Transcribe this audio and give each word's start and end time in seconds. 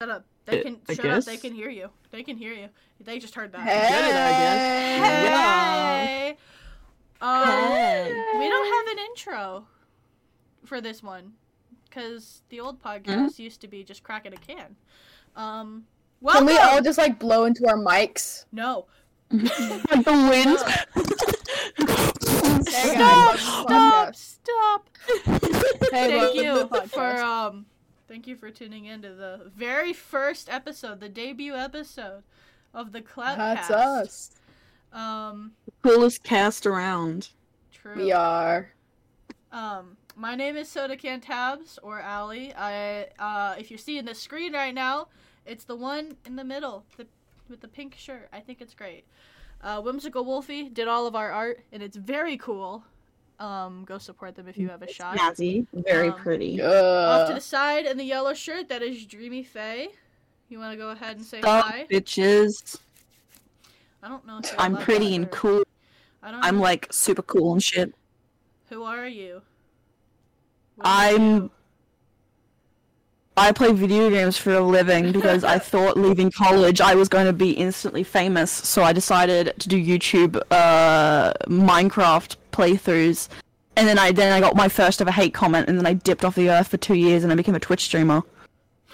Shut 0.00 0.10
up. 0.10 0.24
They 0.46 0.60
I- 0.60 0.62
can 0.62 0.76
I 0.88 0.94
shut 0.94 1.06
up. 1.06 1.24
They 1.24 1.36
can 1.38 1.52
hear 1.52 1.68
you. 1.68 1.90
They 2.12 2.22
can 2.22 2.36
hear 2.36 2.52
you. 2.52 2.68
They 3.00 3.18
just 3.18 3.34
heard 3.34 3.50
that. 3.50 3.62
Hey. 3.62 3.80
Hey. 6.30 6.36
Um, 7.20 7.48
Hey. 7.48 8.14
we 8.38 8.48
don't 8.48 8.72
have 8.72 8.86
an 8.96 9.04
intro 9.06 9.66
for 10.64 10.80
this 10.80 11.02
one 11.02 11.32
because 11.90 12.42
the 12.48 12.60
old 12.60 12.80
podcast 12.80 13.40
used 13.40 13.60
to 13.62 13.66
be 13.66 13.82
just 13.82 14.04
cracking 14.04 14.32
a 14.32 14.36
can. 14.36 14.76
Um, 15.34 15.84
welcome. 16.20 16.46
Can 16.46 16.54
we 16.54 16.60
all 16.62 16.80
just 16.80 16.96
like 16.98 17.18
blow 17.18 17.46
into 17.46 17.66
our 17.66 17.76
mics? 17.76 18.44
No. 18.52 18.86
like 19.32 20.04
the 20.04 20.28
wind. 20.30 20.58
Hey, 22.68 22.94
Stop! 22.94 23.36
Stop! 23.36 24.14
Stop! 24.14 24.88
Thank 25.90 26.36
you 26.36 26.68
for 26.86 27.16
um. 27.20 27.66
Thank 28.08 28.26
you 28.26 28.36
for 28.36 28.50
tuning 28.50 28.86
in 28.86 29.02
to 29.02 29.10
the 29.10 29.50
very 29.54 29.92
first 29.92 30.48
episode, 30.48 30.98
the 30.98 31.10
debut 31.10 31.54
episode 31.54 32.22
of 32.72 32.92
the 32.92 33.02
Clout 33.02 33.36
That's 33.36 33.70
us. 33.70 34.30
Um, 34.94 35.52
Coolest 35.82 36.22
cast 36.22 36.64
around. 36.64 37.28
true. 37.70 37.96
We 37.96 38.10
are. 38.10 38.70
Um, 39.52 39.98
my 40.16 40.34
name 40.34 40.56
is 40.56 40.70
Soda 40.70 40.96
Can 40.96 41.20
Tabs 41.20 41.78
or 41.82 42.00
Allie. 42.00 42.54
I 42.54 43.08
uh, 43.18 43.56
if 43.58 43.70
you're 43.70 43.76
seeing 43.76 44.06
the 44.06 44.14
screen 44.14 44.54
right 44.54 44.74
now, 44.74 45.08
it's 45.44 45.64
the 45.64 45.76
one 45.76 46.16
in 46.24 46.36
the 46.36 46.44
middle, 46.44 46.86
the 46.96 47.06
with 47.50 47.60
the 47.60 47.68
pink 47.68 47.94
shirt. 47.98 48.30
I 48.32 48.40
think 48.40 48.62
it's 48.62 48.74
great. 48.74 49.04
Uh, 49.62 49.82
Whimsical 49.82 50.24
Wolfie 50.24 50.70
did 50.70 50.88
all 50.88 51.06
of 51.06 51.14
our 51.14 51.30
art, 51.30 51.60
and 51.72 51.82
it's 51.82 51.96
very 51.96 52.38
cool. 52.38 52.84
Um, 53.40 53.84
go 53.84 53.98
support 53.98 54.34
them 54.34 54.48
if 54.48 54.58
you 54.58 54.68
have 54.68 54.82
a 54.82 54.92
shot. 54.92 55.16
Snazzy. 55.16 55.66
Very 55.72 56.08
Um, 56.08 56.14
pretty. 56.18 56.60
Off 56.60 57.28
to 57.28 57.32
Uh, 57.32 57.34
the 57.36 57.40
side 57.40 57.86
in 57.86 57.96
the 57.96 58.04
yellow 58.04 58.34
shirt, 58.34 58.68
that 58.68 58.82
is 58.82 59.06
Dreamy 59.06 59.44
Fae. 59.44 59.88
You 60.48 60.58
want 60.58 60.72
to 60.72 60.76
go 60.76 60.90
ahead 60.90 61.16
and 61.18 61.24
say 61.24 61.40
Stop, 61.40 61.66
hi? 61.66 61.86
bitches. 61.90 62.76
I 64.02 64.08
don't 64.08 64.26
know. 64.26 64.38
If 64.42 64.54
I'm 64.58 64.76
pretty 64.76 65.14
and 65.14 65.26
or- 65.26 65.28
cool. 65.28 65.62
I 66.22 66.30
don't. 66.32 66.44
I'm 66.44 66.56
know. 66.56 66.62
like 66.62 66.88
super 66.92 67.22
cool 67.22 67.52
and 67.52 67.62
shit. 67.62 67.94
Who 68.70 68.82
are 68.82 69.06
you? 69.06 69.42
What 70.76 70.86
I'm- 70.86 71.40
do? 71.42 71.50
I 73.36 73.52
play 73.52 73.70
video 73.72 74.10
games 74.10 74.36
for 74.36 74.52
a 74.54 74.60
living 74.60 75.12
because 75.18 75.44
I 75.44 75.60
thought 75.60 75.96
leaving 75.96 76.32
college 76.32 76.80
I 76.80 76.96
was 76.96 77.08
going 77.08 77.26
to 77.26 77.32
be 77.32 77.52
instantly 77.52 78.02
famous, 78.02 78.50
so 78.50 78.82
I 78.82 78.92
decided 78.92 79.54
to 79.60 79.68
do 79.68 79.76
YouTube 79.76 80.42
uh, 80.50 81.34
Minecraft 81.46 82.34
playthroughs. 82.58 83.28
And 83.76 83.86
then 83.86 83.98
I 83.98 84.10
then 84.10 84.32
I 84.32 84.40
got 84.40 84.56
my 84.56 84.68
first 84.68 85.00
ever 85.00 85.12
hate 85.12 85.34
comment, 85.34 85.68
and 85.68 85.78
then 85.78 85.86
I 85.86 85.92
dipped 85.92 86.24
off 86.24 86.34
the 86.34 86.50
earth 86.50 86.68
for 86.68 86.76
two 86.78 86.96
years, 86.96 87.22
and 87.22 87.32
I 87.32 87.36
became 87.36 87.54
a 87.54 87.60
Twitch 87.60 87.84
streamer. 87.84 88.22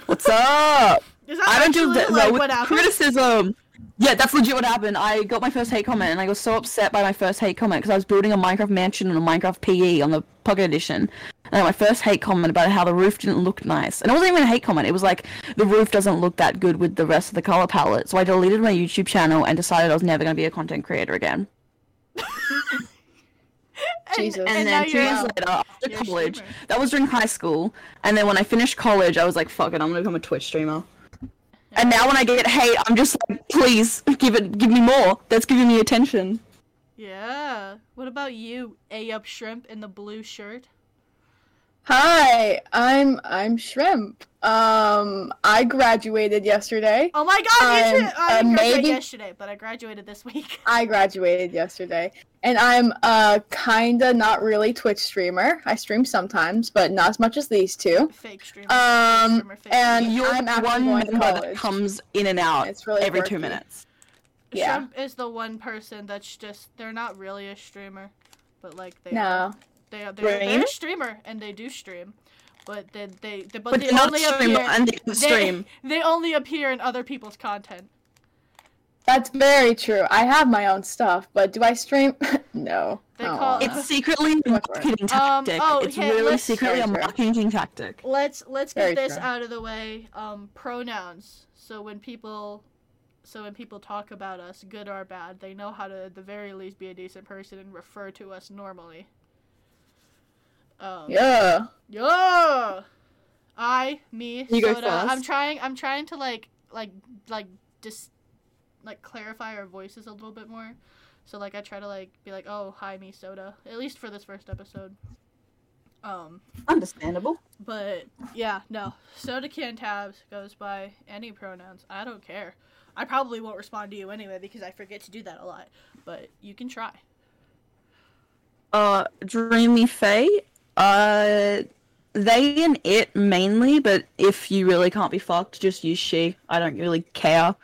What's 0.07 0.29
up? 0.29 1.03
Is 1.27 1.39
that 1.39 1.49
I 1.49 1.59
don't 1.59 1.73
do 1.73 1.95
that 1.95 2.13
like, 2.13 2.33
with 2.33 2.51
criticism. 2.67 3.57
Yeah, 3.97 4.15
that's 4.15 4.35
legit 4.35 4.55
what 4.55 4.65
happened. 4.65 4.99
I 4.99 5.23
got 5.23 5.41
my 5.41 5.49
first 5.49 5.71
hate 5.71 5.87
comment, 5.87 6.11
and 6.11 6.21
I 6.21 6.27
was 6.27 6.39
so 6.39 6.57
upset 6.57 6.93
by 6.93 7.03
my 7.03 7.15
first 7.15 7.41
hate 7.41 7.57
comment 7.57 7.81
because 7.81 7.91
I 7.91 7.95
was 7.95 8.05
building 8.05 8.33
a 8.33 8.37
Minecraft 8.37 8.69
mansion 8.69 9.09
and 9.09 9.17
a 9.17 9.21
Minecraft 9.21 9.61
PE 9.63 10.03
on 10.03 10.11
the 10.11 10.21
Pocket 10.43 10.65
Edition. 10.65 11.09
And 11.45 11.55
I 11.55 11.59
got 11.59 11.65
my 11.65 11.73
first 11.73 12.03
hate 12.03 12.21
comment 12.21 12.51
about 12.51 12.71
how 12.71 12.85
the 12.85 12.93
roof 12.93 13.19
didn't 13.19 13.39
look 13.39 13.65
nice. 13.65 14.03
And 14.03 14.11
it 14.11 14.13
wasn't 14.13 14.33
even 14.33 14.43
a 14.43 14.47
hate 14.47 14.63
comment. 14.63 14.87
It 14.87 14.93
was 14.93 15.03
like 15.03 15.25
the 15.57 15.65
roof 15.65 15.91
doesn't 15.91 16.21
look 16.21 16.37
that 16.37 16.61
good 16.61 16.77
with 16.77 16.97
the 16.97 17.07
rest 17.07 17.29
of 17.29 17.37
the 17.37 17.43
color 17.43 17.67
palette. 17.67 18.11
So 18.11 18.19
I 18.19 18.25
deleted 18.25 18.61
my 18.61 18.73
YouTube 18.73 19.07
channel 19.07 19.47
and 19.47 19.57
decided 19.57 19.91
I 19.91 19.95
was 19.95 20.03
never 20.03 20.25
going 20.25 20.35
to 20.35 20.41
be 20.41 20.45
a 20.45 20.51
content 20.51 20.85
creator 20.85 21.15
again. 21.15 21.47
And, 24.17 24.25
Jesus. 24.27 24.39
and, 24.41 24.49
And, 24.49 24.65
now 24.67 24.81
then 24.83 24.91
2 24.91 24.97
you're 24.97 25.03
years 25.05 25.23
later, 25.23 25.49
after 25.49 25.91
you're 25.91 26.05
college, 26.05 26.37
streamer. 26.37 26.55
that 26.69 26.81
was 26.81 26.91
during 26.91 27.07
high 27.07 27.27
school. 27.27 27.75
And 28.03 28.17
then 28.17 28.27
when 28.27 28.37
I 28.37 28.43
finished 28.43 28.77
college, 28.77 29.19
I 29.19 29.25
was 29.25 29.37
like, 29.37 29.49
fuck 29.49 29.73
it, 29.73 29.81
I'm 29.81 29.89
going 29.91 29.95
to 29.95 30.01
become 30.01 30.15
a 30.15 30.21
Twitch 30.21 30.47
streamer. 30.47 30.83
And 31.73 31.91
now 31.91 32.07
when 32.07 32.17
I 32.17 32.25
get 32.25 32.47
hate, 32.47 32.77
I'm 32.87 32.95
just 32.95 33.17
like, 33.29 33.49
please 33.49 34.03
give 34.19 34.37
it, 34.37 34.57
give 34.59 34.71
me 34.71 34.81
more. 34.81 35.19
That's 35.29 35.45
giving 35.45 35.67
me 35.67 35.81
attention. 35.81 36.39
Yeah. 36.97 37.79
What 37.97 38.07
about 38.07 38.35
you, 38.35 38.77
A 38.93 39.11
up 39.11 39.25
shrimp 39.25 39.67
in 39.67 39.81
the 39.81 39.89
blue 39.89 40.23
shirt? 40.23 40.69
Hi, 41.85 42.61
I'm 42.73 43.21
I'm 43.25 43.57
Shrimp. 43.57 44.25
Um, 44.43 45.33
I 45.43 45.65
graduated 45.65 46.45
yesterday. 46.45 47.11
Oh 47.15 47.25
my 47.25 47.41
god, 47.61 47.95
you 47.95 47.97
Um, 47.97 48.03
too! 48.11 48.17
I 48.19 48.27
uh, 48.35 48.37
didn't 48.43 48.53
maybe- 48.55 48.89
yesterday, 48.89 49.33
but 49.39 49.49
I 49.49 49.55
graduated 49.55 50.05
this 50.05 50.25
week. 50.25 50.61
I 50.67 50.85
graduated 50.85 51.53
yesterday, 51.53 52.13
and 52.43 52.59
I'm 52.59 52.93
uh 53.03 53.39
kinda 53.51 54.13
not 54.13 54.43
really 54.43 54.73
Twitch 54.75 54.99
streamer. 54.99 55.63
I 55.65 55.77
stream 55.77 56.05
sometimes, 56.05 56.69
but 56.69 56.91
not 56.91 57.09
as 57.11 57.19
much 57.19 57.37
as 57.39 57.49
these 57.49 57.75
two. 57.77 58.09
fake 58.13 58.45
streamer. 58.45 58.69
Um, 58.71 59.31
fake 59.31 59.39
streamer, 59.39 59.57
fake 59.57 59.73
and 59.75 60.05
streamer. 60.07 60.23
You're 60.27 60.35
I'm 60.35 60.49
actually 60.49 60.83
one 60.83 60.85
member 61.11 61.41
that 61.41 61.57
comes 61.57 62.01
in 62.13 62.27
and 62.27 62.39
out 62.39 62.69
It's 62.69 62.87
really 62.87 63.03
every 63.03 63.23
two 63.23 63.39
minutes. 63.39 63.87
yeah. 64.53 64.75
Shrimp 64.77 64.99
is 64.99 65.15
the 65.15 65.29
one 65.29 65.59
person 65.59 66.05
that's 66.07 66.37
just 66.37 66.69
they're 66.77 66.93
not 66.93 67.17
really 67.17 67.49
a 67.49 67.57
streamer, 67.57 68.11
but 68.61 68.77
like 68.77 69.03
they 69.05 69.13
No. 69.13 69.23
are. 69.23 69.55
They 69.91 70.05
are 70.05 70.13
they're, 70.13 70.39
they're 70.39 70.65
a 70.65 70.67
streamer 70.67 71.21
and 71.25 71.41
they 71.41 71.53
do 71.53 71.69
stream, 71.69 72.15
but 72.67 72.93
they 72.93 73.07
they, 73.21 73.43
they 73.43 73.59
but, 73.59 73.73
But 73.73 73.81
they 73.81 73.91
not 73.91 74.03
a 74.03 74.07
only 74.07 74.19
streamer 74.21 74.55
appear 74.61 74.71
and 74.71 74.89
they 74.89 74.93
can 74.93 75.03
they, 75.07 75.15
stream. 75.15 75.65
they 75.85 76.03
only 76.03 76.33
appear 76.35 76.71
in 76.73 76.81
other 76.81 77.05
people's 77.05 77.37
content. 77.37 77.91
That's 79.07 79.29
very 79.29 79.75
true. 79.75 80.05
I 80.11 80.25
have 80.25 80.49
my 80.49 80.67
own 80.67 80.83
stuff, 80.83 81.29
but 81.35 81.53
do 81.53 81.63
I 81.63 81.75
stream? 81.75 82.17
no. 82.55 83.01
They 83.19 83.27
I 83.27 83.29
don't 83.29 83.39
call- 83.39 83.61
wanna. 83.61 83.65
It's 83.79 83.85
secretly 83.87 84.33
a 84.33 84.43
Too 84.43 84.51
much 84.51 84.65
work. 84.67 84.83
marketing 84.83 85.13
Um, 85.13 85.45
oh, 85.61 85.81
it's 85.81 85.99
okay, 85.99 86.11
really 86.11 86.39
secretly 86.39 86.81
a 86.81 86.87
Very 86.87 86.95
true. 86.95 87.03
marketing 87.03 87.51
tactic. 87.51 88.01
Let's 88.03 88.43
let's 88.49 88.73
get 88.73 88.81
Very 88.81 88.95
this 88.95 89.15
true. 89.17 89.23
out 89.23 89.43
of 89.43 89.51
the 89.51 89.61
way. 89.61 90.09
Um, 90.15 90.49
pronouns. 90.55 91.47
So 91.55 91.83
when 91.83 91.99
people, 92.01 92.65
so 93.25 93.43
when 93.43 93.53
people 93.55 93.79
talk 93.79 94.11
about 94.11 94.41
us, 94.41 94.65
good 94.69 94.89
or 94.89 95.05
bad, 95.05 95.39
they 95.39 95.53
know 95.53 95.71
how 95.71 95.87
to 95.87 96.07
at 96.07 96.15
the 96.15 96.23
very 96.23 96.55
least 96.55 96.79
be 96.79 96.89
a 96.89 96.95
decent 96.95 97.27
person 97.27 97.59
and 97.59 97.73
refer 97.75 98.11
to 98.13 98.33
us 98.33 98.51
normally. 98.51 99.07
Um, 100.85 101.11
Yeah. 101.11 101.67
Yeah. 101.89 102.81
I, 103.57 104.01
me, 104.11 104.47
You 104.51 104.61
go 104.61 104.75
soda. 104.75 104.89
I'm 105.09 105.23
trying. 105.23 105.61
I'm 105.61 105.77
trying 105.77 106.07
to 106.07 106.17
like, 106.17 106.49
like, 106.73 106.91
like, 107.29 107.47
just, 107.83 108.11
like, 108.83 109.01
clarify 109.01 109.57
our 109.57 109.67
voices 109.67 110.07
a 110.07 110.13
little 110.13 110.33
bit 110.33 110.49
more. 110.49 110.75
So 111.25 111.39
like, 111.39 111.55
I 111.55 111.61
try 111.61 111.81
to 111.81 111.87
like 111.89 112.11
be 112.25 112.33
like, 112.33 112.47
oh, 112.47 112.75
hi, 112.77 112.99
me, 112.99 113.13
soda. 113.13 113.55
At 113.65 113.79
least 113.79 113.99
for 113.99 114.11
this 114.11 114.25
first 114.25 114.51
episode. 114.51 114.95
Um, 116.03 116.43
Understandable. 116.69 117.39
but 117.65 118.05
yeah, 118.35 118.61
no. 118.69 118.93
Soda 119.17 119.49
can 119.49 119.75
tabs 119.75 120.19
goes 120.31 120.55
by 120.55 120.93
any 121.09 121.33
pronouns. 121.33 121.87
I 121.89 122.05
don't 122.05 122.21
care. 122.21 122.57
I 122.95 123.07
probably 123.07 123.41
won't 123.41 123.57
respond 123.57 123.91
to 123.93 123.97
you 123.97 124.11
anyway 124.11 124.39
because 124.39 124.63
I 124.63 124.71
forget 124.71 125.01
to 125.05 125.11
do 125.11 125.23
that 125.23 125.41
a 125.41 125.47
lot. 125.47 125.69
But 126.05 126.29
you 126.43 126.55
can 126.55 126.69
try. 126.69 126.93
Uh, 128.73 129.05
Dreamy 129.25 129.87
Fae. 129.87 130.29
Uh, 130.77 131.63
they 132.13 132.65
and 132.65 132.79
it 132.85 133.15
mainly, 133.15 133.81
but 133.81 134.05
if 134.19 134.51
you 134.51 134.67
really 134.67 134.91
can't 134.91 135.11
be 135.11 135.19
fucked, 135.19 135.61
just 135.61 135.85
use 135.85 135.99
she. 135.99 136.37
I 136.49 136.59
don't 136.59 136.79
really 136.79 137.03
care. 137.13 137.55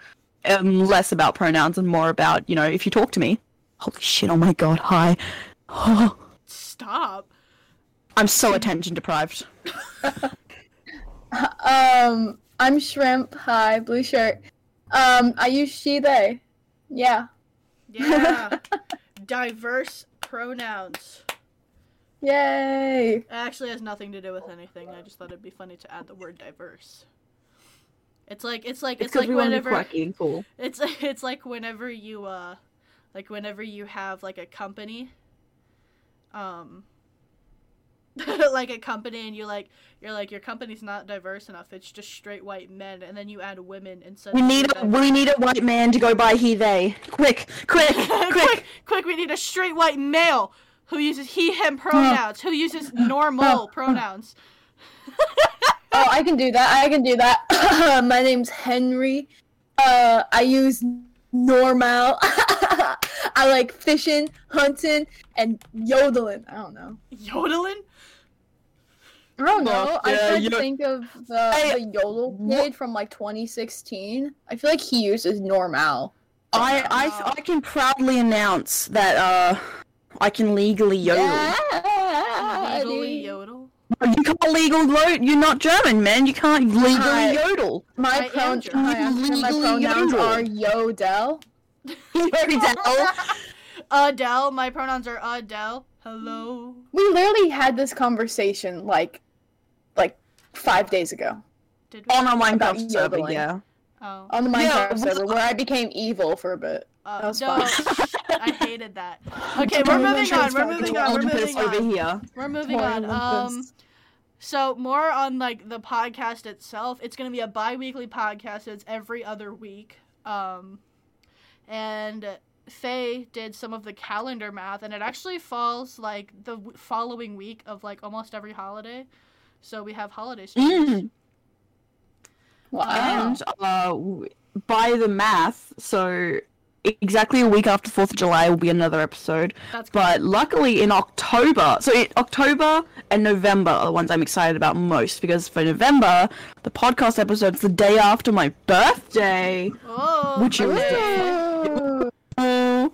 Um, 0.44 0.80
less 0.86 1.12
about 1.12 1.34
pronouns 1.34 1.78
and 1.78 1.86
more 1.86 2.08
about, 2.08 2.48
you 2.48 2.56
know, 2.56 2.64
if 2.64 2.86
you 2.86 2.90
talk 2.90 3.12
to 3.12 3.20
me. 3.20 3.38
Holy 3.78 4.00
shit, 4.00 4.30
oh 4.30 4.36
my 4.36 4.52
god, 4.54 4.78
hi. 4.78 5.16
Stop. 6.46 7.30
I'm 8.16 8.26
so 8.26 8.54
attention 8.54 8.94
deprived. 8.94 9.46
Um, 11.32 12.38
I'm 12.58 12.80
Shrimp. 12.80 13.34
Hi, 13.34 13.80
blue 13.80 14.02
shirt. 14.02 14.40
Um, 14.90 15.34
I 15.36 15.46
use 15.46 15.70
she, 15.70 16.00
they. 16.00 16.40
Yeah. 16.88 17.26
Yeah. 17.92 18.58
Diverse 19.26 20.06
pronouns. 20.20 21.22
Yay. 22.22 23.14
It 23.16 23.26
actually 23.30 23.70
has 23.70 23.80
nothing 23.80 24.12
to 24.12 24.20
do 24.20 24.32
with 24.32 24.48
anything. 24.48 24.88
I 24.90 25.00
just 25.02 25.18
thought 25.18 25.28
it'd 25.28 25.42
be 25.42 25.50
funny 25.50 25.76
to 25.76 25.92
add 25.92 26.06
the 26.06 26.14
word 26.14 26.38
diverse. 26.38 27.06
It's 28.26 28.44
like 28.44 28.64
it's 28.64 28.82
like 28.82 29.00
It's 29.00 29.06
it's, 29.06 29.14
like 29.16 29.28
we 29.28 29.34
want 29.34 29.52
to 29.52 29.60
be 29.60 29.70
whenever 29.70 30.12
cool. 30.16 30.44
it's 30.58 30.80
it's 31.00 31.22
like 31.22 31.44
whenever 31.44 31.90
you 31.90 32.24
uh 32.26 32.56
like 33.14 33.28
whenever 33.30 33.62
you 33.62 33.86
have 33.86 34.22
like 34.22 34.38
a 34.38 34.46
company 34.46 35.10
um 36.32 36.84
like 38.52 38.70
a 38.70 38.78
company 38.78 39.26
and 39.26 39.36
you 39.36 39.46
like 39.46 39.68
you're 40.00 40.12
like 40.12 40.30
your 40.30 40.40
company's 40.40 40.82
not 40.82 41.06
diverse 41.06 41.48
enough 41.48 41.72
it's 41.72 41.90
just 41.90 42.08
straight 42.12 42.44
white 42.44 42.70
men 42.70 43.02
and 43.02 43.16
then 43.16 43.28
you 43.28 43.40
add 43.40 43.58
women 43.58 44.02
instead 44.04 44.34
We 44.34 44.42
need 44.42 44.70
a, 44.76 44.86
we 44.86 45.10
need 45.10 45.28
a 45.28 45.32
white 45.38 45.62
man 45.62 45.90
to 45.92 45.98
go 45.98 46.14
by 46.14 46.34
he 46.34 46.54
they. 46.54 46.96
Quick, 47.10 47.48
quick, 47.66 47.88
quick. 47.94 48.32
quick 48.32 48.64
quick 48.84 49.04
we 49.06 49.16
need 49.16 49.30
a 49.30 49.36
straight 49.36 49.74
white 49.74 49.98
male 49.98 50.52
who 50.90 50.98
uses 50.98 51.26
he 51.28 51.52
him 51.54 51.78
pronouns 51.78 52.40
who 52.42 52.50
uses 52.50 52.92
normal 52.92 53.68
pronouns 53.68 54.34
Oh, 55.92 56.06
I 56.08 56.22
can 56.22 56.36
do 56.36 56.52
that. 56.52 56.84
I 56.84 56.88
can 56.88 57.02
do 57.02 57.16
that. 57.16 57.40
My 58.04 58.22
name's 58.22 58.48
Henry. 58.48 59.28
Uh, 59.76 60.22
I 60.30 60.42
use 60.42 60.84
normal. 61.32 62.16
I 62.22 63.46
like 63.48 63.72
fishing, 63.72 64.28
hunting, 64.48 65.06
and 65.36 65.60
yodeling. 65.74 66.44
I 66.48 66.54
don't 66.54 66.74
know. 66.74 66.96
yodeling 67.10 67.82
I 69.40 69.44
don't 69.44 69.64
know. 69.64 69.86
Fuck 69.86 70.06
I 70.06 70.12
yeah, 70.12 70.28
tried 70.28 70.42
you- 70.44 70.50
to 70.50 70.56
think 70.58 70.80
of 70.80 71.04
the, 71.26 71.52
Hey, 71.52 71.72
the 71.72 71.80
Yodel 71.92 72.32
wha- 72.38 72.62
kid 72.62 72.74
from 72.74 72.92
like 72.92 73.10
2016. 73.10 74.32
I 74.48 74.56
feel 74.56 74.70
like 74.70 74.80
he 74.80 75.02
uses 75.02 75.40
normal. 75.40 76.14
I, 76.52 76.84
I 76.90 77.32
I 77.36 77.40
can 77.40 77.60
proudly 77.60 78.18
announce 78.20 78.86
that 78.86 79.16
uh 79.16 79.58
I 80.20 80.30
can 80.30 80.54
legally 80.54 80.96
yodel. 80.96 81.24
Yeah, 81.24 82.74
Legally 82.84 83.14
dude. 83.16 83.24
yodel. 83.24 83.70
You 84.02 84.22
can't 84.22 84.52
legal 84.52 84.86
yodel. 84.86 85.24
You're 85.24 85.36
not 85.38 85.58
German, 85.58 86.02
man. 86.02 86.26
You 86.26 86.34
can't 86.34 86.68
legally 86.68 86.94
Hi. 86.94 87.32
yodel. 87.32 87.84
My, 87.96 88.16
am 88.16 88.30
pron- 88.30 88.62
hi, 88.72 88.92
actually, 88.98 89.40
my 89.42 89.50
Legally 89.50 89.84
pronouns 89.84 90.12
yodel. 90.12 90.20
are 90.20 90.40
Yodel. 90.42 91.40
Yodel. 92.14 93.06
Adele. 93.90 94.50
My 94.50 94.70
pronouns 94.70 95.06
are 95.08 95.18
Adele. 95.22 95.86
Hello. 96.04 96.74
We 96.92 97.08
literally 97.10 97.48
had 97.48 97.76
this 97.76 97.92
conversation 97.92 98.86
like, 98.86 99.20
like 99.96 100.16
five 100.54 100.88
days 100.90 101.12
ago 101.12 101.42
Did 101.90 102.06
we? 102.06 102.14
On 102.16 102.26
a 102.26 102.34
About 102.34 102.76
Minecraft 102.76 102.90
server, 102.90 103.16
yodeling. 103.18 103.32
yeah. 103.34 103.60
Oh. 104.02 104.26
on 104.30 104.44
the 104.44 104.50
Yeah, 104.50 104.88
Minecraft 104.90 104.98
server 104.98 105.26
where 105.26 105.38
I 105.46 105.52
became 105.64 105.90
evil 105.92 106.36
for 106.36 106.52
a 106.52 106.58
bit. 106.58 106.86
Uh, 107.04 107.20
that 107.22 107.28
was 107.28 107.40
no, 107.40 107.48
fun. 107.66 108.06
I 108.40 108.50
hated 108.52 108.94
that. 108.96 109.20
Okay, 109.58 109.82
we're 109.86 109.98
moving 109.98 110.32
on. 110.32 110.54
We're 110.54 110.66
moving 110.66 110.96
on. 110.96 111.12
We're 111.14 111.22
moving 111.22 111.58
over 111.58 111.76
on. 111.76 111.90
here. 111.90 112.20
We're 112.34 112.48
moving 112.48 112.80
on. 112.80 113.04
Um, 113.04 113.64
so 114.38 114.74
more 114.76 115.10
on 115.10 115.38
like 115.38 115.68
the 115.68 115.80
podcast 115.80 116.46
itself. 116.46 116.98
It's 117.02 117.16
gonna 117.16 117.30
be 117.30 117.40
a 117.40 117.46
bi-weekly 117.46 118.06
podcast. 118.06 118.62
So 118.62 118.72
it's 118.72 118.84
every 118.86 119.24
other 119.24 119.52
week. 119.52 119.98
Um, 120.24 120.78
and 121.68 122.38
Fae 122.68 123.26
did 123.32 123.54
some 123.54 123.74
of 123.74 123.84
the 123.84 123.92
calendar 123.92 124.50
math, 124.52 124.82
and 124.82 124.94
it 124.94 125.02
actually 125.02 125.38
falls 125.38 125.98
like 125.98 126.32
the 126.44 126.56
w- 126.56 126.76
following 126.76 127.36
week 127.36 127.62
of 127.66 127.84
like 127.84 128.00
almost 128.02 128.34
every 128.34 128.52
holiday. 128.52 129.04
So 129.60 129.82
we 129.82 129.92
have 129.92 130.10
holiday 130.10 130.46
streams. 130.46 130.88
Mm. 130.90 131.10
Wow. 132.70 132.84
And 133.28 133.42
uh, 133.58 133.96
by 134.66 134.96
the 134.96 135.08
math, 135.08 135.72
so 135.78 136.38
exactly 136.84 137.40
a 137.40 137.48
week 137.48 137.66
after 137.66 137.90
Fourth 137.90 138.10
of 138.10 138.16
July 138.16 138.48
will 138.48 138.56
be 138.56 138.70
another 138.70 139.00
episode. 139.00 139.54
That's 139.72 139.90
But 139.90 140.22
luckily 140.22 140.82
in 140.82 140.92
October, 140.92 141.78
so 141.80 141.92
in 141.92 142.08
October 142.16 142.82
and 143.10 143.22
November 143.22 143.70
are 143.70 143.86
the 143.86 143.92
ones 143.92 144.10
I'm 144.10 144.22
excited 144.22 144.56
about 144.56 144.76
most 144.76 145.20
because 145.20 145.48
for 145.48 145.64
November, 145.64 146.28
the 146.62 146.70
podcast 146.70 147.18
episode's 147.18 147.60
the 147.60 147.68
day 147.68 147.98
after 147.98 148.32
my 148.32 148.50
birthday. 148.66 149.70
Oh, 149.86 150.38
Which 150.42 150.60
is-. 150.60 152.10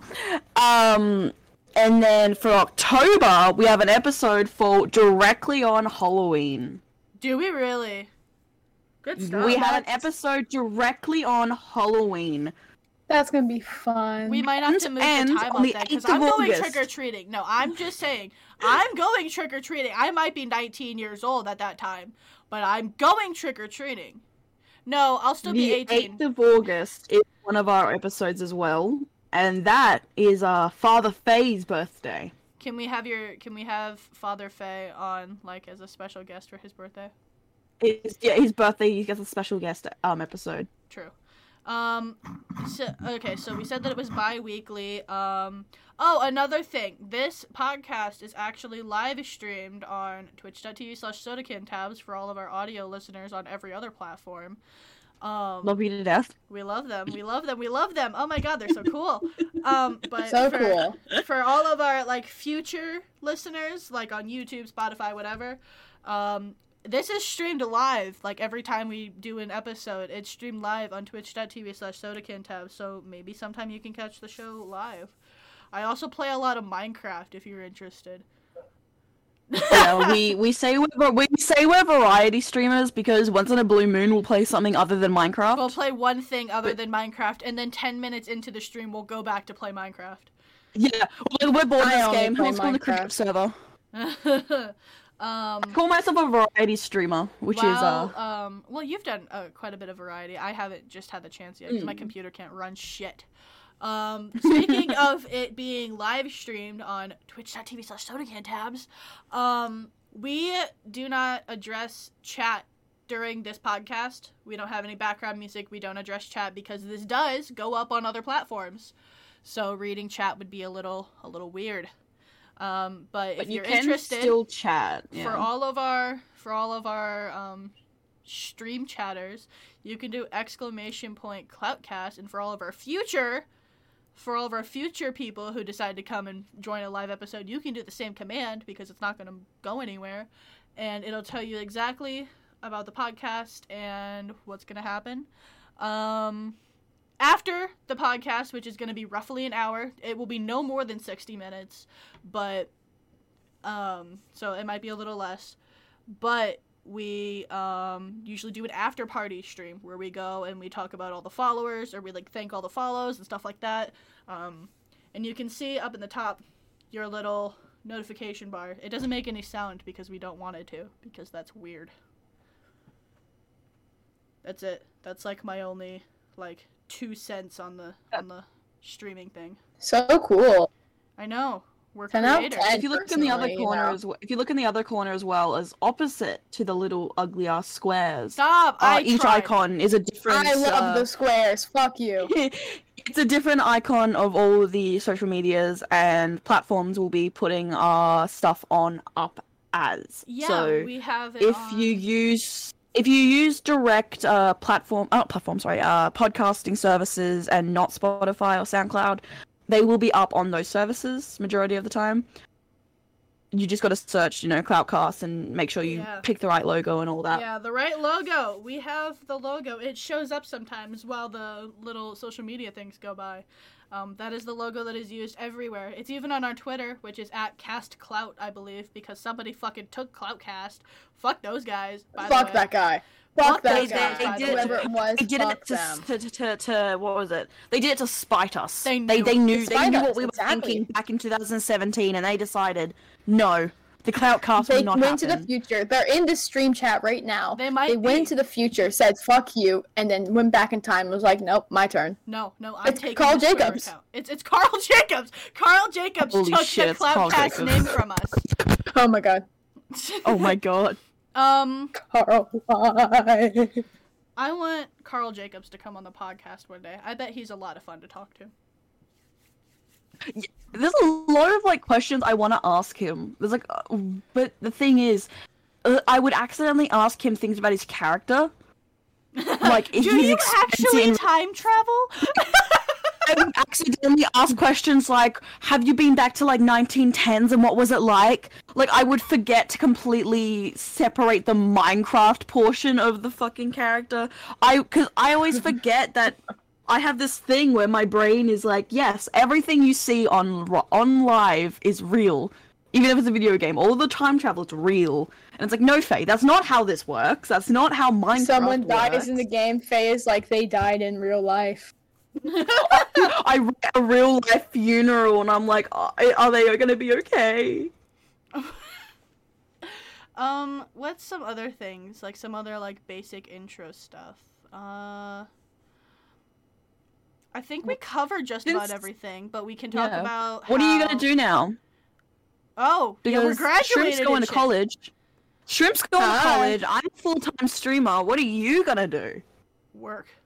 Um, 0.57 1.31
and 1.75 2.03
then 2.03 2.35
for 2.35 2.49
October, 2.49 3.53
we 3.55 3.65
have 3.65 3.79
an 3.81 3.87
episode 3.87 4.49
for 4.49 4.87
directly 4.87 5.63
on 5.63 5.85
Halloween. 5.85 6.81
do 7.21 7.37
we 7.37 7.49
really? 7.49 8.09
Good 9.03 9.21
stuff. 9.21 9.45
We 9.45 9.55
have 9.55 9.75
an 9.77 9.83
episode 9.87 10.49
directly 10.49 11.23
on 11.23 11.51
Halloween. 11.51 12.51
That's 13.07 13.31
gonna 13.31 13.47
be 13.47 13.61
fun. 13.61 14.29
We 14.29 14.41
might 14.41 14.63
have 14.63 14.79
to 14.79 14.89
move 14.89 15.01
And 15.01 15.29
the 15.29 15.35
time 15.35 15.55
on 15.55 15.69
that 15.69 15.87
because 15.87 16.05
I'm 16.07 16.19
going 16.19 16.53
trick 16.53 16.75
or 16.75 16.85
treating. 16.85 17.29
No, 17.29 17.43
I'm 17.45 17.75
just 17.75 17.99
saying 17.99 18.31
I'm 18.61 18.93
going 18.95 19.29
trick 19.29 19.53
or 19.53 19.61
treating. 19.61 19.91
I 19.95 20.11
might 20.11 20.35
be 20.35 20.45
19 20.45 20.97
years 20.97 21.23
old 21.23 21.47
at 21.47 21.57
that 21.59 21.77
time, 21.77 22.13
but 22.49 22.63
I'm 22.63 22.93
going 22.97 23.33
trick 23.33 23.59
or 23.59 23.67
treating. 23.67 24.19
No, 24.85 25.19
I'll 25.21 25.35
still 25.35 25.53
be 25.53 25.73
18. 25.73 26.17
the 26.17 26.25
8th 26.25 26.29
of 26.29 26.39
August 26.39 27.11
is 27.11 27.21
one 27.43 27.55
of 27.55 27.69
our 27.69 27.93
episodes 27.93 28.41
as 28.41 28.53
well, 28.53 28.99
and 29.31 29.63
that 29.65 30.03
is 30.15 30.43
uh, 30.43 30.69
Father 30.69 31.11
Fae's 31.11 31.65
birthday. 31.65 32.31
Can 32.59 32.75
we 32.75 32.87
have 32.87 33.07
your? 33.07 33.35
Can 33.35 33.53
we 33.53 33.63
have 33.63 33.99
Father 33.99 34.49
Fae 34.49 34.91
on 34.91 35.39
like 35.43 35.67
as 35.69 35.79
a 35.79 35.87
special 35.87 36.23
guest 36.23 36.49
for 36.49 36.57
his 36.57 36.73
birthday? 36.73 37.09
It's, 37.79 38.17
yeah, 38.21 38.35
his 38.35 38.51
birthday. 38.51 38.91
He 38.91 39.03
gets 39.03 39.19
a 39.19 39.25
special 39.25 39.59
guest 39.59 39.87
um 40.03 40.19
episode. 40.21 40.67
True. 40.89 41.11
Um. 41.67 42.15
So 42.67 42.87
okay. 43.07 43.35
So 43.35 43.53
we 43.55 43.65
said 43.65 43.83
that 43.83 43.91
it 43.91 43.97
was 43.97 44.09
bi-weekly. 44.09 45.07
Um. 45.07 45.65
Oh, 45.99 46.19
another 46.21 46.61
thing. 46.63 46.95
This 46.99 47.45
podcast 47.53 48.21
is 48.21 48.33
actually 48.37 48.81
live 48.83 49.25
streamed 49.25 49.83
on 49.83 50.29
twitch.tv 50.37 50.95
slash 50.97 51.23
sodacan 51.23 51.67
tabs 51.67 51.99
for 51.99 52.15
all 52.15 52.29
of 52.29 52.37
our 52.37 52.49
audio 52.49 52.85
listeners 52.87 53.33
on 53.33 53.47
every 53.47 53.73
other 53.73 53.89
platform. 53.91 54.57
Um, 55.21 55.65
Love 55.65 55.81
you 55.81 55.89
to 55.89 56.03
death. 56.03 56.35
we 56.49 56.61
love 56.61 56.87
them. 56.87 57.07
We 57.11 57.23
love 57.23 57.47
them. 57.47 57.57
We 57.57 57.67
love 57.67 57.95
them. 57.95 58.13
Oh 58.15 58.27
my 58.27 58.39
god, 58.39 58.57
they're 58.57 58.69
so 58.69 58.83
cool. 58.83 59.23
Um, 59.63 59.99
but 60.11 60.29
so 60.29 60.51
for, 60.51 60.59
cool. 60.59 60.95
for 61.23 61.41
all 61.41 61.65
of 61.65 61.81
our 61.81 62.05
like 62.05 62.27
future 62.27 62.99
listeners, 63.21 63.89
like 63.89 64.11
on 64.11 64.25
YouTube, 64.27 64.71
Spotify, 64.71 65.15
whatever, 65.15 65.57
um, 66.05 66.53
this 66.87 67.09
is 67.09 67.23
streamed 67.23 67.61
live. 67.61 68.17
Like 68.23 68.39
every 68.41 68.63
time 68.63 68.87
we 68.87 69.09
do 69.09 69.39
an 69.39 69.51
episode, 69.51 70.09
it's 70.09 70.29
streamed 70.29 70.61
live 70.61 70.93
on 70.93 71.05
twitch.tv 71.05 71.75
slash 71.75 71.99
sodacantab. 71.99 72.71
So 72.71 73.03
maybe 73.05 73.33
sometime 73.33 73.69
you 73.69 73.79
can 73.79 73.93
catch 73.93 74.19
the 74.19 74.27
show 74.27 74.65
live. 74.67 75.09
I 75.71 75.83
also 75.83 76.07
play 76.07 76.29
a 76.29 76.37
lot 76.37 76.57
of 76.57 76.63
Minecraft 76.63 77.33
if 77.33 77.45
you're 77.45 77.63
interested. 77.63 78.23
yeah, 79.49 80.11
we 80.11 80.35
we 80.35 80.51
say 80.51 80.77
we're 80.77 81.11
we 81.11 81.25
say 81.37 81.65
we're 81.65 81.83
variety 81.85 82.41
streamers 82.41 82.91
because 82.91 83.31
once 83.31 83.49
in 83.49 83.59
a 83.59 83.63
blue 83.63 83.87
moon 83.87 84.13
we'll 84.13 84.23
play 84.23 84.43
something 84.43 84.75
other 84.75 84.97
than 84.97 85.11
Minecraft. 85.13 85.57
We'll 85.57 85.69
play 85.69 85.91
one 85.91 86.21
thing 86.21 86.51
other 86.51 86.73
than 86.73 86.91
Minecraft, 86.91 87.41
and 87.45 87.57
then 87.57 87.71
10 87.71 88.01
minutes 88.01 88.27
into 88.27 88.51
the 88.51 88.59
stream, 88.59 88.91
we'll 88.91 89.03
go 89.03 89.23
back 89.23 89.45
to 89.45 89.53
play 89.53 89.71
Minecraft. 89.71 90.17
yeah, 90.73 91.05
we're, 91.41 91.51
we're 91.51 91.65
bored 91.65 91.83
of 91.83 91.89
this 91.89 92.07
game. 92.11 92.35
play 92.35 92.45
Let's 92.45 92.59
go 92.59 92.67
on 92.67 92.73
the 92.73 92.79
cricket 92.79 93.07
Minecraft. 93.07 93.11
server. 93.11 93.53
um, 95.19 95.63
I 95.63 95.71
call 95.73 95.87
myself 95.87 96.17
a 96.17 96.27
variety 96.27 96.75
streamer, 96.75 97.27
which 97.39 97.57
is 97.57 97.63
well, 97.63 98.13
uh 98.15 98.21
um, 98.21 98.63
well, 98.67 98.83
you've 98.83 99.03
done 99.03 99.27
uh, 99.31 99.45
quite 99.53 99.73
a 99.73 99.77
bit 99.77 99.89
of 99.89 99.97
variety. 99.97 100.37
I 100.37 100.51
haven't 100.51 100.87
just 100.89 101.09
had 101.09 101.23
the 101.23 101.29
chance 101.29 101.59
yet 101.59 101.71
because 101.71 101.85
my 101.85 101.93
Mm. 101.95 101.97
computer 101.97 102.29
can't 102.29 102.53
run 102.53 102.75
shit. 102.75 103.25
Um, 103.81 104.31
speaking 104.39 104.91
of 104.99 105.25
it 105.31 105.55
being 105.55 105.97
live 105.97 106.31
streamed 106.31 106.81
on 106.81 107.13
twitch.tv 107.27 107.85
slash 107.85 108.05
sodacan 108.05 108.43
tabs, 108.43 108.87
um, 109.31 109.91
we 110.13 110.53
do 110.89 111.09
not 111.09 111.43
address 111.47 112.11
chat 112.21 112.65
during 113.07 113.43
this 113.43 113.57
podcast. 113.57 114.31
We 114.45 114.55
don't 114.57 114.67
have 114.67 114.83
any 114.83 114.95
background 114.95 115.39
music. 115.39 115.71
We 115.71 115.79
don't 115.79 115.97
address 115.97 116.25
chat 116.25 116.53
because 116.53 116.83
this 116.83 117.05
does 117.05 117.51
go 117.51 117.73
up 117.73 117.91
on 117.91 118.05
other 118.05 118.21
platforms. 118.21 118.93
So 119.43 119.73
reading 119.73 120.09
chat 120.09 120.37
would 120.39 120.49
be 120.49 120.63
a 120.63 120.69
little 120.69 121.09
a 121.23 121.29
little 121.29 121.49
weird. 121.49 121.87
Um, 122.59 123.07
but, 123.11 123.37
but 123.37 123.45
if 123.45 123.49
you 123.49 123.55
you're 123.55 123.65
can 123.65 123.77
interested, 123.79 124.21
still 124.21 124.45
chat. 124.45 125.05
for 125.23 125.31
all 125.31 125.63
of 125.63 125.77
our 125.77 126.21
for 126.33 126.51
all 126.51 126.73
of 126.73 126.85
our 126.85 127.31
um, 127.31 127.71
stream 128.23 128.85
chatters, 128.85 129.47
you 129.83 129.97
can 129.97 130.11
do 130.11 130.25
exclamation 130.31 131.15
point 131.15 131.47
cloutcast, 131.47 132.17
and 132.17 132.29
for 132.29 132.41
all 132.41 132.53
of 132.53 132.61
our 132.61 132.71
future, 132.71 133.45
for 134.15 134.35
all 134.35 134.45
of 134.45 134.53
our 134.53 134.63
future 134.63 135.11
people 135.11 135.53
who 135.53 135.63
decide 135.63 135.95
to 135.95 136.01
come 136.01 136.27
and 136.27 136.45
join 136.59 136.83
a 136.83 136.89
live 136.89 137.09
episode, 137.09 137.47
you 137.47 137.59
can 137.59 137.73
do 137.73 137.83
the 137.83 137.91
same 137.91 138.13
command 138.13 138.63
because 138.65 138.89
it's 138.89 139.01
not 139.01 139.17
going 139.17 139.27
to 139.27 139.35
go 139.61 139.79
anywhere, 139.79 140.27
and 140.77 141.03
it'll 141.03 141.23
tell 141.23 141.43
you 141.43 141.57
exactly 141.57 142.27
about 142.63 142.85
the 142.85 142.91
podcast 142.91 143.61
and 143.69 144.33
what's 144.45 144.65
going 144.65 144.81
to 144.81 144.87
happen. 144.87 145.25
Um, 145.79 146.55
after 147.19 147.69
the 147.87 147.95
podcast, 147.95 148.53
which 148.53 148.67
is 148.67 148.77
going 148.77 148.89
to 148.89 148.95
be 148.95 149.05
roughly 149.05 149.45
an 149.45 149.53
hour, 149.53 149.91
it 150.01 150.17
will 150.17 150.25
be 150.25 150.39
no 150.39 150.61
more 150.61 150.85
than 150.85 150.99
sixty 150.99 151.35
minutes, 151.35 151.87
but 152.29 152.69
um, 153.63 154.19
so 154.33 154.53
it 154.53 154.65
might 154.65 154.81
be 154.81 154.89
a 154.89 154.95
little 154.95 155.17
less. 155.17 155.55
But 156.19 156.61
we 156.85 157.45
um, 157.47 158.21
usually 158.23 158.53
do 158.53 158.63
an 158.63 158.71
after 158.71 159.05
party 159.05 159.41
stream 159.41 159.79
where 159.81 159.97
we 159.97 160.09
go 160.09 160.45
and 160.45 160.59
we 160.59 160.69
talk 160.69 160.93
about 160.93 161.11
all 161.11 161.21
the 161.21 161.29
followers 161.29 161.93
or 161.93 161.99
we 161.99 162.11
like 162.11 162.31
thank 162.31 162.53
all 162.53 162.61
the 162.61 162.69
follows 162.69 163.17
and 163.17 163.25
stuff 163.25 163.43
like 163.43 163.59
that. 163.59 163.91
Um, 164.27 164.69
and 165.13 165.25
you 165.25 165.33
can 165.35 165.49
see 165.49 165.79
up 165.79 165.93
in 165.93 165.99
the 165.99 166.07
top 166.07 166.41
your 166.91 167.07
little 167.07 167.55
notification 167.83 168.49
bar. 168.49 168.77
It 168.81 168.89
doesn't 168.89 169.09
make 169.09 169.27
any 169.27 169.41
sound 169.41 169.83
because 169.85 170.09
we 170.09 170.17
don't 170.19 170.39
want 170.39 170.55
it 170.55 170.67
to 170.67 170.85
because 171.01 171.29
that's 171.29 171.55
weird. 171.55 171.91
That's 174.43 174.63
it. 174.63 174.85
That's 175.03 175.25
like 175.25 175.43
my 175.43 175.61
only 175.61 176.03
like 176.37 176.67
two 176.87 177.15
cents 177.15 177.59
on 177.59 177.77
the 177.77 177.93
on 178.13 178.27
the 178.27 178.43
streaming 178.81 179.29
thing. 179.29 179.57
So 179.79 180.05
cool. 180.25 180.71
I 181.17 181.25
know. 181.25 181.63
We're 181.93 182.07
10 182.07 182.25
out 182.25 182.33
of 182.35 182.51
creators. 182.51 182.59
10. 182.63 182.77
if 182.77 182.83
you 182.83 182.89
look 182.89 183.11
in 183.11 183.19
the 183.19 183.31
other 183.31 183.43
personally, 183.43 183.53
you 183.53 183.65
corner 183.65 183.83
know. 183.87 183.93
as 183.93 184.05
well, 184.05 184.17
if 184.21 184.29
you 184.29 184.37
look 184.37 184.51
in 184.51 184.55
the 184.55 184.67
other 184.67 184.83
corner 184.83 185.11
as 185.11 185.25
well 185.25 185.55
as 185.55 185.73
opposite 185.81 186.41
to 186.51 186.63
the 186.63 186.75
little 186.75 187.11
ugly 187.17 187.47
ass 187.47 187.67
squares, 187.67 188.33
Stop! 188.33 188.75
uh, 188.75 188.85
I 188.85 189.01
each 189.01 189.21
tried. 189.21 189.37
icon 189.37 189.81
is 189.81 189.95
a 189.95 189.99
different. 189.99 190.47
I 190.47 190.53
love 190.53 190.73
uh, 190.73 190.99
the 190.99 191.05
squares. 191.07 191.65
Fuck 191.65 191.99
you. 191.99 192.27
it's 192.97 193.17
a 193.17 193.25
different 193.25 193.61
icon 193.61 194.15
of 194.15 194.35
all 194.35 194.67
the 194.67 194.99
social 194.99 195.27
medias 195.27 195.83
and 195.89 196.43
platforms 196.43 196.99
will 196.99 197.09
be 197.09 197.31
putting 197.31 197.73
our 197.73 198.27
stuff 198.27 198.63
on 198.69 199.01
up 199.15 199.43
as. 199.73 200.23
Yeah, 200.27 200.47
so 200.47 200.83
we 200.85 200.99
have 200.99 201.35
it 201.35 201.41
if 201.41 201.57
on- 201.57 201.79
you 201.79 201.93
use 201.93 202.75
if 202.97 203.07
you 203.07 203.15
use 203.15 203.61
direct 203.61 204.25
uh 204.25 204.53
platform 204.55 205.07
uh, 205.11 205.23
platform 205.25 205.59
sorry 205.59 205.79
uh 205.79 206.09
podcasting 206.11 206.77
services 206.77 207.47
and 207.47 207.73
not 207.73 207.91
Spotify 207.91 208.57
or 208.57 208.65
SoundCloud, 208.65 209.19
they 209.69 209.81
will 209.81 209.97
be 209.97 210.11
up 210.13 210.33
on 210.35 210.51
those 210.51 210.67
services 210.67 211.39
majority 211.39 211.75
of 211.75 211.83
the 211.83 211.89
time. 211.89 212.25
you 213.51 213.65
just 213.65 213.81
got 213.81 213.89
to 213.89 213.95
search, 213.95 214.43
you 214.43 214.49
know, 214.49 214.61
Cloutcast 214.61 215.23
and 215.23 215.49
make 215.51 215.69
sure 215.69 215.81
you 215.81 215.99
Yeah. 215.99 216.19
pick 216.21 216.39
the 216.39 216.47
right 216.49 216.65
logo 216.65 216.99
and 216.99 217.09
all 217.09 217.21
that. 217.23 217.39
Yeah, 217.39 217.57
the 217.57 217.71
right 217.71 217.97
logo. 217.97 218.59
We 218.61 218.79
have 218.81 219.25
the 219.25 219.37
logo. 219.39 219.77
It 219.77 219.97
shows 219.97 220.33
up 220.33 220.45
sometimes 220.45 221.05
while 221.05 221.29
the 221.29 221.71
little 221.81 222.13
social 222.15 222.43
media 222.43 222.71
things 222.71 222.97
go 222.97 223.15
by. 223.15 223.45
Um, 223.91 224.15
that 224.17 224.33
is 224.33 224.43
the 224.43 224.53
logo 224.53 224.83
that 224.83 224.95
is 224.95 225.11
used 225.11 225.35
everywhere. 225.39 225.93
It's 225.95 226.09
even 226.09 226.31
on 226.31 226.43
our 226.43 226.53
Twitter, 226.53 226.97
which 227.01 227.19
is 227.19 227.29
at 227.33 227.57
Cast 227.57 227.97
Clout, 227.99 228.35
I 228.39 228.49
believe, 228.49 228.93
because 228.93 229.19
somebody 229.19 229.53
fucking 229.53 229.87
took 229.91 230.13
Cloutcast. 230.13 230.79
Fuck 231.17 231.41
those 231.41 231.63
guys. 231.63 232.03
By 232.15 232.27
Fuck 232.27 232.39
the 232.39 232.45
way. 232.47 232.53
that 232.53 232.71
guy. 232.71 233.01
Fuck 233.35 233.45
Fuck 233.45 233.61
that 233.63 233.75
those 233.75 233.89
they, 233.89 233.95
guy. 233.95 234.09
guys, 234.23 234.39
they 234.39 234.45
did 234.45 234.55
way. 234.55 234.61
Whoever 234.63 234.75
it 234.77 234.91
was, 234.91 235.15
They 235.19 235.25
did 235.25 235.41
fuck 235.41 235.51
it 235.53 235.65
to, 235.67 235.73
them. 235.73 236.01
to, 236.07 236.17
to, 236.17 236.29
to, 236.29 236.57
to 236.57 236.97
what 236.99 237.15
was 237.15 237.31
it? 237.31 237.49
They 237.69 237.79
did 237.79 237.91
it 237.91 237.97
to 237.99 238.07
spite 238.07 238.57
us. 238.57 238.83
They 238.83 238.99
they, 238.99 239.17
knew. 239.19 239.23
they 239.23 239.37
knew 239.37 239.65
they 239.65 239.75
spite 239.75 239.91
knew 239.91 239.99
us, 239.99 240.03
what 240.07 240.15
we 240.15 240.23
were 240.25 240.29
exactly. 240.29 240.73
thinking 240.73 240.93
back 240.93 241.09
in 241.09 241.17
2017, 241.17 242.15
and 242.15 242.25
they 242.25 242.35
decided 242.35 242.93
no, 243.25 243.69
the 244.07 244.11
Cloutcast 244.13 244.67
They 244.67 244.77
will 244.77 244.83
not 244.85 244.99
went 244.99 245.19
to 245.19 245.27
the 245.27 245.37
future. 245.37 245.83
They're 245.85 246.05
in 246.11 246.25
the 246.25 246.35
stream 246.35 246.73
chat 246.73 247.03
right 247.03 247.23
now. 247.23 247.53
They 247.55 247.69
might 247.69 247.89
They 247.89 247.97
went 247.97 248.21
be. 248.21 248.25
to 248.27 248.35
the 248.35 248.43
future, 248.43 248.89
said 248.89 249.17
"fuck 249.19 249.55
you," 249.55 249.83
and 249.97 250.09
then 250.09 250.33
went 250.33 250.51
back 250.51 250.73
in 250.73 250.81
time. 250.81 251.01
and 251.07 251.09
Was 251.11 251.23
like, 251.23 251.41
"Nope, 251.41 251.67
my 251.69 251.85
turn." 251.87 252.17
No, 252.25 252.53
no, 252.59 252.75
I'm 252.77 252.87
It's 252.93 253.01
taking 253.01 253.15
Carl 253.15 253.37
this 253.37 253.43
Twitter 253.51 253.65
Jacobs. 253.65 253.87
account. 253.87 254.03
It's 254.13 254.29
it's 254.29 254.43
Carl 254.43 254.69
Jacobs. 254.81 255.31
Carl 255.53 255.89
Jacobs 255.91 256.33
Holy 256.33 256.51
took 256.51 256.61
shit, 256.65 256.85
the 256.85 256.91
it's 256.91 256.99
Carl 256.99 257.29
Cloutcast 257.29 257.51
Jacobs. 257.57 257.71
name 257.71 257.83
from 257.83 258.11
us. 258.11 258.33
Oh 258.95 259.07
my 259.07 259.19
god, 259.19 259.45
oh 260.25 260.39
my 260.39 260.55
god. 260.55 260.97
um, 261.35 261.89
Carl. 262.11 262.49
why? 262.65 263.61
I 264.37 264.51
want 264.53 264.87
Carl 265.03 265.31
Jacobs 265.33 265.69
to 265.69 265.77
come 265.77 265.95
on 265.97 266.03
the 266.03 266.11
podcast 266.11 266.67
one 266.69 266.81
day. 266.81 266.97
I 267.05 267.13
bet 267.13 267.31
he's 267.31 267.49
a 267.51 267.55
lot 267.55 267.75
of 267.77 267.83
fun 267.83 268.01
to 268.01 268.07
talk 268.07 268.33
to. 268.35 268.45
There's 270.73 270.93
a 271.01 271.05
lot 271.05 271.53
of 271.55 271.63
like 271.63 271.81
questions 271.81 272.23
I 272.25 272.33
want 272.33 272.53
to 272.53 272.59
ask 272.63 272.97
him. 272.97 273.35
There's 273.39 273.51
like, 273.51 273.65
uh, 273.69 273.97
but 274.33 274.53
the 274.61 274.71
thing 274.71 274.99
is, 274.99 275.29
uh, 275.85 276.01
I 276.07 276.19
would 276.19 276.33
accidentally 276.33 276.89
ask 276.91 277.23
him 277.25 277.35
things 277.35 277.57
about 277.57 277.71
his 277.71 277.85
character. 277.85 278.49
Like, 279.61 279.93
if 279.95 280.03
do 280.03 280.15
he's 280.15 280.29
you 280.29 280.37
actually 280.55 281.09
in- 281.09 281.15
time 281.15 281.53
travel? 281.53 282.11
I 283.29 283.33
would 283.37 283.51
accidentally 283.57 284.25
ask 284.33 284.55
questions 284.55 285.09
like, 285.09 285.39
"Have 285.59 285.85
you 285.85 285.93
been 285.93 286.15
back 286.15 286.33
to 286.35 286.45
like 286.45 286.61
1910s 286.61 287.51
and 287.51 287.61
what 287.61 287.75
was 287.75 287.91
it 287.91 288.01
like?" 288.01 288.49
Like, 288.73 288.89
I 288.91 289.03
would 289.03 289.21
forget 289.21 289.69
to 289.69 289.77
completely 289.77 290.73
separate 290.75 291.45
the 291.45 291.53
Minecraft 291.53 292.47
portion 292.47 292.97
of 292.99 293.21
the 293.21 293.29
fucking 293.29 293.73
character. 293.73 294.29
I, 294.61 294.77
because 294.77 295.09
I 295.17 295.33
always 295.33 295.59
forget 295.59 296.13
that 296.13 296.37
I 296.87 296.99
have 296.99 297.17
this 297.17 297.37
thing 297.37 297.73
where 297.73 297.87
my 297.87 298.05
brain 298.05 298.49
is 298.49 298.63
like, 298.63 298.87
"Yes, 298.89 299.27
everything 299.33 299.83
you 299.83 299.93
see 299.93 300.27
on 300.27 300.69
on 300.91 301.23
live 301.25 301.79
is 301.81 302.01
real." 302.01 302.51
Even 302.93 303.09
if 303.11 303.17
it's 303.17 303.27
a 303.27 303.31
video 303.31 303.57
game, 303.57 303.77
all 303.77 303.95
the 303.95 304.07
time 304.07 304.39
travel 304.39 304.63
is 304.63 304.71
real, 304.71 305.29
and 305.53 305.61
it's 305.61 305.71
like, 305.71 305.81
no, 305.81 306.01
Fae, 306.01 306.23
that's 306.23 306.43
not 306.43 306.65
how 306.65 306.83
this 306.83 307.07
works. 307.07 307.49
That's 307.49 307.69
not 307.69 307.93
how 307.93 308.11
Minecraft 308.11 308.45
Someone 308.45 308.87
dies 308.87 309.11
works. 309.11 309.27
in 309.27 309.35
the 309.35 309.45
game 309.45 309.79
phase 309.79 310.25
like 310.25 310.47
they 310.47 310.65
died 310.65 311.01
in 311.01 311.19
real 311.19 311.41
life. 311.41 311.93
I 312.45 313.57
read 313.59 313.91
a 313.95 314.01
real 314.01 314.39
life 314.49 314.67
funeral 314.71 315.41
and 315.41 315.49
I'm 315.49 315.65
like, 315.65 315.87
are, 315.91 316.13
are 316.37 316.51
they 316.51 316.75
gonna 316.77 316.95
be 316.95 317.13
okay? 317.17 317.89
um, 320.37 320.85
what's 320.93 321.23
some 321.23 321.43
other 321.43 321.71
things? 321.71 322.21
Like 322.21 322.35
some 322.35 322.53
other 322.55 322.77
like 322.77 323.05
basic 323.07 323.47
intro 323.49 323.91
stuff. 323.91 324.37
Uh 324.71 325.45
I 327.57 327.61
think 327.61 327.87
we 327.87 327.95
covered 327.95 328.45
just 328.45 328.67
about 328.67 328.91
everything, 328.91 329.47
but 329.47 329.65
we 329.65 329.75
can 329.75 329.89
talk 329.89 330.11
Yeah. 330.11 330.19
about 330.21 330.69
What 330.69 330.79
are 330.79 330.93
you 330.95 331.03
gonna 331.03 331.17
do 331.17 331.35
now? 331.35 331.73
Oh, 332.77 333.17
yeah, 333.23 333.39
we're 333.39 333.45
Because 333.45 333.57
graduating. 333.57 334.13
Shrimp's 334.13 334.27
going 334.27 334.41
to 334.43 334.47
college. 334.47 335.11
Shrimp's 335.65 336.03
going 336.03 336.21
to 336.21 336.39
college. 336.39 336.83
I'm 336.87 337.01
a 337.03 337.17
full 337.17 337.39
time 337.39 337.67
streamer. 337.67 338.21
What 338.21 338.37
are 338.37 338.43
you 338.43 338.83
gonna 338.83 339.07
do? 339.07 339.41
Work. 339.95 340.27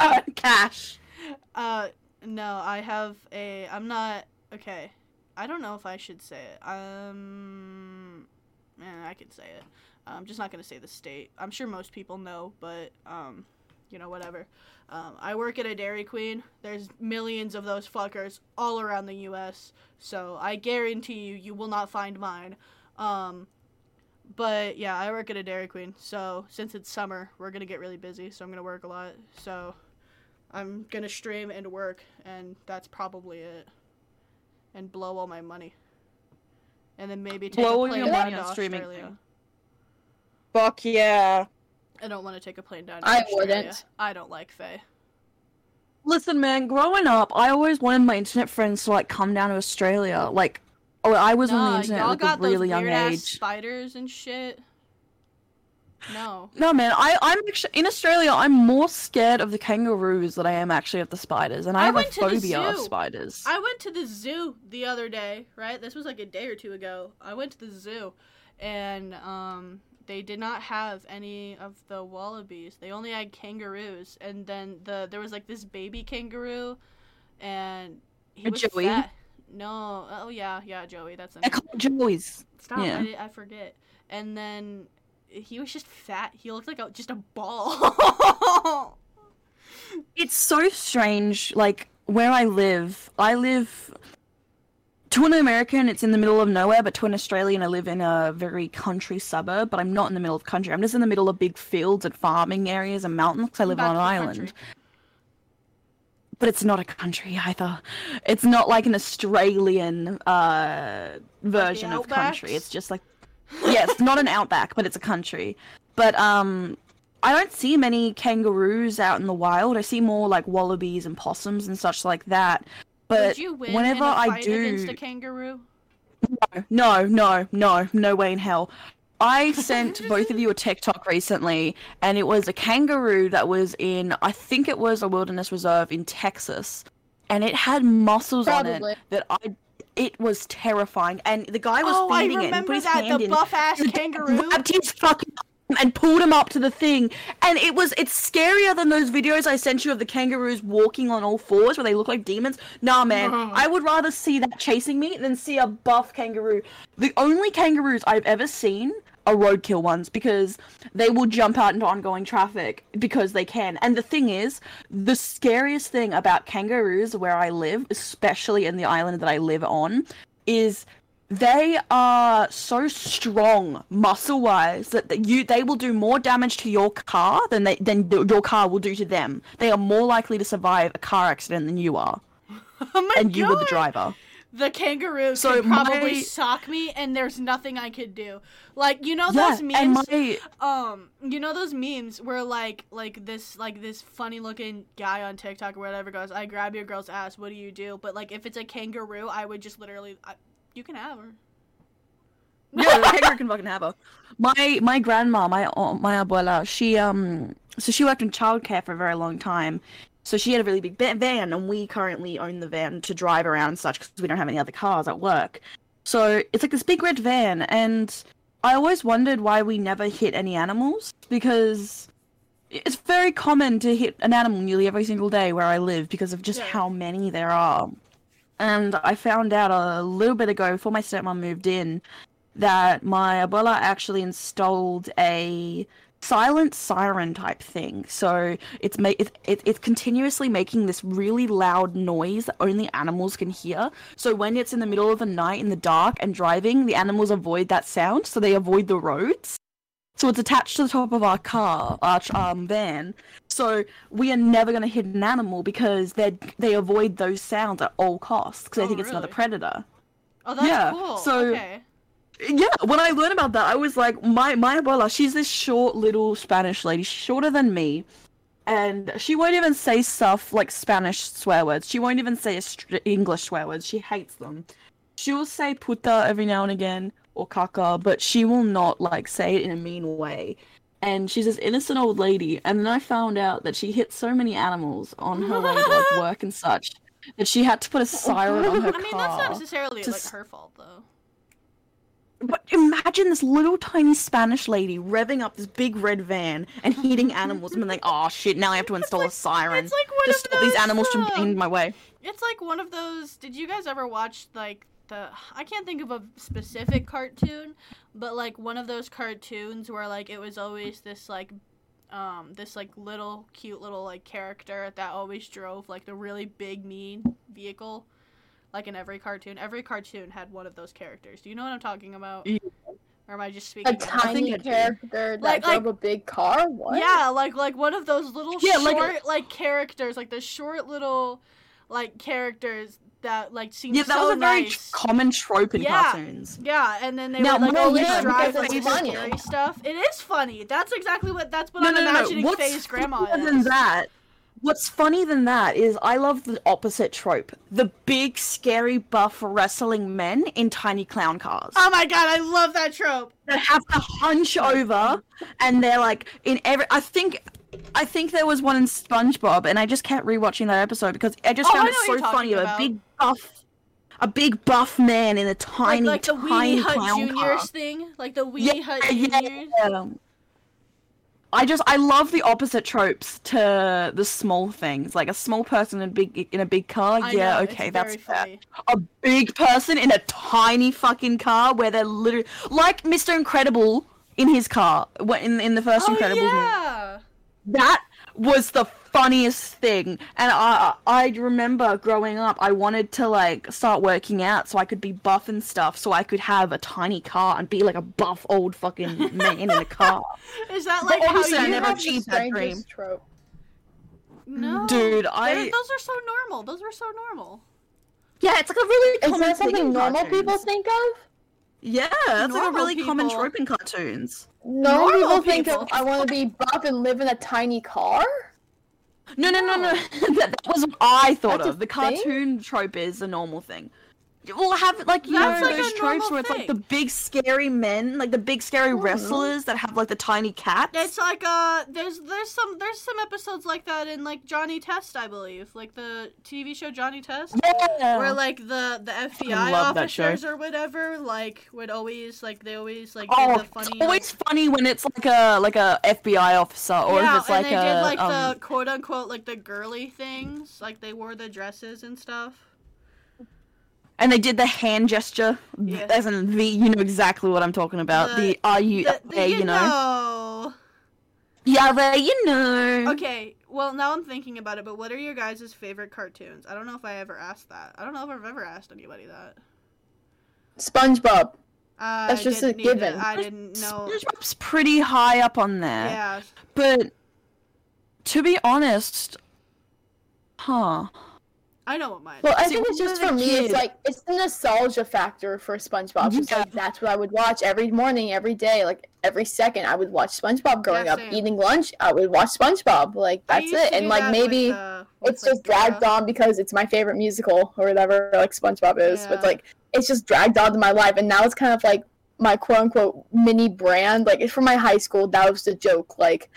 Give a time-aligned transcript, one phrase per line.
[0.00, 1.00] Uh, cash.
[1.56, 1.88] Uh,
[2.24, 3.66] no, I have a.
[3.66, 4.26] I'm not.
[4.54, 4.92] Okay.
[5.36, 6.58] I don't know if I should say it.
[6.64, 8.28] Um.
[8.80, 9.64] Eh, I could say it.
[10.06, 11.32] I'm just not gonna say the state.
[11.36, 13.44] I'm sure most people know, but um,
[13.90, 14.46] you know, whatever.
[14.90, 16.42] Um, I work at a Dairy Queen.
[16.62, 19.72] There's millions of those fuckers all around the U.S.
[19.98, 22.56] So I guarantee you, you will not find mine.
[22.96, 23.46] Um,
[24.36, 25.94] but yeah, I work at a Dairy Queen.
[25.98, 28.30] So since it's summer, we're gonna get really busy.
[28.30, 29.12] So I'm gonna work a lot.
[29.36, 29.74] So
[30.52, 33.68] I'm gonna stream and work, and that's probably it.
[34.74, 35.74] And blow all my money.
[36.98, 39.04] And then maybe take Blow a plane your money on streaming Australia.
[39.04, 39.18] thing.
[40.52, 41.46] Fuck yeah.
[42.02, 43.02] I don't want to take a plane down.
[43.02, 43.56] To I Australia.
[43.56, 43.84] wouldn't.
[43.98, 44.80] I don't like Fae.
[46.04, 49.56] Listen, man, growing up, I always wanted my internet friends to like come down to
[49.56, 50.28] Australia.
[50.30, 50.60] Like,
[51.04, 53.12] oh, I was on the internet y'all at got a really those young weird ass
[53.12, 53.20] age.
[53.20, 54.60] spiders and shit.
[56.14, 56.48] No.
[56.54, 58.30] No, man, I, I'm actually in Australia.
[58.32, 61.82] I'm more scared of the kangaroos than I am actually of the spiders, and I,
[61.82, 63.44] I have a went to phobia of spiders.
[63.46, 65.80] I went to the zoo the other day, right?
[65.80, 67.10] This was like a day or two ago.
[67.20, 68.12] I went to the zoo
[68.60, 72.76] and um they did not have any of the wallabies.
[72.80, 76.76] They only had kangaroos and then the there was like this baby kangaroo
[77.40, 77.98] and
[78.34, 78.86] he was Joey?
[78.86, 79.10] fat.
[79.52, 82.44] No, oh yeah, yeah, Joey, that's the I call Joey's.
[82.58, 83.04] Stop, yeah.
[83.18, 83.76] I, I forget.
[84.10, 84.86] And then
[85.28, 86.32] he was just fat.
[86.34, 88.98] He looked like a, just a ball.
[90.16, 91.54] It's so strange.
[91.54, 93.94] Like where I live, I live.
[95.18, 97.88] To an American, it's in the middle of nowhere, but to an Australian, I live
[97.88, 99.68] in a very country suburb.
[99.68, 100.72] But I'm not in the middle of country.
[100.72, 103.50] I'm just in the middle of big fields and farming areas and mountains.
[103.50, 104.38] 'cause I live Back on an island.
[104.38, 104.54] country.
[106.38, 107.80] but it's not a country either.
[108.26, 112.54] It's not like an Australian uh, version of country.
[112.54, 113.00] It's just like
[113.66, 115.56] yeah, it's not an outback, but it's a country.
[115.96, 116.76] But um,
[117.24, 119.76] I don't see many kangaroos out in the wild.
[119.76, 122.64] I see more like wallabies and possums and such like that.
[123.08, 125.60] But Would you win whenever I do, against a kangaroo?
[126.70, 128.70] no, no, no, no way in hell.
[129.20, 133.74] I sent both of you a TikTok recently, and it was a kangaroo that was
[133.78, 136.84] in, I think it was a wilderness reserve in Texas,
[137.30, 139.36] and it had muscles on it that I.
[139.96, 142.36] It was terrifying, and the guy was Oh, I feeding it.
[142.36, 144.48] and he remember put his that the buff ass kangaroo.
[144.70, 145.32] his fucking
[145.78, 147.10] and pulled him up to the thing,
[147.42, 151.10] and it was it's scarier than those videos I sent you of the kangaroos walking
[151.10, 152.58] on all fours where they look like demons.
[152.80, 153.50] Nah, man, No.
[153.52, 156.62] I would rather see that chasing me than see a buff kangaroo.
[156.96, 158.92] The only kangaroos I've ever seen
[159.26, 160.56] are roadkill ones because
[160.94, 163.76] they will jump out into ongoing traffic because they can.
[163.82, 168.86] And the thing is, the scariest thing about kangaroos where I live, especially in the
[168.86, 170.06] island that I live on,
[170.46, 170.86] is
[171.30, 176.90] they are so strong muscle wise that you they will do more damage to your
[176.90, 179.42] car than they than th- your car will do to them.
[179.58, 182.20] They are more likely to survive a car accident than you are,
[182.94, 184.14] Oh my and you were the driver.
[184.50, 188.40] The kangaroo So could probably my- sock me, and there's nothing I could do.
[188.74, 190.08] Like you know those and memes.
[190.10, 195.22] my um, you know those memes where like like this like this funny looking guy
[195.24, 197.36] on TikTok or whatever goes, "I grab your girl's ass.
[197.36, 200.32] What do you do?" But like if it's a kangaroo, I would just literally, I,
[200.78, 201.28] you can have her.
[202.72, 203.94] yeah, the can fucking have her.
[204.38, 208.92] My my grandma, my uh, my abuela, she um, so she worked in childcare for
[208.92, 209.80] a very long time.
[210.22, 213.46] So she had a really big van, and we currently own the van to drive
[213.46, 215.60] around and such because we don't have any other cars at work.
[216.04, 218.14] So it's like this big red van, and
[218.62, 222.08] I always wondered why we never hit any animals because
[222.70, 226.32] it's very common to hit an animal nearly every single day where I live because
[226.34, 226.66] of just Yeah.
[226.66, 227.90] how many there are.
[228.58, 232.02] And I found out a little bit ago before my stepmom moved in
[232.56, 235.86] that my abuela actually installed a
[236.20, 238.04] silent siren type thing.
[238.08, 243.36] So it's ma- it, it, it's continuously making this really loud noise that only animals
[243.36, 243.90] can hear.
[244.16, 246.96] So when it's in the middle of the night in the dark and driving, the
[246.96, 249.57] animals avoid that sound, so they avoid the roads.
[250.18, 253.14] So it's attached to the top of our car, our um, van.
[253.48, 257.80] So we are never going to hit an animal because they they avoid those sounds
[257.80, 259.84] at all costs because they Oh, think it's another predator.
[260.44, 261.18] Oh, that's Yeah, cool.
[261.18, 261.82] so- okay.
[262.48, 265.96] Yeah, when I learned about that, I was like, my my abuela, she's this short
[265.96, 268.04] little Spanish lady, shorter than me,
[268.66, 271.88] and she won't even say stuff like Spanish swear words.
[271.88, 273.84] She won't even say str- English swear words.
[273.86, 274.64] She hates them.
[275.16, 279.28] She will say puta every now and again or caca, but she will not like
[279.28, 280.56] say it in a mean way.
[281.00, 282.60] And she's this innocent old lady.
[282.64, 285.88] And then I found out that she hit so many animals on her way to
[285.88, 286.92] like work and such
[287.36, 290.22] that she had to put a siren on her I mean, that's not necessarily like
[290.24, 291.02] her fault though.
[292.40, 297.32] But imagine this little tiny Spanish lady revving up this big red van and hitting
[297.32, 300.10] animals and being like, oh shit, now I have to install a siren It's like
[300.10, 301.94] one to of stop these those, animals from getting um, in my way.
[302.22, 303.36] It's like one of those.
[303.36, 305.28] Did you guys ever watch like the?
[305.54, 307.74] I can't think of a specific cartoon,
[308.14, 311.52] but like one of those cartoons where like it was always this like,
[312.10, 316.84] um, this like little cute little like character that always drove like the really big
[316.84, 318.06] mean vehicle,
[318.72, 319.58] like in every cartoon.
[319.58, 321.40] Every cartoon had one of those characters.
[321.40, 322.46] Do you know what I'm talking about?
[322.46, 322.58] Yeah.
[323.26, 323.92] Or am I just speaking?
[323.94, 326.66] A tiny character that Like- drove like- a big car.
[326.68, 326.98] What?
[326.98, 330.86] Yeah, like like one of those little Yeah, like a- like, characters, like the short
[330.88, 331.42] little
[331.88, 334.08] like characters that like seem so nice.
[334.08, 334.90] Yeah, that so was a very nice.
[334.92, 336.02] common trope in Yeah.
[336.02, 336.58] cartoons.
[336.62, 339.10] Yeah, and then they Now, would like always yeah, drive like funny.
[339.10, 339.80] scary stuff.
[339.84, 340.64] It is funny.
[340.64, 342.18] That's exactly what that's what No, I'm no, no, no.
[342.20, 343.44] imagining What's Fae's grandma is.
[343.44, 344.06] than that?
[344.60, 350.16] What's funny than that is I love the opposite trope: the big, scary, buff wrestling
[350.16, 351.74] men in tiny clown cars.
[351.76, 353.32] Oh my god, I love that trope.
[353.46, 355.22] that have to hunch over
[355.60, 357.42] and they're like in every I think
[357.94, 361.34] I think there was one in SpongeBob and I just kept rewatching that episode because
[361.44, 363.64] I just Oh, found I it so funny of a big buff
[364.20, 367.36] a big buff man in a Like, tiny like the tiny Weenie Hut clown Juniors
[367.38, 367.66] car.
[367.66, 369.68] thing, like the Weenie Yeah, Hut Juniors.
[369.78, 370.04] yeah.
[371.50, 376.02] I just I love the opposite tropes to the small things like a small person
[376.02, 377.20] in a big in a big car.
[377.22, 378.58] I yeah, know, okay, that's fair.
[378.88, 383.34] a big person in a tiny fucking car where they're literally like Mr.
[383.34, 385.08] Incredible in his car
[385.40, 387.07] in in the first Oh Incredibles movie.
[387.68, 387.78] Yeah.
[387.80, 388.04] That
[388.34, 394.02] was the funniest thing, and I I remember growing up, I wanted to like start
[394.02, 397.20] working out so I could be buff and stuff, so I could have a tiny
[397.20, 400.22] car and be like a buff old fucking man in a car.
[400.70, 402.82] Is that like But how obviously I never have achieved that dream.
[402.88, 403.22] trope.
[404.46, 406.62] No, Dude, They're- I those are so normal.
[406.62, 407.60] Those were so normal.
[408.40, 411.20] yeah, it's like a really Is common that thing something in normal people think of?
[411.80, 414.48] Yeah, that's like a Normal really common trope in cartoons.
[414.64, 415.82] Normal, Normal people think people.
[415.82, 418.24] of I want to be buff and live in a tiny car.
[419.36, 419.92] No, no, no, no.
[419.92, 419.92] No.
[420.20, 421.78] that, that was what I thought That's of.
[421.78, 421.88] The thing?
[421.88, 423.90] cartoon trope is a normal thing.
[424.56, 427.68] We'll have like you That's know like those tropes where it's like the big scary
[427.68, 429.02] men, like the big scary Mhm.
[429.02, 430.92] wrestlers that have like the tiny cats.
[430.94, 435.16] It's like uh, there's there's some there's some episodes like that in like Johnny Test,
[435.16, 438.18] I believe, like the TV show Johnny Test, yeah.
[438.18, 440.24] where like the the FBI love that show.
[440.24, 444.00] officers or whatever like would always like they always like oh, the it's funny.
[444.00, 447.66] always funny when it's like a like a FBI officer or yeah, if it's like
[447.66, 451.12] and they a did like um, the quote unquote like the girly things, like they
[451.12, 452.54] wore the dresses and stuff.
[454.18, 456.06] And they did the hand gesture Yeah.
[456.10, 458.36] as in the you know exactly what I'm talking about.
[458.36, 459.88] The- The, are you The- the there, you know?
[459.88, 460.74] know.
[461.64, 463.10] Yeah, there, you know.
[463.12, 466.64] Okay, well now I'm thinking about it, but what are your guys' favorite cartoons?
[466.68, 467.94] I don't know if I ever asked that.
[467.98, 469.56] I don't know if I've ever asked anybody that.
[470.78, 471.54] SpongeBob.
[472.00, 473.14] I That's just a didn't given.
[473.18, 474.08] I didn't know.
[474.10, 476.06] SpongeBob's pretty high up on there.
[476.08, 476.40] Yeah.
[476.76, 477.12] But
[478.24, 479.36] to be honest,
[480.60, 481.06] huh?
[481.88, 482.40] I know what mine.
[482.42, 483.56] Well, I See, think it's just for a me.
[483.56, 486.34] It's like it's the nostalgia factor for SpongeBob.
[486.34, 486.58] It's Yeah.
[486.58, 489.86] like that's what I would watch every morning, every day, like every second.
[489.86, 491.20] I would watch SpongeBob growing Yeah, up.
[491.32, 493.14] Eating lunch, I would watch SpongeBob.
[493.14, 493.94] Like that's it.
[493.94, 496.12] And like maybe with, uh, with, it's just dragged Dora.
[496.12, 498.30] on because it's my favorite musical or whatever.
[498.34, 499.34] Like SpongeBob is, but Yeah.
[499.36, 502.02] it's like it's just dragged on to my life, and now it's kind of like
[502.38, 504.26] my quote unquote mini brand.
[504.26, 505.26] Like it's from my high school.
[505.26, 506.18] That was the joke.
[506.18, 506.50] Like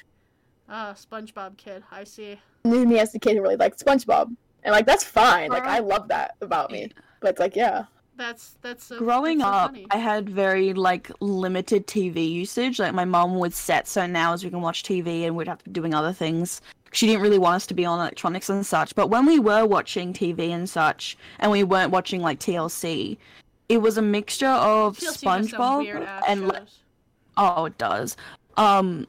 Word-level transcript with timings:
Ah, 0.68 0.94
SpongeBob 0.94 1.56
kid. 1.58 1.84
I 1.90 2.04
see. 2.04 2.38
knew 2.66 2.86
me 2.86 3.00
as 3.00 3.14
the 3.14 3.20
kid 3.20 3.36
who 3.38 3.42
really 3.42 3.56
liked 3.56 3.84
SpongeBob, 3.84 4.36
and 4.64 4.72
like 4.74 4.86
that's 4.86 5.04
fine. 5.04 5.50
Like 5.50 5.64
I 5.64 5.80
love 5.80 6.08
that 6.10 6.36
about 6.42 6.72
me. 6.72 6.92
But 7.20 7.32
it's 7.32 7.40
like 7.40 7.56
yeah. 7.56 7.86
That's 8.18 8.56
that's 8.62 8.84
so. 8.84 9.00
Growing 9.00 9.40
that's 9.40 9.50
so 9.50 9.54
up, 9.56 9.72
funny. 9.72 9.88
I 9.90 9.98
had 9.98 10.30
very 10.30 10.74
like 10.74 11.12
limited 11.22 11.88
TV 11.88 12.30
usage. 12.30 12.80
Like 12.80 12.94
my 12.94 13.06
mom 13.06 13.40
would 13.40 13.54
set 13.54 13.88
certain 13.88 14.16
hours 14.16 14.44
we 14.44 14.50
can 14.50 14.62
watch 14.62 14.84
TV, 14.84 15.26
and 15.26 15.36
we'd 15.36 15.48
have 15.48 15.60
to 15.60 15.66
be 15.66 15.72
doing 15.72 15.94
other 15.94 16.14
things. 16.14 16.62
She 16.94 17.08
didn't 17.08 17.22
really 17.22 17.40
want 17.40 17.56
us 17.56 17.66
to 17.68 17.74
be 17.74 17.86
on 17.86 18.00
electronics 18.00 18.50
and 18.50 18.66
such. 18.66 18.94
But 18.96 19.08
when 19.08 19.26
we 19.26 19.40
were 19.40 19.66
watching 19.66 20.14
TV 20.14 20.50
and 20.50 20.70
such, 20.70 21.18
and 21.40 21.50
we 21.52 21.64
weren't 21.64 21.92
watching 21.92 22.22
like 22.22 22.40
TLC, 22.40 23.18
it 23.70 23.78
was 23.82 23.98
a 23.98 24.02
mixture 24.02 24.46
of 24.48 24.98
TLC 24.98 25.24
SpongeBob 25.24 25.80
weird-ass 25.80 26.24
and 26.28 26.48
le- 26.48 26.60
shows. 26.60 26.80
Oh, 27.38 27.66
it 27.66 27.78
does. 27.78 28.18
Um, 28.58 29.08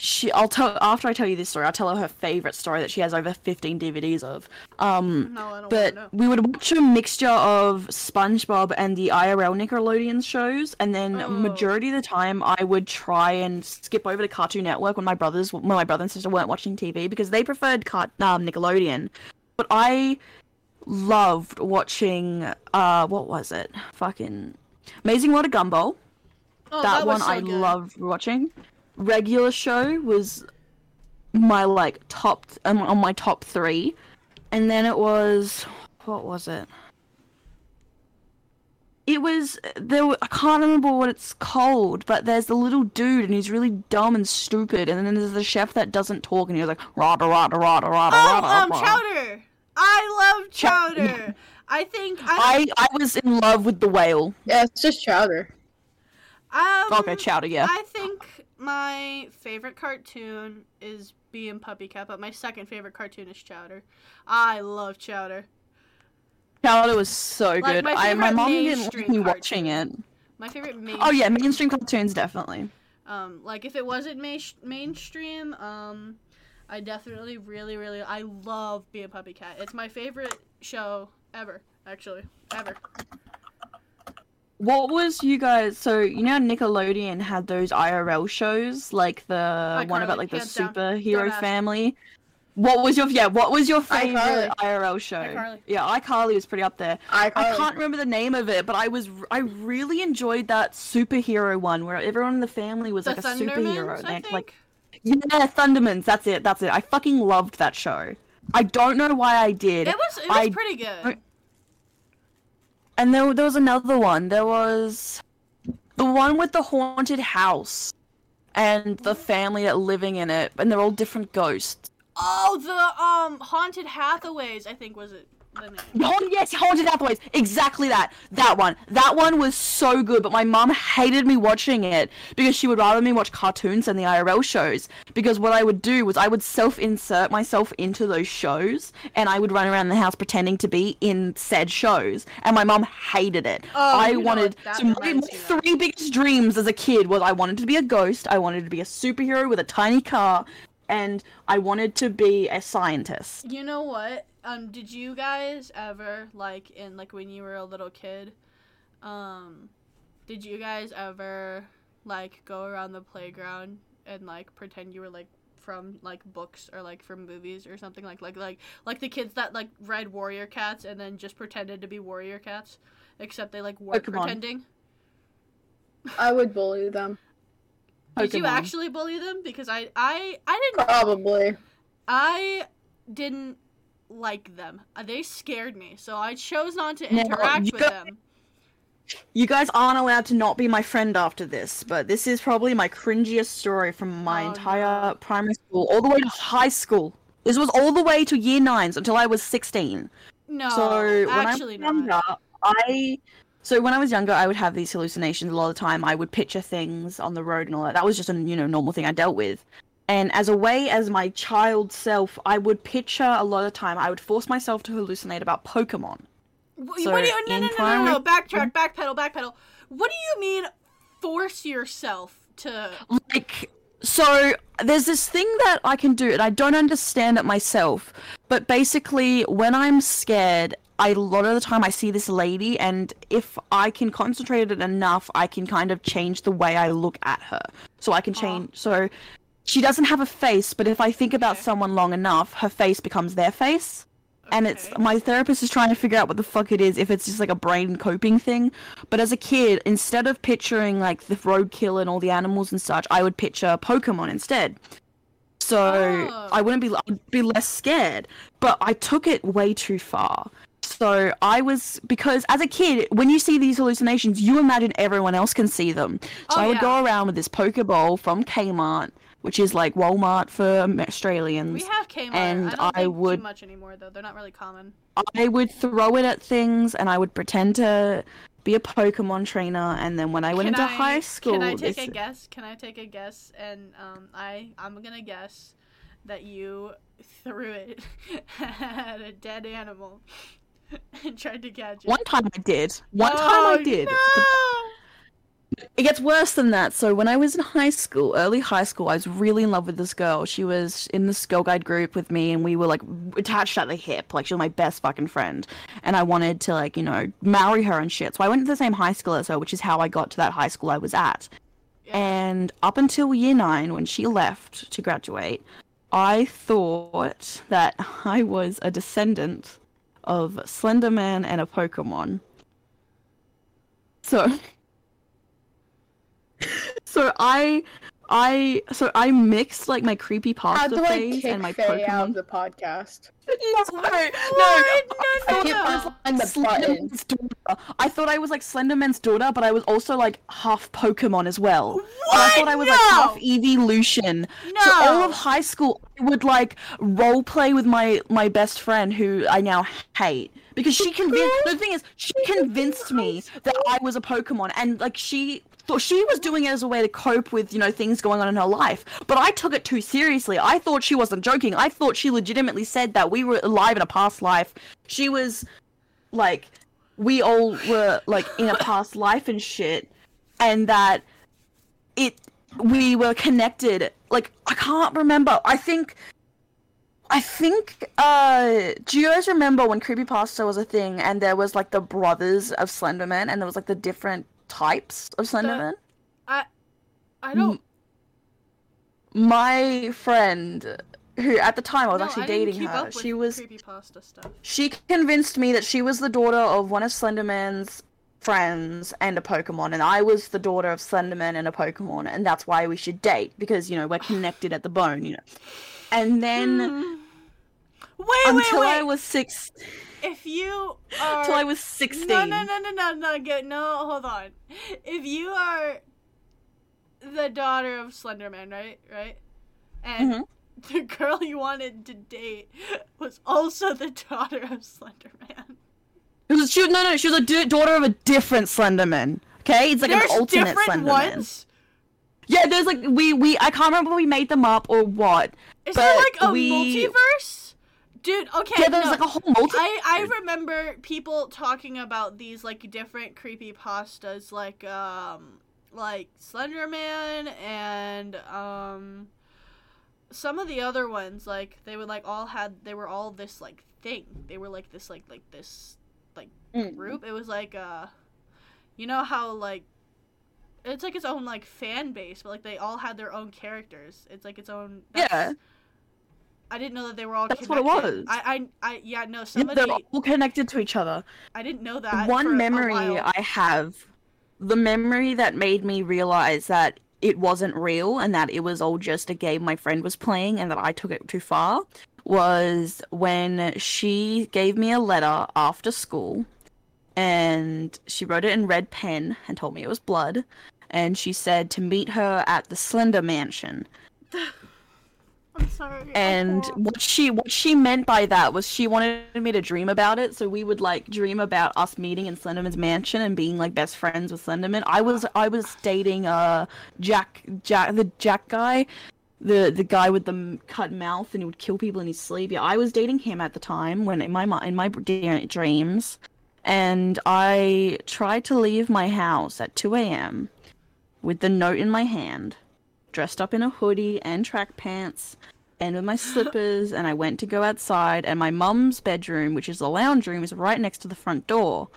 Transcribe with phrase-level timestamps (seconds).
[0.00, 0.32] she.
[0.32, 1.66] I'll tell after I tell you this story.
[1.66, 4.48] I'll tell her her favorite story that she has over fifteen DVDs of.
[4.78, 6.08] Um, No, I don't but want to know.
[6.12, 11.28] we would watch a mixture of SpongeBob and the IRL Nickelodeon shows, and then Oh.
[11.28, 15.14] majority of the time I would try and skip over to Cartoon Network when my
[15.14, 19.10] brothers, when my brother and sister weren't watching TV because they preferred Cart- um, Nickelodeon.
[19.56, 20.18] But I
[20.86, 22.50] loved watching.
[22.72, 23.72] Uh, what was it?
[23.92, 24.54] Fucking
[25.04, 25.96] Amazing World of Gumball
[26.72, 27.50] Oh, that, was one so I good.
[27.50, 28.50] loved watching.
[29.00, 30.44] Regular show was
[31.32, 33.94] my like top um, on my top three,
[34.52, 35.64] and then it was
[36.04, 36.68] what was it?
[39.06, 40.06] It was there.
[40.06, 43.70] were- I can't remember what it's called, but there's the little dude, and he's really
[43.70, 46.80] dumb and stupid, and then there's the chef that doesn't talk, and he was like
[46.96, 48.46] rada rada rada rada Oh, rada.
[48.46, 49.42] um, rada." Chowder.
[49.76, 51.34] I love Chow- Chowder.
[51.72, 54.34] I think I, I I was in love with the whale.
[54.44, 55.48] Yeah, it's just chowder.
[56.52, 57.66] um, Okay, Chowder, yeah.
[57.70, 63.28] I think my favorite cartoon is Bee and Puppy Cat, but my second favorite cartoon
[63.28, 63.82] is Chowder.
[64.26, 65.46] I love Chowder.
[66.62, 67.84] Chowder was so Like, good.
[67.84, 69.88] my I my mom didn't like me watching it.
[70.38, 70.98] My favorite main.
[71.00, 72.68] Oh yeah, mainstream cartoons definitely.
[73.06, 76.16] Um, like if it wasn't main- mainstream, um,
[76.68, 79.56] I definitely really, really, I love Bee and Puppy Cat.
[79.58, 82.22] It's my favorite show ever, actually,
[82.54, 82.76] ever.
[84.60, 85.78] What was you guys?
[85.78, 90.52] So you know Nickelodeon had those IRL shows, like the one about like the hands
[90.54, 90.74] down.
[90.74, 91.96] superhero family.
[92.56, 93.28] What was your yeah?
[93.28, 94.54] What was your favorite iCarly.
[94.56, 95.22] IRL show?
[95.22, 95.58] iCarly.
[95.66, 96.98] Yeah, iCarly was pretty up there.
[97.08, 100.72] I, I can't remember the name of it, but I was I really enjoyed that
[100.72, 104.04] superhero one where everyone in the family was The like a superhero.
[104.04, 104.30] I think.
[104.30, 104.52] like
[105.04, 106.04] yeah, Thundermans.
[106.04, 106.42] That's it.
[106.42, 106.70] That's it.
[106.70, 108.14] I fucking loved that show.
[108.52, 109.88] I don't know why I did.
[109.88, 111.16] it was, it was I pretty good.
[113.00, 114.28] And there, there was another one.
[114.28, 115.22] There was
[115.96, 117.94] the one with the haunted house
[118.54, 121.90] and the family that living in it, and they're all different ghosts.
[122.14, 125.76] Oh, the um haunted Hathaways, I think was it the name.
[126.02, 127.18] Haunted, yes, haunted Hathaways.
[127.32, 128.12] Exactly that.
[128.32, 128.76] That one.
[128.88, 132.78] That one was so good, but my mom hated me watching it because she would
[132.78, 134.88] rather me watch cartoons than the IRL shows.
[135.14, 139.38] Because what I would do was I would self-insert myself into those shows, and I
[139.38, 143.46] would run around the house pretending to be in said shows, and my mom hated
[143.46, 143.64] it.
[143.74, 145.44] Oh, I wanted so my, my reminds me of.
[145.44, 148.64] three biggest dreams as a kid was I wanted to be a ghost, I wanted
[148.64, 150.44] to be a superhero with a tiny car,
[150.88, 153.50] and I wanted to be a scientist.
[153.50, 154.26] You know what?
[154.42, 158.32] Um, did you guys ever like in like when you were a little kid?
[159.02, 159.68] Um,
[160.26, 161.64] did you guys ever
[162.04, 165.26] like go around the playground and like pretend you were like
[165.58, 169.34] from like books or like from movies or something like like like like the kids
[169.34, 172.78] that like read Warrior Cats and then just pretended to be Warrior Cats,
[173.18, 174.12] except they like weren't Pokemon.
[174.22, 174.62] pretending.
[176.18, 177.18] I would bully them.
[178.16, 178.48] Did you Pokemon.
[178.48, 179.42] actually bully them?
[179.44, 181.56] Because I I I didn't Probably.
[182.08, 182.64] I
[183.12, 183.58] didn't
[184.10, 184.80] like them.
[184.96, 188.18] Uh, They scared me, so I chose not to interact you with got- them.
[189.34, 192.74] You guys aren't allowed to not be my friend after this, but this is probably
[192.74, 195.14] my cringiest story from my Oh, entire no.
[195.16, 197.12] primary school, all the way to high school.
[197.42, 200.08] This was all the way to year nines until I was 16.
[200.46, 202.40] No, so when actually I was younger, not.
[202.62, 203.18] I
[203.62, 206.04] so when I was younger, I would have these hallucinations a lot of the time.
[206.04, 207.94] I would picture things on the road and all that.
[207.94, 209.64] That was just a you know normal thing I dealt with.
[210.10, 213.96] And as a way, as my child self, I would picture a lot of time.
[213.96, 216.22] I would force myself to hallucinate about Pokemon.
[216.74, 217.46] What, So, what do you?
[217.46, 219.52] No, in no, no, no, no, Backtrack, backpedal, backpedal.
[219.88, 220.64] What do you mean?
[221.20, 222.90] Force yourself to.
[223.32, 223.70] like
[224.02, 228.12] so there's this thing that I can do and I don't understand it myself
[228.48, 232.78] but basically when I'm scared I, a lot of the time I see this lady
[232.80, 236.90] and if I can concentrate it enough I can kind of change the way I
[236.90, 237.62] look at her
[237.98, 238.40] so I can Aw.
[238.40, 239.08] change so
[239.72, 241.62] she doesn't have a face but if I think about Okay.
[241.68, 243.88] someone long enough her face becomes their face.
[244.52, 247.08] And it's my therapist is trying to figure out what the fuck it is if
[247.08, 248.72] it's just like a brain coping thing.
[249.10, 252.80] But as a kid instead of picturing like the roadkill and all the animals and
[252.82, 254.70] such i would picture pokemon instead.
[255.60, 255.78] So
[256.30, 256.48] Oh.
[256.52, 258.26] i wouldn't be i'd be less scared.
[258.60, 260.50] But i took it way too far.
[260.82, 265.34] So i was because as a kid when you see these hallucinations you imagine everyone
[265.36, 266.18] else can see them.
[266.50, 266.88] So Oh, i would yeah.
[266.90, 269.10] go around with this pokeball from kmart
[269.42, 272.34] which is like walmart for australians We have Kmart.
[272.34, 274.10] and I, don't I think would- too much anymore though.
[274.10, 274.92] They're not really common.
[275.36, 278.24] I would throw it at things and I would pretend to
[278.64, 281.62] be a Pokemon trainer and then when I went Can into I- high school Can
[281.62, 282.46] I take this- a guess?
[282.50, 283.52] Can I take a guess?
[283.58, 285.74] And um, I I'm gonna guess
[286.26, 286.90] that you
[287.42, 288.00] threw it
[288.60, 290.20] at a dead animal
[291.24, 292.08] and tried to catch it.
[292.08, 292.92] one time I did.
[293.12, 294.08] One time Oh, I did.
[294.08, 294.14] No!
[295.96, 296.92] It gets worse than that.
[296.92, 299.86] So when I was in high school, early high school, I was really in love
[299.86, 300.44] with this girl.
[300.44, 303.02] She was in this girl guide group with me and we were like
[303.36, 304.34] attached at the hip.
[304.34, 305.66] Like she was my best fucking friend.
[306.02, 308.34] And I wanted to like, you know, marry her and shit.
[308.34, 310.30] So I went to the same high school as her, which is how I got
[310.32, 311.48] to that high school I was at.
[312.06, 312.16] Yeah.
[312.16, 315.62] And up until year nine, when she left to graduate,
[316.12, 319.78] I thought that I was a descendant
[320.24, 322.40] of Slenderman and a Pokemon.
[324.22, 324.58] So,
[327.04, 327.82] so I,
[328.28, 331.72] I, so I mixed like my creepy How pasta do I phase kick and my
[331.72, 332.34] Faye out of Pokemon.
[332.34, 333.30] the podcast?
[333.50, 334.12] No, no, What?
[334.14, 334.30] I
[335.48, 336.14] No, thought no, I was no.
[336.24, 337.08] Find the button.
[337.08, 337.80] Slenderman's daughter.
[337.98, 341.58] I thought I was like Slenderman's daughter, but I was also like half Pokemon as
[341.58, 341.94] well.
[341.94, 342.04] What?
[342.32, 344.46] And I thought I was like half evolution.
[344.72, 344.80] No.
[344.82, 349.12] So all of high school, I would like role play with my my best friend,
[349.12, 349.84] who I now
[350.16, 351.64] hate, because she convinced.
[351.64, 356.00] the thing is, she convinced me that I was a Pokemon, and like she thought
[356.00, 358.48] she was doing it as a way to cope with you know things going on
[358.48, 359.04] in her life.
[359.26, 360.58] But I took it too seriously.
[360.58, 361.74] I thought she wasn't joking.
[361.74, 364.74] I thought she legitimately said that we were alive in a past life.
[365.06, 365.64] She was
[366.32, 366.66] like,
[367.16, 370.10] we all were like in a past life and shit,
[370.58, 371.22] and that
[372.16, 372.40] it
[372.78, 376.14] we were connected like i can't remember i think
[377.30, 381.74] i think uh do you guys remember when creepypasta was a thing and there was
[381.74, 385.92] like the brothers of slenderman and there was like the different types of slenderman
[386.48, 386.64] I
[387.42, 387.80] I don't.
[389.34, 391.02] my friend
[391.36, 393.62] who at the time i was no, actually I dating her she was
[394.62, 398.02] she convinced me that she was the daughter of one of slenderman's
[398.40, 402.44] friends and a pokemon and i was the daughter of slenderman and a pokemon and
[402.44, 405.44] that's why we should date because you know we're connected at the bone you know
[406.10, 407.16] and then Hmm.
[408.18, 408.98] Wait, until wait, wait.
[408.98, 409.72] I was six,
[410.22, 411.40] If you are.
[411.40, 412.26] until I was sixteen.
[412.28, 414.48] No, no, no, no, no, no, get, no, hold on.
[415.04, 416.00] If you are
[417.20, 418.98] the daughter of Slenderman, right?
[419.12, 419.36] Right?
[420.02, 420.44] And Mhm.
[420.88, 422.70] the girl you wanted to date
[423.18, 425.76] was also the daughter of Slenderman.
[426.48, 426.86] It was she.
[426.88, 429.40] No, no, she was a d- daughter of a different Slenderman.
[429.60, 431.32] Okay, it's like There's an alternate different Slenderman.
[431.34, 431.66] ones?
[432.46, 435.54] Yeah, there's like we we I can't remember if we made them up or what.
[435.86, 437.69] Is there like a we- multiverse?
[438.22, 438.74] Dude, okay.
[438.78, 439.10] Yeah, there's no.
[439.12, 439.76] like a whole multi.
[439.76, 445.58] I I remember people talking about these like different creepy pastas like um
[445.92, 449.28] like Slenderman and um
[450.30, 453.60] some of the other ones like they would like all had they were all this
[453.60, 454.24] like thing.
[454.46, 455.96] They were like this like like this
[456.72, 456.94] Mm.
[456.94, 457.24] group.
[457.24, 458.06] It was like uh
[458.96, 459.82] you know how like
[460.84, 464.26] it's like its own like fan base, but like they all had their own characters.
[464.30, 465.52] It's like its own Yeah.
[466.70, 467.68] I didn't know that they were all connected.
[467.68, 468.24] That's what it was.
[468.28, 469.40] I, I, I, yeah, no.
[469.40, 471.24] Yeah, Somebody, they're all connected to each other.
[471.54, 472.28] I didn't know that.
[472.28, 473.18] One memory.
[473.18, 474.06] I have,
[474.60, 478.98] the memory that made me realize that it wasn't real and that it was all
[478.98, 481.82] just a game my friend was playing and that I took it too far
[482.24, 486.44] was when she gave me a letter after school
[487.16, 490.44] and she wrote it in red pen and told me it was blood
[490.90, 493.86] and she said to meet her at the Slender Mansion
[495.60, 496.10] I'm sorry.
[496.14, 500.18] And what she what she meant by that was she wanted me to dream about
[500.18, 503.74] it so we would like dream about us meeting in slenderman's mansion and being like
[503.74, 506.66] best friends with slenderman i was i was dating uh
[506.98, 508.86] jack jack the jack guy
[509.40, 512.50] the the guy with the cut mouth and he would kill people in his sleep
[512.50, 516.18] yeah i was dating him at the time when in my in my dreams
[516.64, 520.50] and I tried to leave my house at 2 a.m.
[521.22, 522.56] with the note in my hand,
[523.12, 525.36] dressed up in a hoodie and track pants,
[525.78, 529.68] and with my slippers, and I went to go outside, and my mum's bedroom, which
[529.68, 531.88] is the lounge room, is right next to the front door.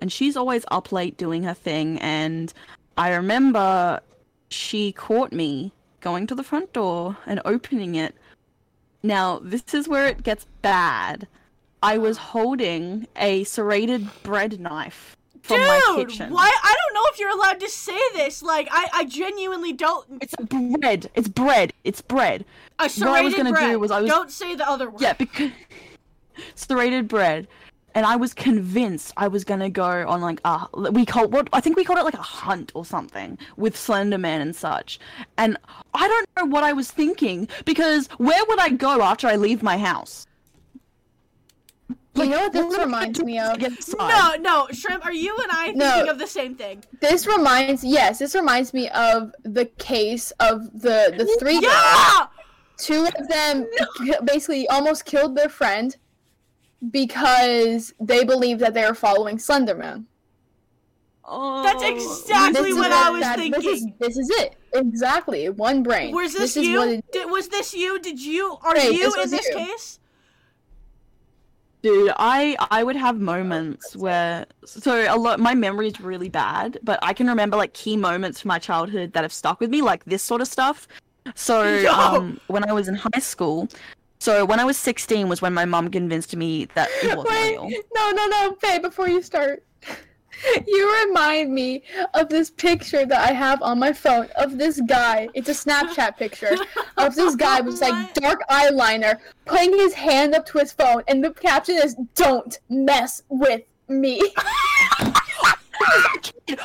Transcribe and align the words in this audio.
And 0.00 0.12
she's 0.12 0.36
always 0.36 0.64
up 0.70 0.92
late 0.92 1.16
doing 1.16 1.42
her 1.44 1.54
thing, 1.54 1.98
and 2.00 2.52
I 2.96 3.14
remember 3.14 4.00
she 4.48 4.92
caught 4.92 5.32
me 5.32 5.72
going 6.00 6.26
to 6.26 6.34
the 6.34 6.44
front 6.44 6.72
door 6.72 7.16
and 7.26 7.40
opening 7.44 7.94
it. 7.94 8.14
Now, 9.02 9.40
this 9.42 9.74
is 9.74 9.88
where 9.88 10.06
it 10.06 10.22
gets 10.22 10.46
bad. 10.62 11.26
I 11.82 11.98
was 11.98 12.16
holding 12.16 13.06
a 13.16 13.44
serrated 13.44 14.08
bread 14.22 14.60
knife 14.60 15.15
from 15.46 15.60
my 15.60 15.80
Dude, 15.96 16.08
kitchen. 16.08 16.32
why? 16.32 16.52
I 16.62 16.74
don't 16.74 16.94
know 16.94 17.08
if 17.12 17.18
you're 17.18 17.30
allowed 17.30 17.60
to 17.60 17.68
say 17.68 17.98
this. 18.14 18.42
Like, 18.42 18.68
I, 18.70 18.88
I 18.92 19.04
genuinely 19.04 19.72
don't. 19.72 20.06
It's 20.20 20.34
bread. 20.36 21.10
It's 21.14 21.28
bread. 21.28 21.72
It's 21.84 22.02
bread. 22.02 22.44
I 22.78 22.84
was 23.22 23.34
gonna 23.34 23.58
do 23.58 23.78
was 23.78 23.90
I 23.90 24.00
was- 24.00 24.10
Don't 24.10 24.30
say 24.30 24.54
the 24.54 24.68
other 24.68 24.90
word. 24.90 25.00
Yeah, 25.00 25.14
because 25.14 25.50
serrated 26.54 27.08
bread. 27.08 27.48
And 27.94 28.04
I 28.04 28.16
was 28.16 28.34
convinced 28.34 29.14
I 29.16 29.26
was 29.26 29.42
gonna 29.42 29.70
go 29.70 30.06
on 30.06 30.20
like 30.20 30.38
a 30.44 30.66
we 30.92 31.06
call 31.06 31.28
what 31.28 31.48
I 31.54 31.62
think 31.62 31.76
we 31.76 31.84
called 31.84 31.98
it 31.98 32.04
like 32.04 32.12
a 32.12 32.18
hunt 32.18 32.70
or 32.74 32.84
something 32.84 33.38
with 33.56 33.74
Slenderman 33.74 34.42
and 34.42 34.54
such. 34.54 35.00
And 35.38 35.56
I 35.94 36.06
don't 36.06 36.28
know 36.36 36.44
what 36.44 36.62
I 36.62 36.74
was 36.74 36.90
thinking 36.90 37.48
because 37.64 38.08
where 38.18 38.44
would 38.48 38.58
I 38.58 38.68
go 38.68 39.00
after 39.00 39.26
I 39.26 39.36
leave 39.36 39.62
my 39.62 39.78
house? 39.78 40.26
You 42.16 42.26
know 42.30 42.38
what 42.38 42.54
what 42.54 42.70
this 42.70 42.78
reminds 42.78 43.22
me 43.22 43.38
of? 43.38 43.58
get? 43.58 43.72
No, 43.98 44.34
no, 44.40 44.66
shrimp. 44.72 45.04
Are 45.04 45.12
you 45.12 45.36
and 45.36 45.50
I 45.52 45.72
No. 45.72 45.90
thinking 45.90 46.08
of 46.10 46.18
the 46.18 46.26
same 46.26 46.54
thing? 46.54 46.82
This 47.00 47.26
reminds 47.26 47.84
yes, 47.84 48.18
this 48.18 48.34
reminds 48.34 48.72
me 48.74 48.88
of 48.90 49.32
the 49.42 49.66
case 49.78 50.30
of 50.40 50.64
the 50.72 51.14
the 51.16 51.26
three 51.38 51.60
girls. 51.60 51.64
Yeah. 51.72 52.26
Two 52.78 53.06
of 53.06 53.28
them 53.28 53.66
ki- 53.98 54.14
basically 54.24 54.68
almost 54.68 55.04
killed 55.04 55.36
their 55.36 55.48
friend 55.48 55.96
because 56.90 57.94
they 58.00 58.24
believed 58.24 58.60
that 58.60 58.74
they 58.74 58.84
were 58.86 58.94
following 58.94 59.38
Slenderman. 59.38 60.04
Oh, 61.28 61.62
That's 61.64 61.82
exactly 61.82 62.70
This 62.70 62.76
what 62.76 62.90
is 62.90 62.96
I 62.96 63.10
was 63.10 63.20
that- 63.22 63.38
This 63.38 63.64
is, 63.64 63.86
this 63.98 64.16
is 64.16 64.30
it. 64.30 64.54
Exactly. 64.74 65.48
One 65.48 65.82
brain. 65.82 66.14
Was 66.14 66.34
this, 66.34 66.56
is 66.56 66.66
you? 66.68 66.78
what 66.78 66.88
it- 66.88 67.04
Did, 67.12 67.28
was 67.30 67.48
this 67.48 67.74
you? 67.74 67.98
Did 67.98 68.20
you? 68.22 68.56
Are 68.62 68.76
Hey, 68.76 68.92
you 68.92 69.10
this 69.10 69.24
in 69.24 69.30
this 69.30 69.48
you. 69.48 69.54
case? 69.56 69.98
Dude, 71.86 72.12
I 72.16 72.56
I 72.72 72.82
would 72.82 72.96
have 72.96 73.20
moments 73.20 73.94
where 73.94 74.44
so 74.64 75.06
a 75.08 75.14
lot 75.16 75.38
my 75.38 75.54
memory 75.54 75.86
is 75.86 76.00
really 76.00 76.28
bad, 76.28 76.80
but 76.82 76.98
I 77.00 77.12
can 77.12 77.28
remember 77.28 77.56
like 77.56 77.74
key 77.74 77.96
moments 77.96 78.40
from 78.40 78.48
my 78.48 78.58
childhood 78.58 79.12
that 79.12 79.22
have 79.22 79.32
stuck 79.32 79.60
with 79.60 79.70
me, 79.70 79.82
like 79.82 80.04
this 80.04 80.20
sort 80.20 80.40
of 80.40 80.48
stuff. 80.48 80.88
So 81.36 81.86
um, 81.94 82.40
when 82.48 82.68
I 82.68 82.72
was 82.72 82.88
in 82.88 82.96
high 82.96 83.20
school, 83.20 83.68
so 84.18 84.44
when 84.44 84.58
I 84.58 84.64
was 84.64 84.76
16 84.76 85.28
was 85.28 85.40
when 85.40 85.54
my 85.54 85.64
mum 85.64 85.88
convinced 85.88 86.34
me 86.34 86.64
that 86.74 86.88
it 87.04 87.08
wasn't 87.16 87.28
Wait, 87.28 87.52
real. 87.52 87.82
no, 87.94 88.10
no, 88.10 88.26
no, 88.26 88.56
Fae, 88.60 88.78
before 88.78 89.08
you 89.08 89.22
start. 89.22 89.62
You 90.66 91.06
remind 91.06 91.52
me 91.52 91.82
of 92.14 92.28
this 92.28 92.50
picture 92.50 93.06
that 93.06 93.30
I 93.30 93.32
have 93.32 93.62
on 93.62 93.78
my 93.78 93.92
phone 93.92 94.28
of 94.36 94.58
this 94.58 94.80
guy. 94.80 95.28
It's 95.34 95.48
a 95.48 95.52
Snapchat 95.52 96.16
picture 96.16 96.56
of 96.96 97.14
this 97.14 97.36
guy 97.36 97.60
with 97.60 97.80
like 97.80 98.14
dark 98.14 98.40
eyeliner 98.50 99.18
putting 99.44 99.72
his 99.76 99.94
hand 99.94 100.34
up 100.34 100.46
to 100.46 100.58
his 100.58 100.72
phone, 100.72 101.02
and 101.08 101.22
the 101.22 101.32
caption 101.32 101.76
is 101.76 101.96
"Don't 102.14 102.58
mess 102.68 103.22
with 103.28 103.62
me." 103.88 104.20
Kids 106.46 106.62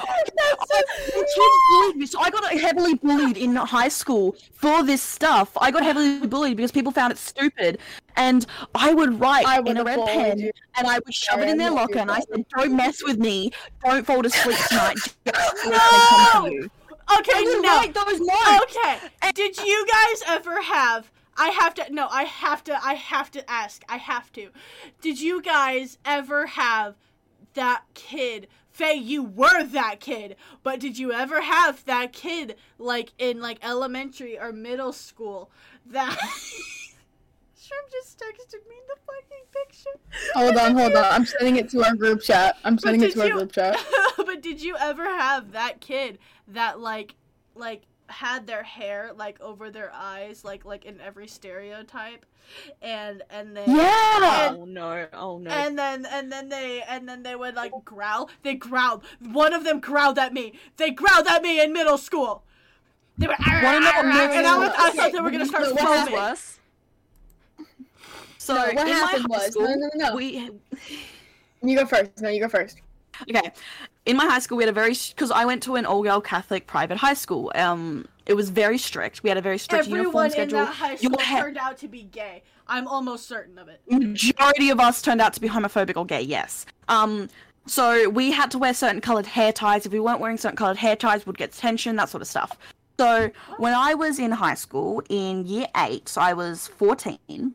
bullied 1.72 1.96
me, 1.96 2.06
so 2.06 2.20
I 2.20 2.30
got 2.30 2.52
heavily 2.52 2.96
bullied 2.96 3.38
in 3.38 3.56
high 3.56 3.88
school 3.88 4.36
for 4.54 4.84
this 4.84 5.02
stuff. 5.02 5.52
I 5.58 5.72
got 5.72 5.84
heavily 5.84 6.26
bullied 6.28 6.58
because 6.58 6.72
people 6.72 6.92
found 6.92 7.12
it 7.12 7.18
stupid, 7.18 7.80
and 8.16 8.46
I 8.76 8.94
would 8.94 9.20
write 9.20 9.46
I 9.48 9.60
in 9.60 9.78
a 9.78 9.84
red 9.84 10.00
pen, 10.06 10.40
you. 10.40 10.52
and 10.78 10.88
I 10.88 11.00
would 11.00 11.14
shove 11.14 11.40
it 11.40 11.50
in 11.50 11.58
their 11.58 11.72
locker, 11.72 12.00
and 12.00 12.12
I 12.12 12.20
said, 12.20 12.46
"Don't 12.56 12.76
mess 12.76 13.04
with 13.04 13.18
me. 13.18 13.52
Don't 13.84 14.06
fall 14.06 14.26
asleep 14.26 14.58
tonight. 14.70 14.98
Just 15.26 15.66
let 15.66 15.92
me 15.92 16.00
come 16.32 16.46
to 16.46 16.52
you." 16.54 16.72
Okay, 17.20 17.32
I 17.36 17.60
no. 17.62 17.78
write 17.78 17.94
those 17.94 18.20
notes. 18.20 18.78
Okay. 18.78 19.32
Did 19.34 19.58
you 19.58 19.86
guys 19.92 20.24
ever 20.28 20.62
have? 20.62 21.12
I 21.38 21.50
have 21.50 21.74
to. 21.76 21.94
No, 21.94 22.08
I 22.10 22.24
have 22.24 22.64
to. 22.66 22.86
I 22.86 22.94
have 22.94 23.32
to 23.32 23.50
ask. 23.50 23.84
I 23.90 23.98
have 23.98 24.32
to. 24.34 24.50
Did 25.02 25.20
you 25.20 25.42
guys 25.42 25.98
ever 26.06 26.46
have 26.46 26.96
that 27.54 27.84
kid? 27.94 28.48
Fae, 28.72 28.92
you 28.94 29.24
were 29.24 29.64
that 29.64 30.00
kid, 30.00 30.38
but 30.64 30.80
did 30.80 30.98
you 30.98 31.12
ever 31.12 31.42
have 31.42 31.84
that 31.86 32.14
kid 32.14 32.56
like 32.78 33.12
in 33.18 33.42
like 33.42 33.60
elementary 33.62 34.40
or 34.40 34.52
middle 34.52 34.94
school 34.94 35.52
that? 35.86 36.18
Shrimp 37.62 37.92
just 37.92 38.18
texted 38.18 38.68
me 38.68 38.76
the 38.88 38.96
fucking 39.06 39.46
picture. 39.52 40.34
Hold 40.34 40.58
on, 40.58 40.76
hold 40.76 40.96
on. 40.96 41.06
I'm 41.06 41.26
sending 41.26 41.58
it 41.58 41.70
to 41.72 41.84
our 41.84 41.96
group 41.96 42.22
chat. 42.22 42.58
I'm 42.64 42.78
sending 42.78 43.02
it 43.02 43.14
to 43.14 43.22
our 43.22 43.30
group 43.30 43.52
chat. 43.52 43.78
but 44.18 44.42
did 44.42 44.62
you 44.62 44.76
ever 44.78 45.06
have 45.06 45.52
that 45.52 45.80
kid 45.80 46.18
that 46.48 46.80
like 46.80 47.16
like 47.56 47.84
had 48.12 48.46
their 48.48 48.64
hair 48.64 49.12
like 49.16 49.40
over 49.42 49.70
their 49.72 49.92
eyes 49.94 50.44
like 50.44 50.66
like 50.66 50.86
in 50.86 51.00
every 51.02 51.28
stereotype 51.28 52.26
and 52.82 53.24
and 53.30 53.56
then 53.56 53.70
Yeah. 53.70 54.54
Oh 54.58 54.66
no! 54.66 55.08
Oh 55.14 55.38
no! 55.38 55.50
and 55.52 55.78
then 55.80 56.06
and 56.06 56.32
then 56.32 56.50
they 56.50 56.82
and 56.84 57.08
then 57.08 57.24
they 57.24 57.36
would 57.36 57.56
like 57.56 57.72
growl 57.86 58.30
they 58.44 58.56
growled 58.56 59.04
one 59.20 59.54
of 59.54 59.64
them 59.64 59.80
growled 59.80 60.20
at 60.20 60.34
me 60.34 60.54
they 60.78 60.90
growled 60.92 61.28
at 61.28 61.42
me 61.42 61.62
in 61.62 61.72
middle 61.74 61.98
school 61.98 62.44
they 63.18 63.28
were 63.28 63.36
Wanna 63.40 63.80
know 63.80 63.86
what 63.86 64.32
and 64.32 64.48
I, 64.48 64.58
was, 64.58 64.70
I 64.78 64.90
school- 64.90 65.02
thought 65.04 65.12
they 65.14 65.20
were 65.22 65.32
gonna 65.32 65.46
start 65.46 65.64
okay, 65.64 65.74
what 65.74 65.82
What's 65.84 65.94
happened? 65.96 66.16
foaming. 66.16 66.30
worse? 66.30 66.60
So 68.38 68.56
No, 68.56 68.62
what 68.62 68.70
in 68.72 68.76
my 68.78 68.90
happened 68.90 69.26
high 69.32 69.38
was- 69.38 69.52
school, 69.52 69.64
no, 69.64 69.76
no, 69.76 69.90
no, 69.96 70.10
no. 70.10 70.16
we 70.16 70.50
You 71.64 71.78
go 71.78 71.86
first. 71.86 72.10
No, 72.22 72.30
you 72.30 72.40
go 72.42 72.50
first. 72.50 72.82
Okay. 73.30 73.52
In 74.06 74.18
my 74.18 74.26
high 74.26 74.40
school, 74.40 74.58
we 74.58 74.64
had 74.64 74.70
a 74.70 74.74
very 74.74 74.96
because 75.10 75.32
I 75.32 75.46
went 75.46 75.62
to 75.64 75.76
an 75.76 75.86
all-girl 75.86 76.22
Catholic 76.22 76.66
private 76.68 76.98
high 76.98 77.14
school. 77.14 77.52
Um, 77.56 78.08
it 78.26 78.34
was 78.34 78.50
very 78.50 78.78
strict. 78.78 79.24
We 79.24 79.30
had 79.30 79.38
a 79.38 79.42
very 79.42 79.58
strict 79.58 79.88
uniform 79.88 80.08
everyone 80.08 80.26
in 80.26 80.32
schedule. 80.32 80.60
that 80.60 80.74
high 80.74 80.96
school 80.96 81.20
hair- 81.20 81.44
turned 81.44 81.58
out 81.58 81.78
to 81.80 81.88
be 81.88 82.04
gay 82.04 82.44
i'm 82.68 82.88
almost 82.88 83.28
certain 83.28 83.58
of 83.58 83.68
it 83.68 83.82
majority 83.90 84.70
of 84.70 84.80
us 84.80 85.02
turned 85.02 85.20
out 85.20 85.34
to 85.34 85.42
be 85.42 85.50
homophobic 85.50 85.98
or 85.98 86.06
gay. 86.06 86.22
Yes. 86.22 86.66
Um. 86.88 87.30
So 87.68 88.10
we 88.10 88.32
had 88.32 88.50
to 88.52 88.58
wear 88.58 88.74
certain 88.74 89.02
colored 89.02 89.28
hair 89.28 89.54
ties. 89.54 89.86
If 89.86 89.92
we 89.92 90.00
weren't 90.00 90.20
wearing 90.20 90.38
certain 90.38 90.58
colored 90.58 90.78
hair 90.78 90.96
ties, 90.96 91.28
we'd 91.28 91.38
get 91.38 91.52
detention. 91.52 91.96
That 91.98 92.10
sort 92.10 92.22
of 92.22 92.28
stuff. 92.28 92.58
So 93.00 93.30
when 93.58 93.74
I 93.74 93.94
was 93.94 94.18
in 94.20 94.32
high 94.32 94.56
school 94.56 95.04
in 95.10 95.46
year 95.46 95.68
eight, 95.78 96.10
so 96.10 96.22
I 96.22 96.34
was 96.34 96.68
fourteen. 96.68 97.54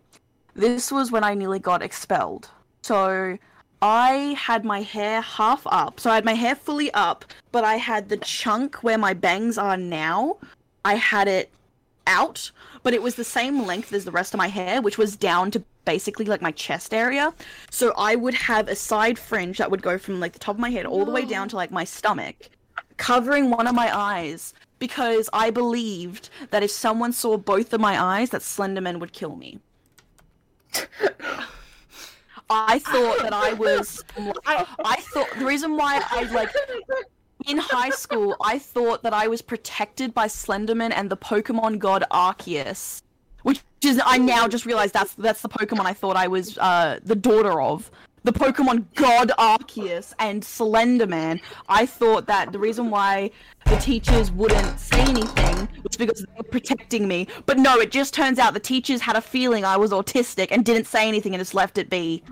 This 0.54 0.92
was 0.92 1.10
when 1.10 1.24
I 1.24 1.34
nearly 1.34 1.58
got 1.58 1.82
expelled. 1.82 2.50
So 2.82 3.36
I 3.82 4.34
had 4.38 4.64
my 4.64 4.82
hair 4.82 5.20
half 5.20 5.66
up. 5.66 6.00
So 6.00 6.10
I 6.10 6.14
had 6.14 6.24
my 6.24 6.34
hair 6.34 6.54
fully 6.54 6.90
up, 6.92 7.24
but 7.52 7.64
I 7.64 7.76
had 7.76 8.08
the 8.08 8.16
chunk 8.16 8.82
where 8.82 8.98
my 8.98 9.14
bangs 9.14 9.58
are 9.58 9.76
now. 9.76 10.38
I 10.84 10.94
had 10.94 11.28
it 11.28 11.50
out, 12.06 12.50
but 12.82 12.94
it 12.94 13.02
was 13.02 13.16
the 13.16 13.24
same 13.24 13.66
length 13.66 13.92
as 13.92 14.04
the 14.04 14.10
rest 14.10 14.32
of 14.32 14.38
my 14.38 14.48
hair, 14.48 14.80
which 14.80 14.98
was 14.98 15.16
down 15.16 15.50
to 15.50 15.62
basically 15.84 16.24
like 16.24 16.42
my 16.42 16.52
chest 16.52 16.94
area. 16.94 17.34
So 17.70 17.92
I 17.96 18.16
would 18.16 18.34
have 18.34 18.68
a 18.68 18.76
side 18.76 19.18
fringe 19.18 19.58
that 19.58 19.70
would 19.70 19.82
go 19.82 19.98
from 19.98 20.20
like 20.20 20.32
the 20.32 20.38
top 20.38 20.56
of 20.56 20.60
my 20.60 20.70
head 20.70 20.86
all 20.86 21.04
the 21.04 21.12
way 21.12 21.24
down 21.24 21.48
to 21.50 21.56
like 21.56 21.70
my 21.70 21.84
stomach, 21.84 22.48
covering 22.96 23.50
one 23.50 23.66
of 23.66 23.74
my 23.74 23.94
eyes 23.96 24.54
because 24.78 25.28
I 25.32 25.50
believed 25.50 26.28
that 26.50 26.62
if 26.62 26.70
someone 26.70 27.12
saw 27.12 27.36
both 27.36 27.72
of 27.72 27.80
my 27.80 28.00
eyes, 28.00 28.30
that 28.30 28.42
Slenderman 28.42 29.00
would 29.00 29.12
kill 29.12 29.36
me. 29.36 29.58
I 32.48 32.78
thought 32.92 33.18
that 33.22 33.32
I 33.32 33.52
was. 33.54 34.04
I- 34.46 34.66
I 34.84 34.96
thought 35.12 35.28
the 35.38 35.44
reason 35.44 35.76
why 35.76 36.02
I 36.10 36.22
like 36.32 36.50
in 37.46 37.58
high 37.58 37.90
school, 37.90 38.36
I 38.40 38.58
thought 38.58 39.02
that 39.02 39.12
I 39.12 39.28
was 39.28 39.42
protected 39.42 40.14
by 40.14 40.26
Slenderman 40.26 40.92
and 40.94 41.10
the 41.10 41.16
Pokemon 41.16 41.78
god 41.78 42.04
Arceus, 42.10 43.02
which 43.42 43.62
is 43.82 44.00
I 44.04 44.18
now 44.18 44.48
just 44.48 44.66
realized 44.66 44.94
that's 44.94 45.14
that's 45.14 45.42
the 45.42 45.48
Pokemon 45.48 45.86
I 45.86 45.92
thought 45.92 46.16
I 46.16 46.26
was 46.28 46.56
uh, 46.58 46.98
the 47.02 47.16
daughter 47.16 47.60
of. 47.60 47.90
The 48.26 48.32
Pokemon 48.32 48.86
god 48.96 49.30
Arceus 49.38 50.12
and 50.18 50.42
Slenderman. 50.42 51.40
I 51.68 51.86
thought 51.86 52.26
that 52.26 52.50
the 52.50 52.58
reason 52.58 52.90
why 52.90 53.30
the 53.66 53.76
teachers 53.76 54.32
wouldn't 54.32 54.80
say 54.80 54.98
anything 54.98 55.68
was 55.84 55.96
because 55.96 56.22
they 56.22 56.32
were 56.36 56.42
protecting 56.42 57.06
me. 57.06 57.28
But 57.46 57.56
no, 57.56 57.78
it 57.78 57.92
just 57.92 58.14
turns 58.14 58.40
out 58.40 58.52
the 58.52 58.58
teachers 58.58 59.00
had 59.00 59.14
a 59.14 59.20
feeling 59.20 59.64
I 59.64 59.76
was 59.76 59.92
autistic 59.92 60.48
and 60.50 60.64
didn't 60.64 60.88
say 60.88 61.06
anything 61.06 61.34
and 61.34 61.40
just 61.40 61.54
left 61.54 61.78
it 61.78 61.88
be. 61.88 62.24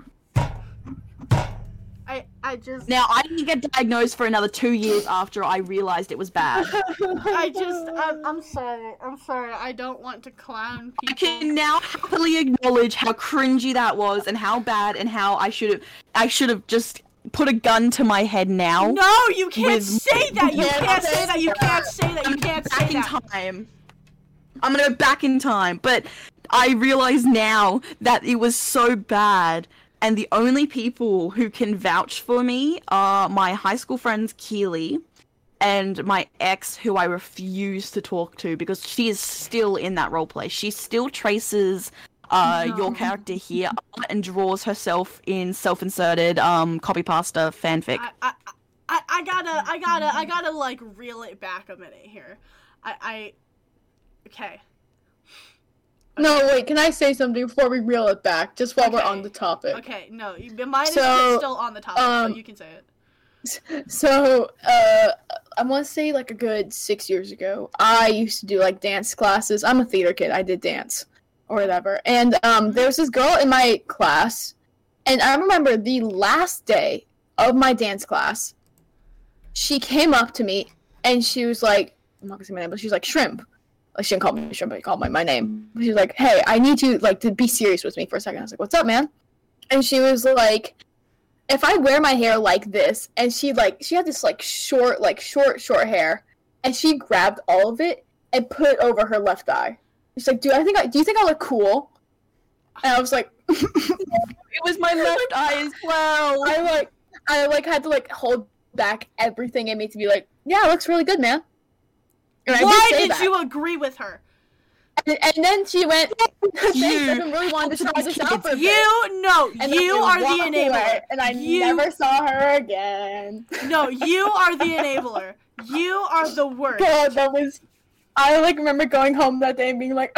I 2.07 2.25
I 2.43 2.55
just 2.57 2.87
Now 2.87 3.05
I 3.09 3.21
didn't 3.23 3.45
get 3.45 3.61
diagnosed 3.71 4.15
for 4.15 4.25
another 4.25 4.47
two 4.47 4.71
years 4.71 5.05
after 5.07 5.43
I 5.43 5.57
realized 5.57 6.11
it 6.11 6.17
was 6.17 6.29
bad. 6.29 6.65
I 7.01 7.51
just 7.53 7.89
I'm, 7.95 8.25
I'm 8.25 8.41
sorry. 8.41 8.93
I'm 9.01 9.17
sorry. 9.17 9.53
I 9.53 9.71
don't 9.71 9.99
want 10.01 10.23
to 10.23 10.31
clown 10.31 10.93
I 11.07 11.13
can 11.13 11.55
now 11.55 11.79
happily 11.79 12.37
acknowledge 12.37 12.95
how 12.95 13.13
cringy 13.13 13.73
that 13.73 13.95
was 13.97 14.27
and 14.27 14.37
how 14.37 14.59
bad 14.59 14.95
and 14.95 15.09
how 15.09 15.35
I 15.35 15.49
should 15.49 15.71
have 15.71 15.81
I 16.13 16.27
should 16.27 16.49
have 16.49 16.65
just 16.67 17.01
put 17.31 17.47
a 17.47 17.53
gun 17.53 17.89
to 17.91 18.03
my 18.03 18.23
head 18.23 18.49
now. 18.49 18.91
No, 18.91 19.27
you 19.35 19.49
can't 19.49 19.81
say 19.81 20.31
that. 20.31 20.53
You 20.53 20.65
can't 20.65 21.03
say 21.03 21.25
that. 21.25 21.41
You 21.41 21.53
can't 21.59 21.85
say 21.85 22.13
that. 22.13 22.27
You 22.27 22.35
can't 22.37 22.69
back 22.69 22.79
say 22.79 22.87
in 22.87 23.01
that. 23.01 23.23
time. 23.31 23.67
I'm 24.61 24.73
gonna 24.73 24.89
go 24.89 24.95
back 24.95 25.23
in 25.23 25.39
time, 25.39 25.79
but 25.81 26.05
I 26.49 26.73
realize 26.73 27.25
now 27.25 27.81
that 28.01 28.23
it 28.23 28.35
was 28.35 28.55
so 28.55 28.95
bad, 28.95 29.67
and 30.05 30.15
the 30.15 30.27
only 30.31 30.67
people 30.67 31.31
who 31.31 31.49
can 31.49 31.75
vouch 31.75 32.21
for 32.21 32.43
me 32.43 32.79
are 32.89 33.27
my 33.27 33.53
high 33.53 33.75
school 33.75 33.97
friends 33.97 34.35
Keely 34.37 34.99
and 35.59 36.05
my 36.05 36.27
ex, 36.39 36.75
who 36.75 36.95
I 36.95 37.05
refuse 37.05 37.89
to 37.89 38.01
talk 38.01 38.35
to 38.37 38.55
because 38.55 38.87
she 38.87 39.09
is 39.09 39.19
still 39.19 39.77
in 39.77 39.95
that 39.95 40.11
roleplay. 40.11 40.51
She 40.51 40.69
still 40.69 41.09
traces 41.09 41.91
uh, 42.29 42.65
No. 42.67 42.77
your 42.77 42.93
character 42.93 43.33
here 43.33 43.71
and 44.11 44.21
draws 44.21 44.63
herself 44.63 45.23
in 45.25 45.55
self-inserted 45.55 46.37
um, 46.37 46.79
copy 46.79 47.01
pasta 47.01 47.51
fanfic. 47.51 47.97
I, 47.99 48.11
I, 48.21 48.33
I, 48.87 49.01
I 49.09 49.23
gotta, 49.23 49.63
I 49.67 49.79
gotta, 49.79 50.15
I 50.15 50.25
gotta 50.25 50.51
like 50.51 50.81
reel 50.95 51.23
it 51.23 51.39
back 51.39 51.69
a 51.69 51.75
minute 51.77 52.03
here. 52.03 52.37
I, 52.83 52.93
I, 53.01 53.33
okay. 54.27 54.61
No, 56.17 56.47
wait. 56.47 56.67
Can 56.67 56.77
I 56.77 56.89
say 56.89 57.13
something 57.13 57.45
before 57.45 57.69
we 57.69 57.79
reel 57.79 58.07
it 58.07 58.23
back? 58.23 58.55
Just 58.55 58.77
while 58.77 58.89
we're 58.89 59.01
on 59.01 59.21
the 59.21 59.29
topic. 59.29 59.75
Okay, 59.77 60.07
no, 60.11 60.35
you, 60.35 60.53
mine 60.65 60.87
is 60.87 60.93
So, 60.93 61.37
still 61.37 61.55
on 61.55 61.73
the 61.73 61.81
topic, 61.81 62.01
um, 62.01 62.31
so 62.31 62.37
you 62.37 62.43
can 62.43 62.55
say 62.55 62.69
it. 62.69 62.85
So, 63.87 64.49
uh, 64.67 65.11
I 65.57 65.63
want 65.63 65.85
to 65.85 65.91
say 65.91 66.11
like 66.11 66.31
a 66.31 66.33
good 66.33 66.73
six 66.73 67.09
years 67.09 67.31
ago, 67.31 67.69
I 67.77 68.07
used 68.07 68.39
to 68.39 68.45
do 68.45 68.59
like 68.59 68.79
dance 68.81 69.13
classes. 69.13 69.63
I'm 69.63 69.81
a 69.81 69.85
theater 69.85 70.13
kid. 70.13 70.31
I 70.31 70.41
did 70.41 70.61
dance 70.61 71.05
or 71.47 71.57
whatever. 71.57 72.01
And 72.05 72.37
um, 72.43 72.71
there 72.71 72.87
was 72.87 72.97
this 72.97 73.09
girl 73.09 73.37
in 73.39 73.49
my 73.49 73.81
class, 73.87 74.55
and 75.05 75.21
I 75.21 75.35
remember 75.35 75.77
the 75.77 76.01
last 76.01 76.65
day 76.65 77.05
of 77.37 77.55
my 77.55 77.73
dance 77.73 78.05
class, 78.05 78.55
she 79.53 79.79
came 79.79 80.13
up 80.13 80.33
to 80.33 80.43
me 80.43 80.67
and 81.03 81.23
she 81.23 81.45
was 81.45 81.61
like, 81.61 81.95
I'm 82.21 82.27
not 82.27 82.35
gonna 82.35 82.45
say 82.45 82.53
my 82.53 82.61
name, 82.61 82.69
but 82.69 82.79
she 82.79 82.87
was 82.87 82.91
like, 82.91 83.05
Shrimp. 83.05 83.45
Like, 83.95 84.05
she 84.05 84.15
didn't 84.15 84.23
call 84.23 84.33
me 84.33 84.53
Shrimp, 84.53 84.71
but 84.71 84.77
she 84.77 84.81
called 84.81 84.99
my, 84.99 85.09
my 85.09 85.23
name. 85.23 85.69
She 85.79 85.87
was 85.87 85.95
like, 85.95 86.13
Hey, 86.15 86.41
I 86.45 86.59
need 86.59 86.81
you 86.81 86.97
like 86.99 87.19
to 87.21 87.31
be 87.31 87.47
serious 87.47 87.83
with 87.83 87.97
me 87.97 88.05
for 88.05 88.17
a 88.17 88.21
second. 88.21 88.39
I 88.39 88.41
was 88.43 88.51
like, 88.51 88.59
What's 88.59 88.75
up, 88.75 88.85
man? 88.85 89.09
And 89.71 89.83
she 89.83 89.99
was 89.99 90.25
like, 90.25 90.75
if 91.49 91.63
I 91.63 91.77
wear 91.77 92.01
my 92.01 92.13
hair 92.13 92.37
like 92.37 92.71
this, 92.71 93.09
and 93.17 93.31
she 93.31 93.53
like 93.53 93.77
she 93.81 93.95
had 93.95 94.05
this 94.05 94.23
like 94.23 94.41
short, 94.41 95.01
like 95.01 95.19
short, 95.19 95.61
short 95.61 95.87
hair, 95.87 96.23
and 96.63 96.75
she 96.75 96.97
grabbed 96.97 97.39
all 97.47 97.69
of 97.69 97.79
it 97.81 98.05
and 98.33 98.49
put 98.49 98.67
it 98.67 98.79
over 98.79 99.05
her 99.05 99.19
left 99.19 99.49
eye. 99.49 99.77
She's 100.15 100.27
like, 100.27 100.41
"Do 100.41 100.51
I 100.51 100.63
think 100.63 100.77
I 100.77 100.87
do 100.87 100.97
you 100.97 101.05
think 101.05 101.19
I 101.19 101.23
look 101.23 101.39
cool?" 101.39 101.91
And 102.83 102.93
I 102.93 102.99
was 102.99 103.11
like, 103.11 103.29
It 103.49 104.63
was 104.63 104.79
my 104.79 104.93
left 104.93 105.33
eye 105.35 105.63
as 105.65 105.73
well. 105.83 106.43
I 106.47 106.61
like 106.61 106.91
I 107.27 107.45
like 107.47 107.65
had 107.65 107.83
to 107.83 107.89
like 107.89 108.09
hold 108.11 108.47
back 108.73 109.07
everything 109.17 109.67
in 109.67 109.77
me 109.77 109.87
to 109.87 109.97
be 109.97 110.07
like, 110.07 110.27
"Yeah, 110.45 110.65
it 110.65 110.69
looks 110.69 110.87
really 110.87 111.03
good, 111.03 111.19
man." 111.19 111.43
And 112.47 112.61
Why 112.61 112.87
did 112.91 113.19
you 113.19 113.35
agree 113.39 113.77
with 113.77 113.97
her? 113.97 114.21
And, 115.07 115.17
and 115.21 115.43
then 115.43 115.65
she 115.65 115.85
went, 115.85 116.13
"Thanks, 116.55 116.75
You. 116.75 117.05
Been 117.05 117.31
really 117.31 117.75
to 117.75 117.83
try 117.83 118.01
this 118.01 118.19
out 118.19 118.41
for 118.43 118.49
a 118.51 118.55
bit." 118.55 118.59
You 118.59 119.21
no, 119.21 119.51
And 119.59 119.73
you 119.73 119.95
are 119.97 120.19
the 120.19 120.43
enabler. 120.43 121.01
and 121.09 121.19
I 121.21 121.31
you 121.31 121.59
never 121.59 121.91
saw 121.91 122.25
her 122.25 122.55
again. 122.55 123.45
no, 123.65 123.89
you 123.89 124.25
are 124.27 124.55
the 124.55 124.63
enabler. 124.65 125.33
You 125.65 126.05
are 126.11 126.29
the 126.29 126.47
worst. 126.47 126.79
God, 126.79 127.11
that 127.13 127.31
was. 127.33 127.61
I 128.17 128.39
like 128.39 128.55
remember 128.57 128.85
going 128.85 129.13
home 129.13 129.39
that 129.41 129.57
day 129.57 129.69
and 129.71 129.79
being 129.79 129.93
like, 129.93 130.13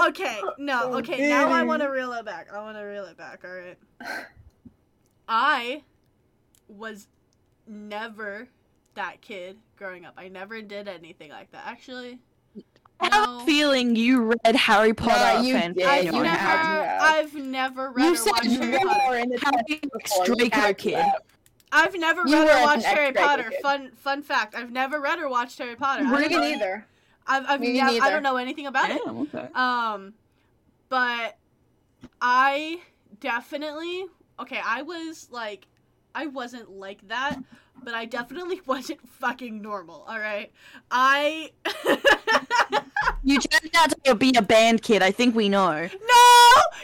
Okay, 0.00 0.40
no, 0.58 0.82
Oh, 0.84 0.98
okay, 0.98 1.28
now 1.28 1.48
I 1.48 1.62
want 1.62 1.82
to 1.82 1.88
reel 1.88 2.12
it 2.12 2.24
back. 2.24 2.48
I 2.52 2.60
want 2.60 2.76
to 2.76 2.82
reel 2.82 3.04
it 3.06 3.16
back, 3.16 3.42
alright? 3.44 3.78
I 5.28 5.82
was 6.68 7.06
never 7.66 8.48
that 8.94 9.20
kid 9.20 9.58
growing 9.76 10.04
up. 10.04 10.14
I 10.16 10.28
never 10.28 10.60
did 10.62 10.88
anything 10.88 11.30
like 11.30 11.50
that. 11.52 11.64
Actually, 11.66 12.18
I 13.00 13.06
have 13.14 13.28
no. 13.28 13.40
a 13.40 13.44
feeling 13.44 13.96
you 13.96 14.22
read 14.44 14.56
Harry 14.56 14.94
Potter 14.94 15.42
you 15.42 15.54
fanfic 15.54 15.74
did. 15.74 15.84
I've 15.86 16.04
you 16.04 16.12
never, 16.12 16.26
had 16.28 16.56
house. 16.58 16.66
to 16.66 16.88
have. 16.88 17.02
I've 17.02 17.34
never 17.34 17.90
read 17.90 18.04
you 18.04 18.12
or 18.12 18.16
said 18.16 18.30
watched 18.30 18.44
you 18.46 18.60
Harry 18.60 18.78
Potter. 18.84 19.16
in 19.18 19.28
the 19.30 19.38
Harry 19.42 19.64
you 19.68 20.34
Draco 20.36 20.56
had 20.56 20.78
to 20.78 20.82
kid. 20.82 21.04
I've 21.74 21.94
never 21.98 22.26
You 22.26 22.34
read 22.34 22.60
or 22.60 22.62
watched 22.64 22.84
Harry 22.84 23.12
Potter. 23.12 23.50
kid. 23.50 23.62
Fun 23.62 23.90
fun 23.96 24.22
fact: 24.22 24.54
I've 24.54 24.70
never 24.70 25.00
read 25.00 25.18
or 25.18 25.28
watched 25.28 25.58
Harry 25.58 25.74
Potter. 25.76 26.04
I 26.06 26.10
Me 26.20 26.28
don't 26.28 26.32
know- 26.32 26.40
neither. 26.40 26.86
I've, 27.26 27.44
I've 27.48 27.60
Me 27.60 27.74
nev- 27.80 28.02
I 28.02 28.10
don't 28.10 28.22
know 28.24 28.36
anything 28.36 28.66
about 28.66 28.90
it. 28.90 29.00
Damn, 29.04 29.18
okay. 29.22 29.48
Um, 29.54 30.12
but 30.88 31.38
I 32.20 32.80
definitely 33.20 34.06
okay. 34.40 34.60
I 34.64 34.82
was 34.82 35.28
like, 35.30 35.66
I 36.14 36.26
wasn't 36.26 36.70
like 36.70 37.06
that, 37.08 37.38
but 37.84 37.94
I 37.94 38.04
definitely 38.04 38.60
wasn't 38.66 39.06
fucking 39.08 39.60
normal. 39.60 40.04
All 40.08 40.18
right, 40.18 40.52
I 40.90 41.50
You 43.22 43.38
turned 43.40 43.70
out 43.76 43.92
to 44.04 44.14
be 44.14 44.32
a 44.36 44.42
band 44.42 44.82
kid. 44.82 45.02
I 45.02 45.10
think 45.10 45.34
we 45.34 45.48
know. 45.48 45.88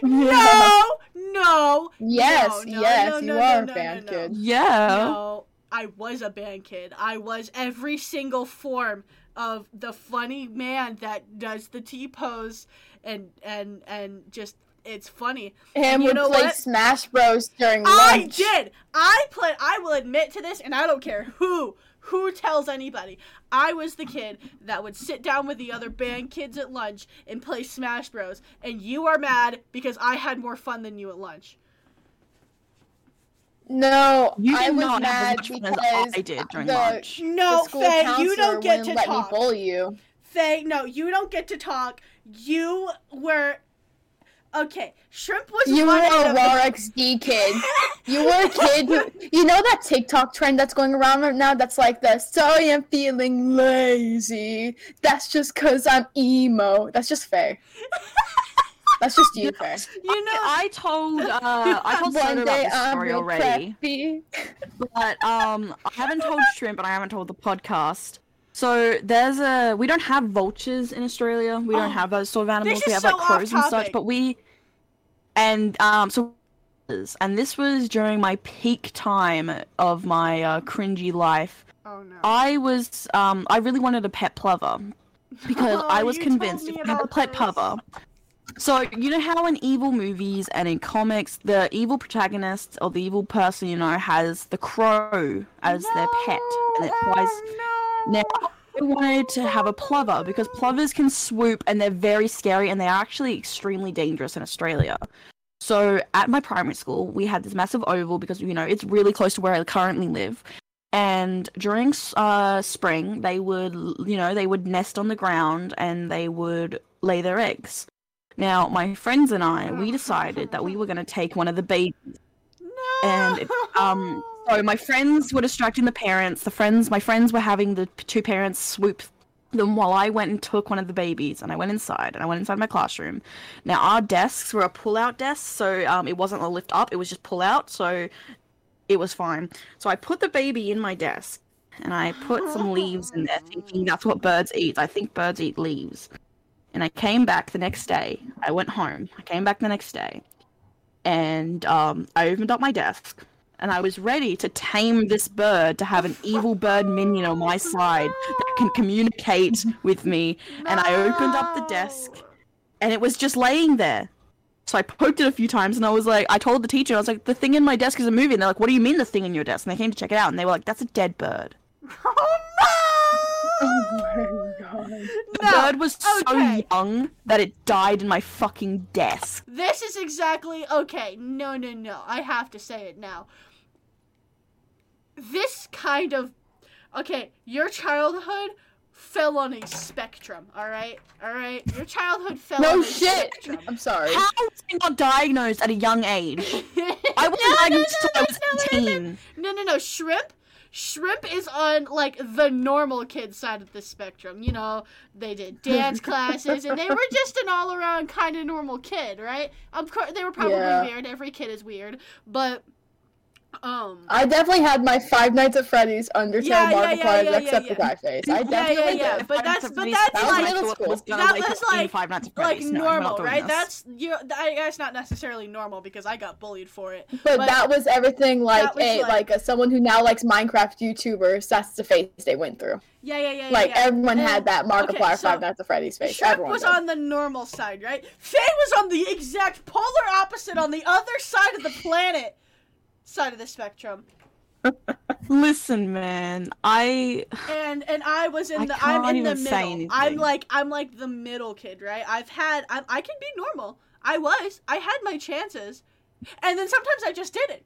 no, 0.03 0.23
no, 0.23 0.97
no. 1.15 1.91
Yes, 1.99 2.65
no, 2.67 2.81
yes, 2.81 3.11
no, 3.11 3.19
you 3.19 3.27
no, 3.27 3.41
are 3.41 3.65
no, 3.65 3.73
a 3.73 3.75
band 3.75 4.07
no, 4.07 4.13
no. 4.13 4.19
kid. 4.19 4.37
Yeah. 4.37 4.87
No, 4.89 5.45
I 5.71 5.87
was 5.97 6.23
a 6.23 6.31
band 6.31 6.65
kid. 6.65 6.93
I 6.97 7.19
was 7.19 7.51
every 7.55 7.99
single 7.99 8.45
form 8.45 9.05
of 9.37 9.67
the 9.73 9.93
funny 9.93 10.49
man 10.49 10.97
that 11.01 11.39
does 11.39 11.69
the 11.69 11.81
T 11.81 12.09
pose 12.09 12.67
and 13.05 13.31
and 13.43 13.83
and 13.87 14.23
just 14.31 14.57
it's 14.85 15.09
funny. 15.09 15.55
And 15.75 16.03
you 16.03 16.09
would 16.09 16.17
know 16.17 16.29
play 16.29 16.43
what? 16.43 16.57
Smash 16.57 17.07
Bros 17.07 17.49
during 17.49 17.83
I 17.87 18.17
lunch. 18.19 18.37
did. 18.37 18.71
I 18.95 19.27
played. 19.31 19.57
I 19.61 19.79
will 19.83 19.93
admit 19.93 20.33
to 20.33 20.43
this, 20.43 20.61
and 20.61 20.75
I 20.75 20.87
don't 20.87 21.03
care 21.03 21.25
who 21.37 21.77
who 22.01 22.33
tells 22.33 22.69
anybody. 22.69 23.19
I 23.53 23.73
was 23.75 23.97
the 23.97 24.07
kid 24.07 24.39
that 24.65 24.83
would 24.83 24.97
sit 24.97 25.23
down 25.23 25.47
with 25.47 25.59
the 25.59 25.73
other 25.73 25.91
band 25.91 26.31
kids 26.31 26.57
at 26.57 26.73
lunch 26.73 27.07
and 27.27 27.43
play 27.43 27.63
Smash 27.63 28.09
Bros. 28.09 28.41
And 28.63 28.81
you 28.81 29.07
are 29.07 29.19
mad 29.19 29.61
because 29.73 29.99
I 30.01 30.15
had 30.17 30.39
more 30.39 30.57
fun 30.57 30.83
than 30.83 30.99
you 30.99 31.11
at 31.11 31.19
lunch. 31.19 31.59
No, 33.71 34.35
You 34.39 34.57
I 34.57 34.67
did 34.69 34.77
was 34.77 34.81
not 34.87 35.03
have 35.05 35.39
as 35.39 35.51
mad 35.51 35.61
much 35.61 35.77
fun 35.77 36.07
as 36.07 36.15
I 36.17 36.21
did 36.23 36.49
during 36.49 36.67
the, 36.69 36.73
lunch. 36.73 37.21
No, 37.23 37.65
Fae, 37.65 38.17
you 38.23 38.35
don't 38.35 38.63
get 38.63 38.79
wouldn't 38.79 38.85
to 38.89 38.95
let 38.95 39.05
talk. 39.07 39.31
me 39.31 39.39
bully 39.39 39.63
you. 39.63 39.97
Fae, 40.23 40.63
no, 40.65 40.87
you 40.87 41.11
don't 41.11 41.31
get 41.31 41.47
to 41.49 41.59
talk. 41.59 42.01
You 42.25 42.89
were 43.13 43.57
okay. 44.55 44.95
Shrimp 45.11 45.51
was 45.51 45.65
You 45.67 45.83
were 45.87 45.99
one 45.99 46.05
a 46.05 46.17
of 46.17 46.25
the- 46.29 46.35
raw 46.35 46.61
XD 46.61 47.21
kid. 47.21 47.57
You 48.07 48.25
were 48.25 48.47
a 48.47 48.49
kid 48.49 48.87
who, 48.89 49.05
you 49.33 49.45
know 49.45 49.61
that 49.63 49.83
TikTok 49.85 50.33
trend 50.33 50.59
that's 50.59 50.73
going 50.73 50.95
around 50.95 51.21
right 51.21 51.35
now 51.35 51.53
that's 51.53 51.77
like 51.77 52.01
the 52.01 52.19
sorry 52.19 52.73
I'm 52.73 52.83
feeling 52.85 53.51
lazy. 53.55 54.77
That's 55.03 55.29
just 55.31 55.55
cause 55.55 55.87
I'm 55.87 56.07
emo. 56.17 56.91
That's 56.91 57.07
just 57.09 57.27
Fae. 57.27 57.59
That's 59.01 59.15
just 59.15 59.37
you, 59.37 59.53
Fae. 59.53 59.77
You 60.03 60.25
know, 60.25 60.33
I 60.43 60.69
told 60.73 61.21
uh, 61.21 61.39
I 61.85 61.99
told 62.01 62.15
Soda 62.15 62.25
One 62.27 62.39
about 62.39 62.57
day 62.57 62.63
this 62.65 62.75
I'm 62.75 62.93
story 62.93 63.13
already, 63.13 63.77
preppy. 63.81 64.23
but 64.95 65.23
um, 65.23 65.75
I 65.85 65.91
haven't 65.93 66.23
told 66.23 66.41
Shrimp 66.57 66.79
and 66.79 66.87
I 66.87 66.91
haven't 66.91 67.11
told 67.11 67.29
the 67.29 67.35
podcast. 67.35 68.19
So 68.59 68.99
there's 69.05 69.39
a 69.39 69.77
we 69.77 69.87
don't 69.87 70.03
have 70.03 70.25
vultures 70.31 70.91
in 70.91 71.05
Australia. 71.05 71.61
We 71.61 71.77
Oh, 71.77 71.79
don't 71.79 71.93
have 71.93 72.11
those 72.11 72.29
sort 72.29 72.47
of 72.47 72.51
animals. 72.51 72.83
We 72.85 72.93
have 72.93 73.03
so 73.03 73.11
like 73.11 73.19
crows 73.19 73.53
and 73.53 73.63
such, 73.63 73.93
but 73.93 74.05
we 74.05 74.37
and 75.37 75.81
um 75.81 76.11
so 76.11 76.35
and 77.21 77.39
this 77.39 77.57
was 77.57 77.89
during 77.89 78.21
my 78.21 78.35
peak 78.43 78.91
time 78.95 79.49
of 79.79 80.05
my 80.05 80.43
uh, 80.43 80.61
cringy 80.63 81.13
life. 81.13 81.65
oh 81.87 82.03
no. 82.03 82.17
I 82.25 82.57
was 82.57 83.07
um 83.15 83.47
I 83.49 83.59
really 83.59 83.79
wanted 83.79 84.05
a 84.05 84.09
pet 84.09 84.35
plover 84.35 84.81
because 85.47 85.81
I 85.89 86.03
Oh, 86.03 86.07
was 86.07 86.19
convinced 86.19 86.69
if 86.69 86.77
I 86.85 86.89
had 86.95 87.01
a 87.05 87.07
pet 87.07 87.33
plover. 87.33 87.77
So 88.59 88.81
you 89.03 89.09
know 89.11 89.21
how 89.21 89.47
in 89.47 89.63
evil 89.63 89.93
movies 89.93 90.49
and 90.49 90.67
in 90.67 90.81
comics, 90.81 91.39
the 91.45 91.69
evil 91.71 91.97
protagonist 91.97 92.77
or 92.83 92.91
the 92.91 93.01
evil 93.01 93.23
person 93.23 93.69
you 93.69 93.77
know 93.77 93.97
has 93.99 94.47
the 94.47 94.59
crow 94.59 95.47
as 95.63 95.83
their 95.95 96.09
pet, 96.27 96.41
and 96.77 96.87
it 96.87 96.93
flies. 97.05 97.29
Oh, 97.31 97.55
no. 97.59 97.78
Now 98.07 98.23
I 98.81 98.85
wanted 98.85 99.29
to 99.31 99.47
have 99.47 99.67
a 99.67 99.73
plover 99.73 100.23
because 100.25 100.49
plovers 100.49 100.93
can 100.93 101.11
swoop 101.11 101.65
and 101.67 101.81
they're 101.81 101.91
very 101.91 102.29
scary 102.29 102.71
and 102.71 102.81
they're 102.81 102.89
actually 102.89 103.37
extremely 103.37 103.93
dangerous 103.93 104.37
in 104.37 104.43
Australia. 104.43 104.97
So 105.61 106.01
at 106.15 106.31
my 106.31 106.41
primary 106.41 106.75
school, 106.75 107.09
we 107.09 107.27
had 107.27 107.43
this 107.43 107.55
massive 107.55 107.83
oval 107.87 108.19
because 108.19 108.41
you 108.41 108.55
know 108.55 108.65
it's 108.65 108.85
really 108.85 109.13
close 109.13 109.35
to 109.35 109.41
where 109.41 109.55
I 109.55 109.65
currently 109.65 110.09
live. 110.09 110.43
And 110.93 111.51
during 111.59 111.93
uh, 112.17 112.63
spring, 112.63 113.21
they 113.21 113.41
would, 113.41 113.75
you 113.75 114.17
know, 114.17 114.35
they 114.35 114.47
would 114.47 114.67
nest 114.67 114.99
on 114.99 115.09
the 115.09 115.17
ground 115.17 115.75
and 115.77 116.11
they 116.11 116.31
would 116.31 116.81
lay 117.03 117.21
their 117.21 117.39
eggs. 117.39 117.87
Now, 118.39 118.69
my 118.69 118.95
friends 118.95 119.31
and 119.31 119.45
I, 119.45 119.71
we 119.71 119.91
decided 119.91 120.51
that 120.53 120.65
we 120.65 120.77
were 120.77 120.87
going 120.87 120.97
to 120.97 121.05
take 121.05 121.37
one 121.37 121.47
of 121.47 121.57
the 121.57 121.63
babies 121.63 121.93
No. 122.61 123.01
and 123.05 123.51
um 123.77 124.23
so 124.49 124.63
my 124.63 124.77
friends 124.77 125.33
were 125.33 125.41
distracting 125.41 125.85
the 125.85 125.93
parents 125.93 126.45
the 126.45 126.51
friends 126.51 126.91
my 126.91 127.01
friends 127.01 127.33
were 127.33 127.41
having 127.41 127.75
the 127.75 127.87
two 128.07 128.23
parents 128.23 128.59
swoop 128.59 129.03
them 129.53 129.77
while 129.77 129.93
I 129.93 130.11
went 130.11 130.31
and 130.31 130.43
took 130.43 130.71
one 130.71 130.79
of 130.79 130.87
the 130.87 130.93
babies 130.93 131.43
and 131.43 131.51
I 131.51 131.57
went 131.57 131.71
inside 131.71 132.15
and 132.15 132.23
I 132.23 132.27
went 132.27 132.39
inside 132.39 132.59
my 132.59 132.67
classroom. 132.67 133.23
Now 133.65 133.81
our 133.81 134.01
desks 134.01 134.53
were 134.53 134.63
a 134.63 134.69
pull-out 134.69 135.19
desk, 135.19 135.45
so 135.45 135.87
um, 135.87 136.07
it 136.07 136.17
wasn't 136.17 136.43
a 136.43 136.49
lift 136.49 136.71
up; 136.75 136.93
it 136.93 136.97
was 136.97 137.09
just 137.09 137.23
pull 137.23 137.41
out, 137.41 137.71
so 137.71 138.09
it 138.89 138.99
was 138.99 139.15
fine. 139.15 139.51
So 139.79 139.91
I 139.91 139.97
put 139.97 140.21
the 140.21 140.29
baby 140.29 140.71
in 140.71 140.79
my 140.79 140.95
desk 140.95 141.41
and 141.81 141.95
I 141.95 142.13
put 142.27 142.49
some 142.53 142.73
leaves 142.79 143.13
in 143.13 143.25
there, 143.25 143.41
thinking 143.47 143.85
that's 143.85 144.05
what 144.05 144.21
birds 144.21 144.53
eat. 144.55 144.79
I 144.79 144.87
think 144.87 145.15
birds 145.15 145.41
eat 145.41 145.59
leaves. 145.59 146.09
And 146.75 146.85
I 146.85 146.91
came 146.91 147.25
back 147.25 147.51
the 147.51 147.59
next 147.59 147.87
day. 147.87 148.21
I 148.43 148.51
went 148.51 148.69
home. 148.69 149.09
I 149.19 149.23
came 149.23 149.43
back 149.43 149.59
the 149.59 149.69
next 149.69 149.93
day, 149.93 150.23
and 151.05 151.65
um, 151.65 152.07
I 152.15 152.29
opened 152.29 152.51
up 152.51 152.61
my 152.61 152.73
desk 152.73 153.25
and 153.61 153.71
I 153.71 153.81
was 153.81 153.99
ready 153.99 154.37
to 154.37 154.49
tame 154.49 155.09
this 155.09 155.29
bird 155.29 155.79
to 155.79 155.85
have 155.85 156.05
an 156.05 156.17
evil 156.23 156.55
bird 156.55 156.87
minion 156.87 157.25
on 157.25 157.39
my 157.39 157.57
side 157.57 158.11
that 158.11 158.55
can 158.57 158.71
communicate 158.71 159.65
with 159.83 160.05
me. 160.05 160.39
And 160.67 160.81
I 160.81 160.95
opened 160.95 161.35
up 161.35 161.55
the 161.55 161.67
desk, 161.67 162.13
and 162.81 162.93
it 162.93 163.01
was 163.01 163.17
just 163.17 163.37
laying 163.37 163.77
there. 163.77 164.09
So 164.67 164.77
I 164.77 164.83
poked 164.83 165.21
it 165.21 165.27
a 165.27 165.33
few 165.33 165.49
times, 165.49 165.77
and 165.77 165.87
I 165.87 165.91
was 165.91 166.07
like, 166.07 166.27
I 166.29 166.39
told 166.39 166.63
the 166.63 166.69
teacher, 166.69 166.95
I 166.95 166.99
was 166.99 167.09
like, 167.09 167.25
the 167.25 167.35
thing 167.35 167.55
in 167.55 167.65
my 167.65 167.75
desk 167.75 167.99
is 168.01 168.11
moving. 168.11 168.35
And 168.35 168.43
they're 168.43 168.49
like, 168.51 168.61
what 168.61 168.67
do 168.69 168.75
you 168.75 168.81
mean 168.81 168.99
the 168.99 169.05
thing 169.05 169.25
in 169.25 169.35
your 169.35 169.45
desk? 169.45 169.67
And 169.67 169.73
they 169.73 169.83
came 169.83 169.91
to 169.91 169.97
check 169.97 170.13
it 170.13 170.19
out, 170.19 170.29
and 170.29 170.39
they 170.39 170.45
were 170.45 170.53
like, 170.53 170.65
that's 170.65 170.83
a 170.83 170.87
dead 170.87 171.17
bird. 171.19 171.57
Oh 172.05 172.27
no! 172.61 172.79
Oh 173.61 174.05
my 174.11 174.53
god. 174.61 174.89
The 174.89 175.39
no! 175.43 175.51
bird 175.51 175.81
was 175.81 175.97
so 175.99 176.21
okay. 176.29 176.67
young 176.71 177.11
that 177.27 177.41
it 177.41 177.65
died 177.65 178.03
in 178.03 178.09
my 178.09 178.21
fucking 178.21 178.89
desk. 178.93 179.45
This 179.47 179.83
is 179.83 179.97
exactly 179.97 180.65
okay. 180.71 181.17
No, 181.19 181.57
no, 181.57 181.73
no. 181.73 182.01
I 182.07 182.21
have 182.21 182.51
to 182.51 182.59
say 182.59 182.89
it 182.89 182.99
now. 182.99 183.27
This 185.19 185.69
kind 185.73 186.13
of 186.13 186.31
okay. 186.97 187.31
Your 187.45 187.69
childhood 187.69 188.51
fell 188.93 189.39
on 189.39 189.53
a 189.55 189.67
spectrum. 189.67 190.47
All 190.57 190.69
right, 190.69 190.99
all 191.23 191.33
right. 191.33 191.63
Your 191.77 191.85
childhood 191.85 192.39
fell 192.39 192.59
on 192.65 192.77
No 192.77 192.81
a 192.83 192.85
shit. 192.85 193.33
spectrum. 193.33 193.59
I'm 193.69 193.77
sorry. 193.77 194.13
How 194.15 194.29
was 194.39 194.63
I 194.73 194.77
not 194.83 194.97
diagnosed 194.97 195.63
at 195.63 195.71
a 195.71 195.75
young 195.75 196.05
age? 196.05 196.41
I 197.17 197.29
was 197.29 197.39
No, 197.41 197.49
no, 197.49 197.57
diagnosed 197.57 197.97
no, 198.03 198.09
until 198.09 198.11
I 198.15 198.25
was 198.29 198.39
no, 198.73 198.79
no, 198.79 198.85
no. 198.85 198.91
18. 198.97 199.19
No, 199.39 199.53
no, 199.53 199.63
no. 199.63 199.79
Shrimp. 199.79 200.33
Shrimp 200.71 201.33
is 201.35 201.49
on 201.49 201.85
like 201.87 202.19
the 202.19 202.51
normal 202.51 203.05
kid 203.07 203.35
side 203.35 203.63
of 203.63 203.73
the 203.73 203.81
spectrum. 203.81 204.43
You 204.43 204.53
know, 204.53 204.85
they 205.15 205.35
did 205.35 205.63
dance 205.63 205.99
classes 206.01 206.65
and 206.67 206.79
they 206.79 206.89
were 206.89 206.97
just 207.13 207.37
an 207.39 207.49
all 207.49 207.73
around 207.73 208.09
kind 208.09 208.37
of 208.37 208.45
normal 208.47 208.79
kid, 208.79 209.19
right? 209.19 209.51
Of 209.73 209.91
course, 209.91 210.13
they 210.13 210.23
were 210.25 210.33
probably 210.33 210.53
Yeah. 210.53 210.83
weird. 210.85 211.07
Every 211.07 211.31
kid 211.31 211.49
is 211.51 211.65
weird, 211.65 211.99
but 212.27 212.63
um. 213.63 214.05
I 214.09 214.25
definitely 214.27 214.63
had 214.63 214.85
my 214.85 214.99
Five 214.99 215.35
Nights 215.35 215.57
at 215.57 215.67
Freddy's, 215.67 216.09
Undertale, 216.15 216.45
Yeah, 216.45 216.71
yeah, 216.71 216.93
yeah, 216.93 216.97
Markiplier, 216.97 217.25
yeah, 217.25 217.37
except 217.39 217.67
yeah. 217.67 217.75
for 217.75 217.81
Die 217.81 217.95
Face. 217.97 218.25
I 218.29 218.33
Yeah, 218.39 218.43
definitely 218.45 218.75
yeah, 218.85 218.91
did. 218.91 218.99
yeah. 219.01 219.23
But 219.27 219.45
that's- 219.45 219.73
but 219.73 219.91
that's 219.91 220.11
That 220.13 220.23
was 220.23 220.33
like- 220.33 220.45
middle 220.45 220.71
school. 220.71 220.97
That 221.07 221.35
was 221.39 221.63
like- 221.73 221.91
Five 221.91 222.11
Nights 222.11 222.29
at 222.29 222.37
like 222.37 222.47
Freddy's. 222.57 222.71
No, 222.71 222.81
normal, 222.85 223.17
doing 223.17 223.27
right? 223.29 223.47
this. 223.47 223.57
That's 223.57 223.85
you. 223.97 224.15
I 224.37 224.55
guess 224.55 224.79
not 224.79 224.93
necessarily 224.93 225.47
normal 225.47 225.81
because 225.81 226.07
I 226.07 226.17
got 226.17 226.39
bullied 226.39 226.69
for 226.71 226.95
it. 226.95 227.09
But, 227.25 227.39
But 227.39 227.47
that 227.47 227.69
was 227.69 227.87
everything 227.87 228.43
like 228.45 228.75
was 228.75 228.85
a 228.85 229.01
like- 229.03 229.09
like, 229.09 229.31
a, 229.31 229.41
someone 229.41 229.71
who 229.71 229.81
now 229.81 230.03
likes 230.05 230.23
Minecraft 230.25 230.79
YouTubers. 230.81 231.49
That's 231.49 231.71
the 231.75 231.85
face 231.85 232.09
they 232.25 232.37
went 232.37 232.59
through. 232.59 232.81
Yeah, 233.03 233.19
yeah, 233.19 233.31
yeah. 233.33 233.43
yeah, 233.45 233.49
Like 233.51 233.71
yeah. 233.71 233.79
everyone 233.87 234.19
And- 234.19 234.29
had 234.29 234.45
that 234.47 234.67
Markiplier 234.67 234.91
okay, 235.07 235.17
so 235.17 235.29
Five 235.29 235.41
Nights 235.41 235.59
at 235.61 235.67
Freddy's 235.67 235.97
face. 235.99 236.17
Shrimp 236.17 236.33
everyone 236.33 236.53
was 236.53 236.63
did. 236.63 236.71
on 236.71 236.87
the 236.87 236.97
normal 236.97 237.47
side, 237.47 237.83
right? 237.83 238.05
Fae 238.19 238.39
was 238.39 238.73
on 238.83 238.89
the 238.89 239.07
exact 239.11 239.65
polar 239.67 239.85
opposite, 240.17 240.59
on 240.59 240.71
the 240.71 240.83
other 240.85 241.13
side 241.19 241.55
of 241.57 241.63
the 241.63 241.71
planet, 241.71 242.37
side 243.09 243.33
of 243.33 243.39
the 243.39 243.47
spectrum, 243.47 244.05
Listen, 245.29 245.93
man. 245.93 246.51
I 246.65 247.27
and 247.51 247.89
and 247.89 248.03
I 248.03 248.29
was 248.29 248.51
in 248.51 248.63
I 248.63 248.67
the 248.67 248.77
I'm 248.81 249.17
in 249.17 249.25
the 249.25 249.35
middle. 249.35 249.89
I'm 249.91 250.17
like 250.17 250.47
I'm 250.51 250.69
like 250.69 250.97
the 250.97 251.09
middle 251.09 251.55
kid, 251.55 251.83
right? 251.83 252.05
I've 252.09 252.29
had 252.29 252.65
I, 252.69 252.83
I 252.89 253.01
can 253.01 253.17
be 253.21 253.27
normal. 253.37 253.79
I 254.03 254.19
was. 254.19 254.61
I 254.69 254.77
had 254.77 254.99
my 255.03 255.19
chances, 255.19 255.83
and 256.43 256.59
then 256.59 256.69
sometimes 256.69 257.03
I 257.05 257.13
just 257.13 257.33
didn't. 257.33 257.63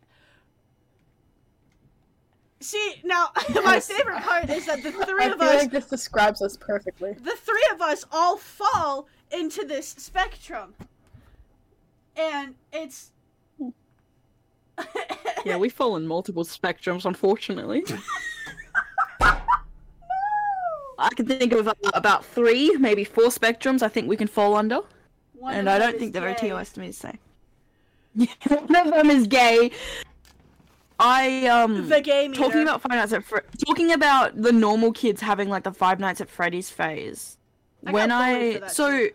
See 2.60 3.00
now, 3.04 3.28
my 3.64 3.80
favorite 3.80 4.22
part 4.22 4.48
is 4.50 4.66
that 4.66 4.82
the 4.82 4.92
three 5.06 5.26
of 5.26 5.40
us 5.40 5.62
like 5.62 5.70
this 5.70 5.86
describes 5.86 6.42
us 6.42 6.56
perfectly. 6.56 7.12
the 7.12 7.36
three 7.36 7.68
of 7.72 7.80
us 7.80 8.04
all 8.12 8.36
fall 8.36 9.08
into 9.30 9.64
this 9.64 9.88
spectrum. 9.88 10.74
And 12.14 12.54
it's 12.72 13.11
yeah, 15.44 15.56
we 15.56 15.68
fall 15.68 15.96
in 15.96 16.06
multiple 16.06 16.44
spectrums, 16.44 17.04
unfortunately. 17.04 17.84
No 17.88 17.98
I 20.98 21.08
can 21.16 21.26
think 21.26 21.52
of 21.52 21.66
uh, 21.68 21.74
about 21.94 22.24
three, 22.24 22.76
maybe 22.78 23.02
four 23.04 23.26
spectrums. 23.26 23.82
I 23.82 23.88
think 23.88 24.08
we 24.08 24.16
can 24.16 24.28
fall 24.28 24.54
under, 24.54 24.80
One 25.34 25.54
and 25.54 25.68
I 25.68 25.78
don't 25.78 25.98
think 25.98 26.12
they're 26.12 26.22
very. 26.22 26.34
TOS 26.34 26.70
to 26.72 26.80
me 26.80 26.88
to 26.88 26.92
say. 26.92 27.18
One 28.48 28.76
of 28.76 28.92
them 28.92 29.10
is 29.10 29.26
gay. 29.26 29.70
I 30.98 31.46
um 31.46 31.88
The 31.88 32.00
gay 32.00 32.28
meter. 32.28 32.40
talking 32.40 32.62
about 32.62 32.82
Five 32.82 32.92
Nights 32.92 33.12
at 33.12 33.24
Fre- 33.24 33.38
talking 33.66 33.90
about 33.92 34.40
the 34.40 34.52
normal 34.52 34.92
kids 34.92 35.20
having 35.20 35.48
like 35.48 35.64
the 35.64 35.72
Five 35.72 35.98
Nights 35.98 36.20
at 36.20 36.28
Freddy's 36.30 36.70
phase. 36.70 37.38
I 37.86 37.90
when 37.90 38.12
I 38.12 38.68
so, 38.68 38.90
too. 38.90 39.10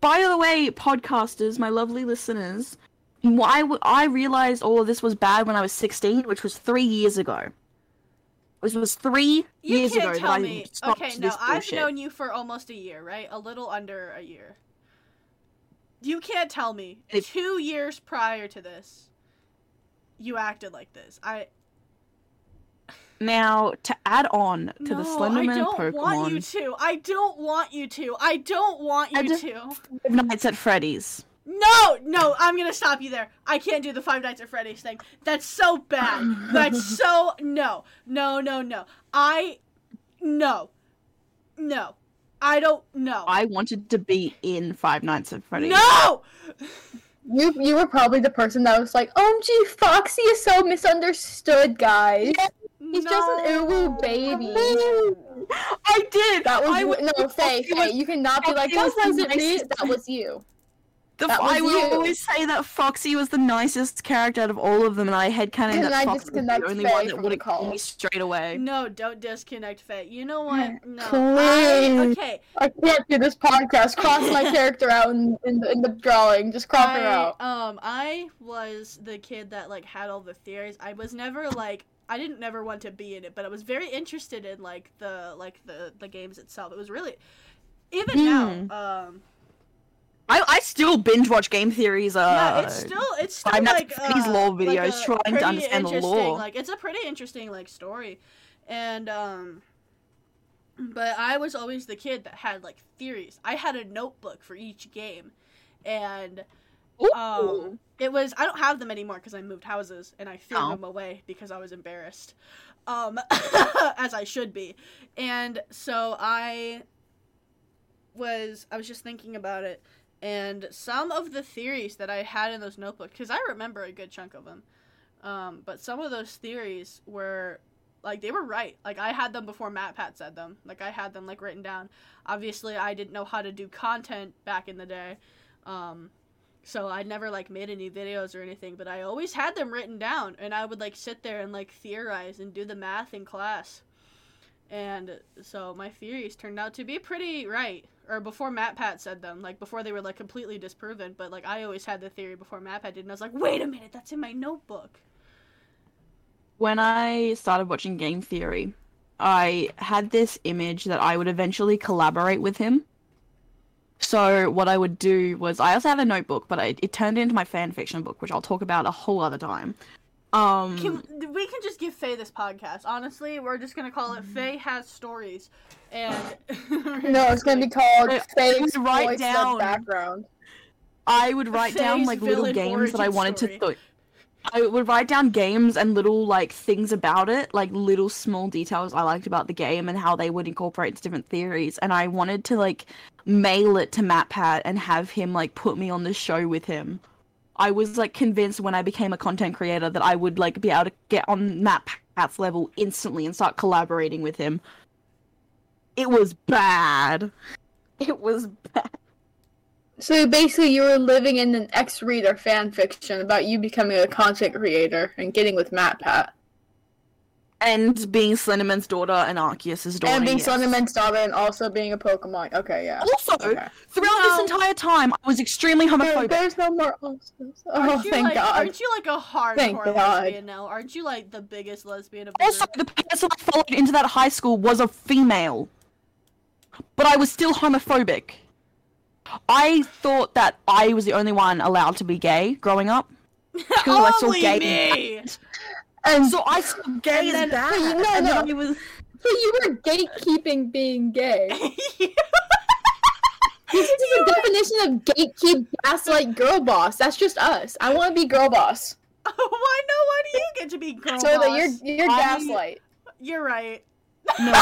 by 0.00 0.20
the 0.28 0.36
way, 0.36 0.68
podcasters, 0.70 1.58
my 1.58 1.70
lovely 1.70 2.04
listeners, 2.04 2.76
why 3.24 3.60
w- 3.62 3.78
I 3.82 4.04
realized 4.04 4.62
all 4.62 4.80
of 4.80 4.86
this 4.86 5.02
was 5.02 5.14
bad 5.14 5.46
when 5.46 5.56
I 5.56 5.60
was 5.60 5.72
sixteen, 5.72 6.22
which 6.24 6.42
was 6.42 6.56
three 6.58 6.82
years 6.82 7.18
ago. 7.18 7.48
This 8.62 8.74
was 8.74 8.94
three 8.94 9.44
you 9.62 9.78
years 9.78 9.92
can't 9.92 10.04
ago 10.10 10.18
tell 10.18 10.28
that 10.28 10.38
I 10.38 10.42
me. 10.42 10.66
Okay, 10.84 11.08
this 11.10 11.18
no, 11.18 11.30
I've 11.40 11.70
known 11.72 11.96
you 11.96 12.08
for 12.10 12.32
almost 12.32 12.70
a 12.70 12.74
year, 12.74 13.02
right? 13.02 13.28
A 13.30 13.38
little 13.38 13.68
under 13.68 14.12
a 14.12 14.20
year. 14.22 14.56
You 16.00 16.20
can't 16.20 16.50
tell 16.50 16.72
me 16.72 16.98
It- 17.10 17.24
two 17.24 17.60
years 17.60 17.98
prior 18.00 18.46
to 18.48 18.60
this, 18.62 19.08
you 20.18 20.36
acted 20.36 20.72
like 20.72 20.92
this. 20.92 21.18
I 21.22 21.48
Now 23.20 23.72
to 23.84 23.96
add 24.06 24.26
on 24.32 24.72
to 24.78 24.82
no, 24.82 24.96
the 24.96 25.04
Slenderman 25.04 25.50
I 25.50 25.58
don't 25.58 25.78
Pokemon, 25.78 25.92
want 25.94 26.32
you 26.32 26.40
to. 26.40 26.74
I 26.78 26.96
don't 26.96 27.38
want 27.38 27.72
you 27.72 27.86
to. 27.86 28.16
I 28.20 28.36
don't 28.38 28.80
want 28.80 29.12
you 29.12 29.18
I 29.18 29.22
just- 29.26 29.42
to. 29.42 29.60
Five 29.70 30.26
Nights 30.26 30.44
at 30.44 30.56
Freddy's. 30.56 31.24
No, 31.46 31.98
no, 32.02 32.34
I'm 32.38 32.56
gonna 32.56 32.72
stop 32.72 33.02
you 33.02 33.10
there. 33.10 33.28
I 33.46 33.58
can't 33.58 33.82
do 33.82 33.92
the 33.92 34.00
Five 34.00 34.22
Nights 34.22 34.40
at 34.40 34.48
Freddy's 34.48 34.80
thing. 34.80 34.98
That's 35.24 35.44
so 35.44 35.78
bad. 35.78 36.36
That's 36.52 36.82
so 36.98 37.32
no, 37.40 37.84
no, 38.06 38.40
no, 38.40 38.62
no. 38.62 38.86
I 39.12 39.58
no, 40.20 40.70
no. 41.58 41.96
I 42.40 42.60
don't 42.60 42.82
know. 42.94 43.24
I 43.26 43.46
wanted 43.46 43.88
to 43.90 43.98
be 43.98 44.36
in 44.42 44.74
Five 44.74 45.02
Nights 45.02 45.32
at 45.32 45.44
Freddy's. 45.44 45.70
No. 45.70 46.22
You 47.30 47.54
you 47.58 47.74
were 47.74 47.86
probably 47.86 48.20
the 48.20 48.30
person 48.30 48.64
that 48.64 48.78
was 48.78 48.94
like, 48.94 49.12
"OMG, 49.14 49.66
Foxy 49.68 50.22
is 50.22 50.42
so 50.42 50.62
misunderstood, 50.62 51.78
guys. 51.78 52.34
He's 52.78 53.04
just 53.04 53.30
an 53.40 53.66
uwu 53.66 54.00
baby." 54.00 54.52
I 55.86 56.00
did. 56.10 56.44
That 56.44 56.62
was 56.62 56.70
I 56.70 56.82
no, 56.82 57.12
the 57.16 57.28
Fae. 57.28 57.62
Fae, 57.62 57.86
was- 57.86 57.94
you 57.94 58.04
cannot 58.04 58.44
be 58.44 58.52
like, 58.52 58.72
Foxy 58.72 58.74
"That 58.74 58.84
was 59.06 59.16
the 59.16 59.24
wasn't 59.24 59.36
me." 59.36 59.56
That 59.78 59.88
was 59.88 60.08
you. 60.08 60.44
The, 61.16 61.28
That 61.28 61.40
I 61.40 61.60
will 61.60 61.70
you. 61.70 61.94
always 61.94 62.18
say 62.18 62.44
that 62.46 62.64
Foxy 62.64 63.14
was 63.14 63.28
the 63.28 63.38
nicest 63.38 64.02
character 64.02 64.40
out 64.40 64.50
of 64.50 64.58
all 64.58 64.84
of 64.84 64.96
them, 64.96 65.06
and 65.06 65.14
I 65.14 65.30
headcanon 65.30 65.74
Can 65.74 65.82
that 65.82 65.92
I 65.92 66.04
Foxy 66.04 66.30
was 66.32 66.44
the 66.44 66.64
only 66.68 66.82
Fae 66.84 66.90
one 66.92 67.06
that 67.06 67.16
would 67.16 67.24
the 67.26 67.30
have 67.30 67.38
called 67.38 67.60
call? 67.62 67.70
me 67.70 67.78
straight 67.78 68.20
away. 68.20 68.58
No, 68.58 68.88
don't 68.88 69.20
disconnect 69.20 69.82
Fae. 69.82 70.00
You 70.00 70.24
know 70.24 70.42
what? 70.42 70.84
No. 70.84 71.02
Please. 71.04 72.00
I, 72.00 72.08
okay. 72.10 72.40
I 72.58 72.68
can't 72.68 73.08
do 73.08 73.18
this 73.18 73.36
podcast. 73.36 73.96
Cross 73.96 74.28
my 74.32 74.42
character 74.50 74.90
out 74.90 75.10
in, 75.10 75.38
in, 75.44 75.60
the, 75.60 75.70
in 75.70 75.82
the 75.82 75.90
drawing. 75.90 76.50
Just 76.50 76.66
crop 76.68 76.90
her 76.90 77.02
out. 77.06 77.40
um, 77.40 77.78
I 77.80 78.28
was 78.40 78.98
the 79.04 79.18
kid 79.18 79.50
that 79.50 79.70
like 79.70 79.84
had 79.84 80.10
all 80.10 80.20
the 80.20 80.34
theories. 80.34 80.76
I 80.80 80.94
was 80.94 81.14
never 81.14 81.48
like 81.50 81.84
I 82.08 82.18
didn't 82.18 82.40
never 82.40 82.64
want 82.64 82.82
to 82.82 82.90
be 82.90 83.14
in 83.14 83.24
it, 83.24 83.36
but 83.36 83.44
I 83.44 83.48
was 83.48 83.62
very 83.62 83.88
interested 83.88 84.44
in 84.44 84.60
like 84.60 84.90
the 84.98 85.34
like 85.38 85.60
the 85.64 85.92
the 86.00 86.08
games 86.08 86.38
itself. 86.38 86.72
It 86.72 86.76
was 86.78 86.90
really 86.90 87.14
even 87.92 88.18
Hmm. 88.18 88.24
now. 88.24 89.04
Um, 89.06 89.22
I, 90.28 90.42
I 90.48 90.60
still 90.60 90.96
binge 90.96 91.28
watch 91.28 91.50
game 91.50 91.70
theories. 91.70 92.16
Uh, 92.16 92.20
yeah, 92.20 92.60
it's 92.62 92.74
still 92.76 93.04
it's 93.18 93.36
still 93.36 93.52
Nights 93.52 93.66
like 93.72 93.92
Freddy's 93.92 94.26
uh, 94.26 94.32
lore 94.32 94.50
like 94.50 94.68
videos 94.68 95.02
a 95.02 95.04
trying 95.04 95.36
to 95.38 95.44
understand 95.44 95.86
the 95.86 96.00
lore. 96.00 96.36
Like 96.38 96.56
it's 96.56 96.70
a 96.70 96.76
pretty 96.76 97.06
interesting 97.06 97.50
like 97.50 97.68
story, 97.68 98.18
and 98.66 99.08
um, 99.08 99.62
but 100.78 101.18
I 101.18 101.36
was 101.36 101.54
always 101.54 101.86
the 101.86 101.96
kid 101.96 102.24
that 102.24 102.34
had 102.36 102.62
like 102.62 102.76
theories. 102.98 103.38
I 103.44 103.54
had 103.54 103.76
a 103.76 103.84
notebook 103.84 104.42
for 104.42 104.56
each 104.56 104.90
game, 104.92 105.32
and 105.84 106.42
um, 107.14 107.78
it 107.98 108.10
was 108.10 108.32
I 108.38 108.46
don't 108.46 108.58
have 108.58 108.78
them 108.80 108.90
anymore 108.90 109.16
because 109.16 109.34
I 109.34 109.42
moved 109.42 109.64
houses 109.64 110.14
and 110.18 110.28
I 110.28 110.38
threw 110.38 110.56
Oh. 110.58 110.70
them 110.70 110.84
away 110.84 111.22
because 111.26 111.50
I 111.50 111.58
was 111.58 111.70
embarrassed, 111.72 112.34
um, 112.86 113.20
as 113.98 114.14
I 114.14 114.24
should 114.24 114.54
be, 114.54 114.74
and 115.18 115.60
so 115.70 116.16
I 116.18 116.82
was 118.14 118.66
I 118.70 118.76
was 118.76 118.86
just 118.88 119.02
thinking 119.02 119.36
about 119.36 119.64
it, 119.64 119.82
and 120.24 120.68
some 120.70 121.10
of 121.10 121.32
the 121.32 121.42
theories 121.42 121.96
that 121.96 122.08
I 122.08 122.22
had 122.22 122.50
in 122.54 122.60
those 122.62 122.78
notebooks 122.78 123.12
because 123.12 123.28
I 123.28 123.38
remember 123.46 123.84
a 123.84 123.92
good 123.92 124.10
chunk 124.10 124.32
of 124.32 124.46
them, 124.46 124.62
um, 125.22 125.60
but 125.66 125.80
some 125.80 126.00
of 126.00 126.10
those 126.10 126.36
theories 126.36 127.02
were 127.04 127.60
like 128.02 128.22
they 128.22 128.30
were 128.30 128.42
right. 128.42 128.78
Like 128.86 128.98
I 128.98 129.12
had 129.12 129.34
them 129.34 129.44
before 129.44 129.70
MatPat 129.70 130.16
said 130.16 130.34
them. 130.34 130.56
Like 130.64 130.80
I 130.80 130.90
had 130.90 131.12
them 131.12 131.26
like 131.26 131.42
written 131.42 131.62
down. 131.62 131.90
Obviously, 132.24 132.74
I 132.74 132.94
didn't 132.94 133.12
know 133.12 133.26
how 133.26 133.42
to 133.42 133.52
do 133.52 133.68
content 133.68 134.32
back 134.46 134.66
in 134.66 134.78
the 134.78 134.86
day. 134.86 135.18
Um 135.66 136.08
so 136.62 136.88
I 136.88 137.02
never 137.02 137.28
like 137.28 137.50
made 137.50 137.68
any 137.68 137.90
videos 137.90 138.34
or 138.34 138.40
anything, 138.40 138.76
but 138.76 138.88
I 138.88 139.02
always 139.02 139.34
had 139.34 139.54
them 139.54 139.70
written 139.70 139.98
down 139.98 140.36
and 140.38 140.54
I 140.54 140.64
would 140.64 140.80
like 140.80 140.96
sit 140.96 141.22
there 141.22 141.42
and 141.42 141.52
like 141.52 141.70
theorize 141.70 142.40
and 142.40 142.54
do 142.54 142.64
the 142.64 142.74
math 142.74 143.12
in 143.12 143.26
class. 143.26 143.82
And 144.70 145.20
so 145.42 145.74
my 145.74 145.90
theories 145.90 146.36
turned 146.36 146.58
out 146.58 146.74
to 146.74 146.84
be 146.84 146.98
pretty 146.98 147.46
right. 147.46 147.84
Or 148.08 148.20
before 148.20 148.50
MatPat 148.50 149.00
said 149.00 149.22
them, 149.22 149.40
like 149.42 149.58
before 149.58 149.82
they 149.82 149.92
were 149.92 150.02
like 150.02 150.16
completely 150.16 150.58
disproven, 150.58 151.14
but 151.16 151.30
like 151.30 151.46
I 151.46 151.62
always 151.62 151.84
had 151.84 152.00
the 152.00 152.10
theory 152.10 152.34
before 152.36 152.60
MatPat 152.60 152.94
did, 152.94 152.98
and 153.04 153.10
I 153.10 153.14
was 153.14 153.20
like, 153.20 153.32
wait 153.34 153.62
a 153.62 153.66
minute, 153.66 153.92
that's 153.92 154.12
in 154.12 154.20
my 154.20 154.32
notebook. 154.32 155.00
when 156.58 156.78
I 156.78 157.34
started 157.34 157.68
watching 157.68 157.96
Game 157.96 158.22
Theory, 158.22 158.74
I 159.20 159.70
had 159.76 160.10
this 160.10 160.38
image 160.44 160.84
that 160.84 161.00
I 161.00 161.16
would 161.16 161.28
eventually 161.28 161.76
collaborate 161.76 162.40
with 162.40 162.56
him. 162.56 162.84
So 163.98 164.50
what 164.50 164.68
I 164.68 164.76
would 164.76 164.98
do 164.98 165.36
was 165.38 165.60
I 165.60 165.74
also 165.74 165.88
have 165.88 165.98
a 165.98 166.04
notebook, 166.04 166.46
but 166.48 166.58
I, 166.58 166.74
it 166.82 166.92
turned 166.92 167.18
into 167.18 167.34
my 167.34 167.44
fan 167.44 167.72
fiction 167.72 168.02
book, 168.02 168.20
which 168.20 168.30
I'll 168.30 168.42
talk 168.42 168.62
about 168.62 168.86
a 168.86 168.90
whole 168.90 169.20
other 169.20 169.38
time. 169.38 169.74
Um, 170.34 170.76
Can 170.78 171.32
we 171.32 171.46
can 171.46 171.60
just 171.62 171.78
give 171.78 171.94
Fae 171.94 172.16
this 172.16 172.30
podcast? 172.30 172.82
Honestly, 172.84 173.38
we're 173.38 173.56
just 173.56 173.76
gonna 173.76 173.90
call 173.90 174.14
it 174.14 174.24
Fae 174.24 174.56
has 174.56 174.88
stories, 174.88 175.48
and 175.92 176.12
No, 177.04 177.28
it's 177.30 177.44
gonna 177.44 177.60
be 177.60 177.68
called 177.70 178.08
Wait, 178.08 178.22
Fake 178.36 178.62
I'm 178.74 178.84
write 178.84 179.10
the 179.10 179.24
down- 179.24 179.58
background. 179.58 180.24
I 181.06 181.34
would 181.34 181.48
write 181.48 181.76
down 181.76 182.04
like 182.04 182.20
little 182.20 182.52
games 182.52 182.92
that 182.92 183.00
I 183.00 183.08
wanted 183.08 183.38
story. 183.38 183.58
to. 183.58 183.66
Th- 183.66 183.78
I 184.52 184.60
would 184.66 184.88
write 184.88 185.06
down 185.08 185.30
games 185.30 185.76
and 185.76 185.94
little 185.94 186.26
like 186.26 186.52
things 186.52 186.92
about 186.92 187.28
it, 187.30 187.54
like 187.54 187.70
little 187.72 188.08
small 188.08 188.48
details 188.48 188.92
I 188.92 189.02
liked 189.02 189.26
about 189.26 189.46
the 189.46 189.52
game 189.54 189.88
and 189.88 189.96
how 189.96 190.16
they 190.16 190.28
would 190.30 190.46
incorporate 190.48 191.00
different 191.00 191.26
theories. 191.28 191.78
And 191.78 191.92
I 191.94 192.08
wanted 192.08 192.44
to 192.46 192.56
like 192.56 192.84
mail 193.24 193.76
it 193.78 193.92
to 193.92 194.02
MatPat 194.02 194.62
and 194.66 194.78
have 194.78 195.10
him 195.10 195.32
like 195.32 195.54
put 195.54 195.78
me 195.78 195.88
on 195.90 196.02
the 196.04 196.12
show 196.12 196.46
with 196.48 196.64
him. 196.66 197.00
I 197.56 197.70
was 197.70 197.96
like 197.96 198.14
convinced 198.14 198.60
when 198.60 198.74
I 198.74 198.82
became 198.82 199.12
a 199.12 199.18
content 199.18 199.54
creator 199.54 199.88
that 199.88 200.02
I 200.02 200.16
would 200.16 200.38
like 200.38 200.60
be 200.60 200.70
able 200.70 200.84
to 200.84 200.92
get 201.08 201.24
on 201.28 201.62
Matt 201.62 201.86
Pat's 202.16 202.38
level 202.38 202.70
instantly 202.76 203.26
and 203.26 203.34
start 203.34 203.56
collaborating 203.56 204.22
with 204.22 204.36
him. 204.36 204.60
It 205.96 206.10
was 206.10 206.34
bad. 206.34 207.30
It 208.00 208.18
was 208.18 208.48
bad. 208.72 208.90
So 210.00 210.26
basically, 210.26 210.74
you 210.74 210.82
were 210.82 210.98
living 210.98 211.36
in 211.36 211.54
an 211.54 211.68
ex-reader 211.72 212.36
fan 212.36 212.72
fiction 212.72 213.20
about 213.20 213.44
you 213.44 213.60
becoming 213.60 213.98
a 213.98 214.08
content 214.08 214.54
creator 214.54 215.12
and 215.16 215.32
getting 215.32 215.54
with 215.54 215.70
MatPat 215.70 216.30
And 217.60 218.10
being 218.12 218.32
Slenderman's 218.34 218.86
daughter 218.86 219.12
and 219.12 219.38
Arceus's 219.38 219.98
daughter. 219.98 220.12
and 220.14 220.24
being 220.26 220.38
yes. 220.38 220.46
Slenderman's 220.48 220.92
daughter 220.92 221.16
and 221.16 221.32
also 221.32 221.70
being 221.70 221.92
a 221.94 221.98
Pokemon. 221.98 222.52
Okay, 222.52 222.84
yeah. 222.84 223.00
Also, 223.00 223.32
Okay. 223.34 223.66
throughout 223.88 224.18
No. 224.22 224.28
this 224.36 224.50
entire 224.50 224.74
time, 224.74 225.12
I 225.12 225.26
was 225.26 225.40
extremely 225.40 225.86
There- 225.88 225.96
homophobic. 225.98 226.28
there's 226.28 226.58
no 226.58 226.70
more. 226.70 226.94
Oh, 227.02 227.16
aren't 227.72 228.04
you 228.04 228.10
thank 228.10 228.24
like 228.24 228.34
God. 228.34 228.56
aren't 228.56 228.78
you 228.80 228.90
like 228.96 229.06
a 229.06 229.20
Thank 229.56 229.78
hardcore 229.78 229.84
God. 229.94 230.22
lesbian 230.24 230.44
now? 230.46 230.66
Aren't 230.66 230.94
you 230.94 231.04
like 231.04 231.30
the 231.30 231.40
biggest 231.40 231.86
lesbian 231.86 232.28
of 232.28 232.34
the 232.38 232.44
Also, 232.44 232.66
group? 232.66 232.94
the 232.94 233.02
person 233.04 233.28
I 233.32 233.42
followed 233.42 233.70
into 233.70 233.92
that 233.92 234.06
high 234.06 234.28
school 234.28 234.58
was 234.58 234.80
a 234.80 234.88
female. 234.88 235.68
But 236.96 237.06
I 237.06 237.16
was 237.16 237.32
still 237.32 237.54
homophobic. 237.54 238.32
I 239.48 239.82
thought 240.02 240.34
that 240.34 240.56
I 240.68 240.92
was 240.92 241.06
the 241.06 241.14
only 241.14 241.32
one 241.32 241.60
allowed 241.62 241.96
to 241.98 242.04
be 242.04 242.18
gay 242.18 242.56
growing 242.56 242.90
up. 242.90 243.08
Because 243.54 243.86
I 243.86 244.10
saw 244.18 244.26
Only 244.26 244.40
gay 244.40 244.58
me. 244.58 245.22
And 246.06 246.26
So 246.30 246.42
I 246.46 246.60
saw 246.60 246.82
gay 247.02 247.30
And 247.30 247.34
then- 247.34 247.50
bad. 247.50 247.70
No, 247.80 247.90
and 247.94 248.04
then 248.04 248.24
no. 248.24 248.32
I 248.32 248.52
was 248.52 248.76
so 249.22 249.30
you 249.30 249.52
were 249.64 249.74
gatekeeping 249.76 250.70
being 250.72 251.12
gay. 251.12 251.48
This 253.72 253.88
is 253.90 253.96
the 253.98 254.32
definition 254.36 254.94
of 254.94 255.04
gatekeep, 255.04 255.66
gaslight, 255.82 256.34
girl 256.36 256.60
boss. 256.60 256.96
That's 256.96 257.16
just 257.16 257.36
us. 257.38 257.76
I 257.80 257.92
want 257.92 258.14
to 258.14 258.20
be 258.22 258.26
girl 258.26 258.48
boss. 258.48 258.96
Oh, 259.26 259.32
why 259.50 259.80
no? 259.88 259.94
Why 260.06 260.22
do 260.30 260.38
you 260.38 260.44
get 260.56 260.70
to 260.70 260.78
be 260.78 260.92
girl 260.92 261.12
boss? 261.14 261.22
so 261.22 261.38
that 261.40 261.50
you're 261.56 261.94
you're 261.96 262.10
I- 262.10 262.18
gaslight. 262.20 262.82
You're 263.20 263.42
right. 263.42 263.82
no. 264.38 264.52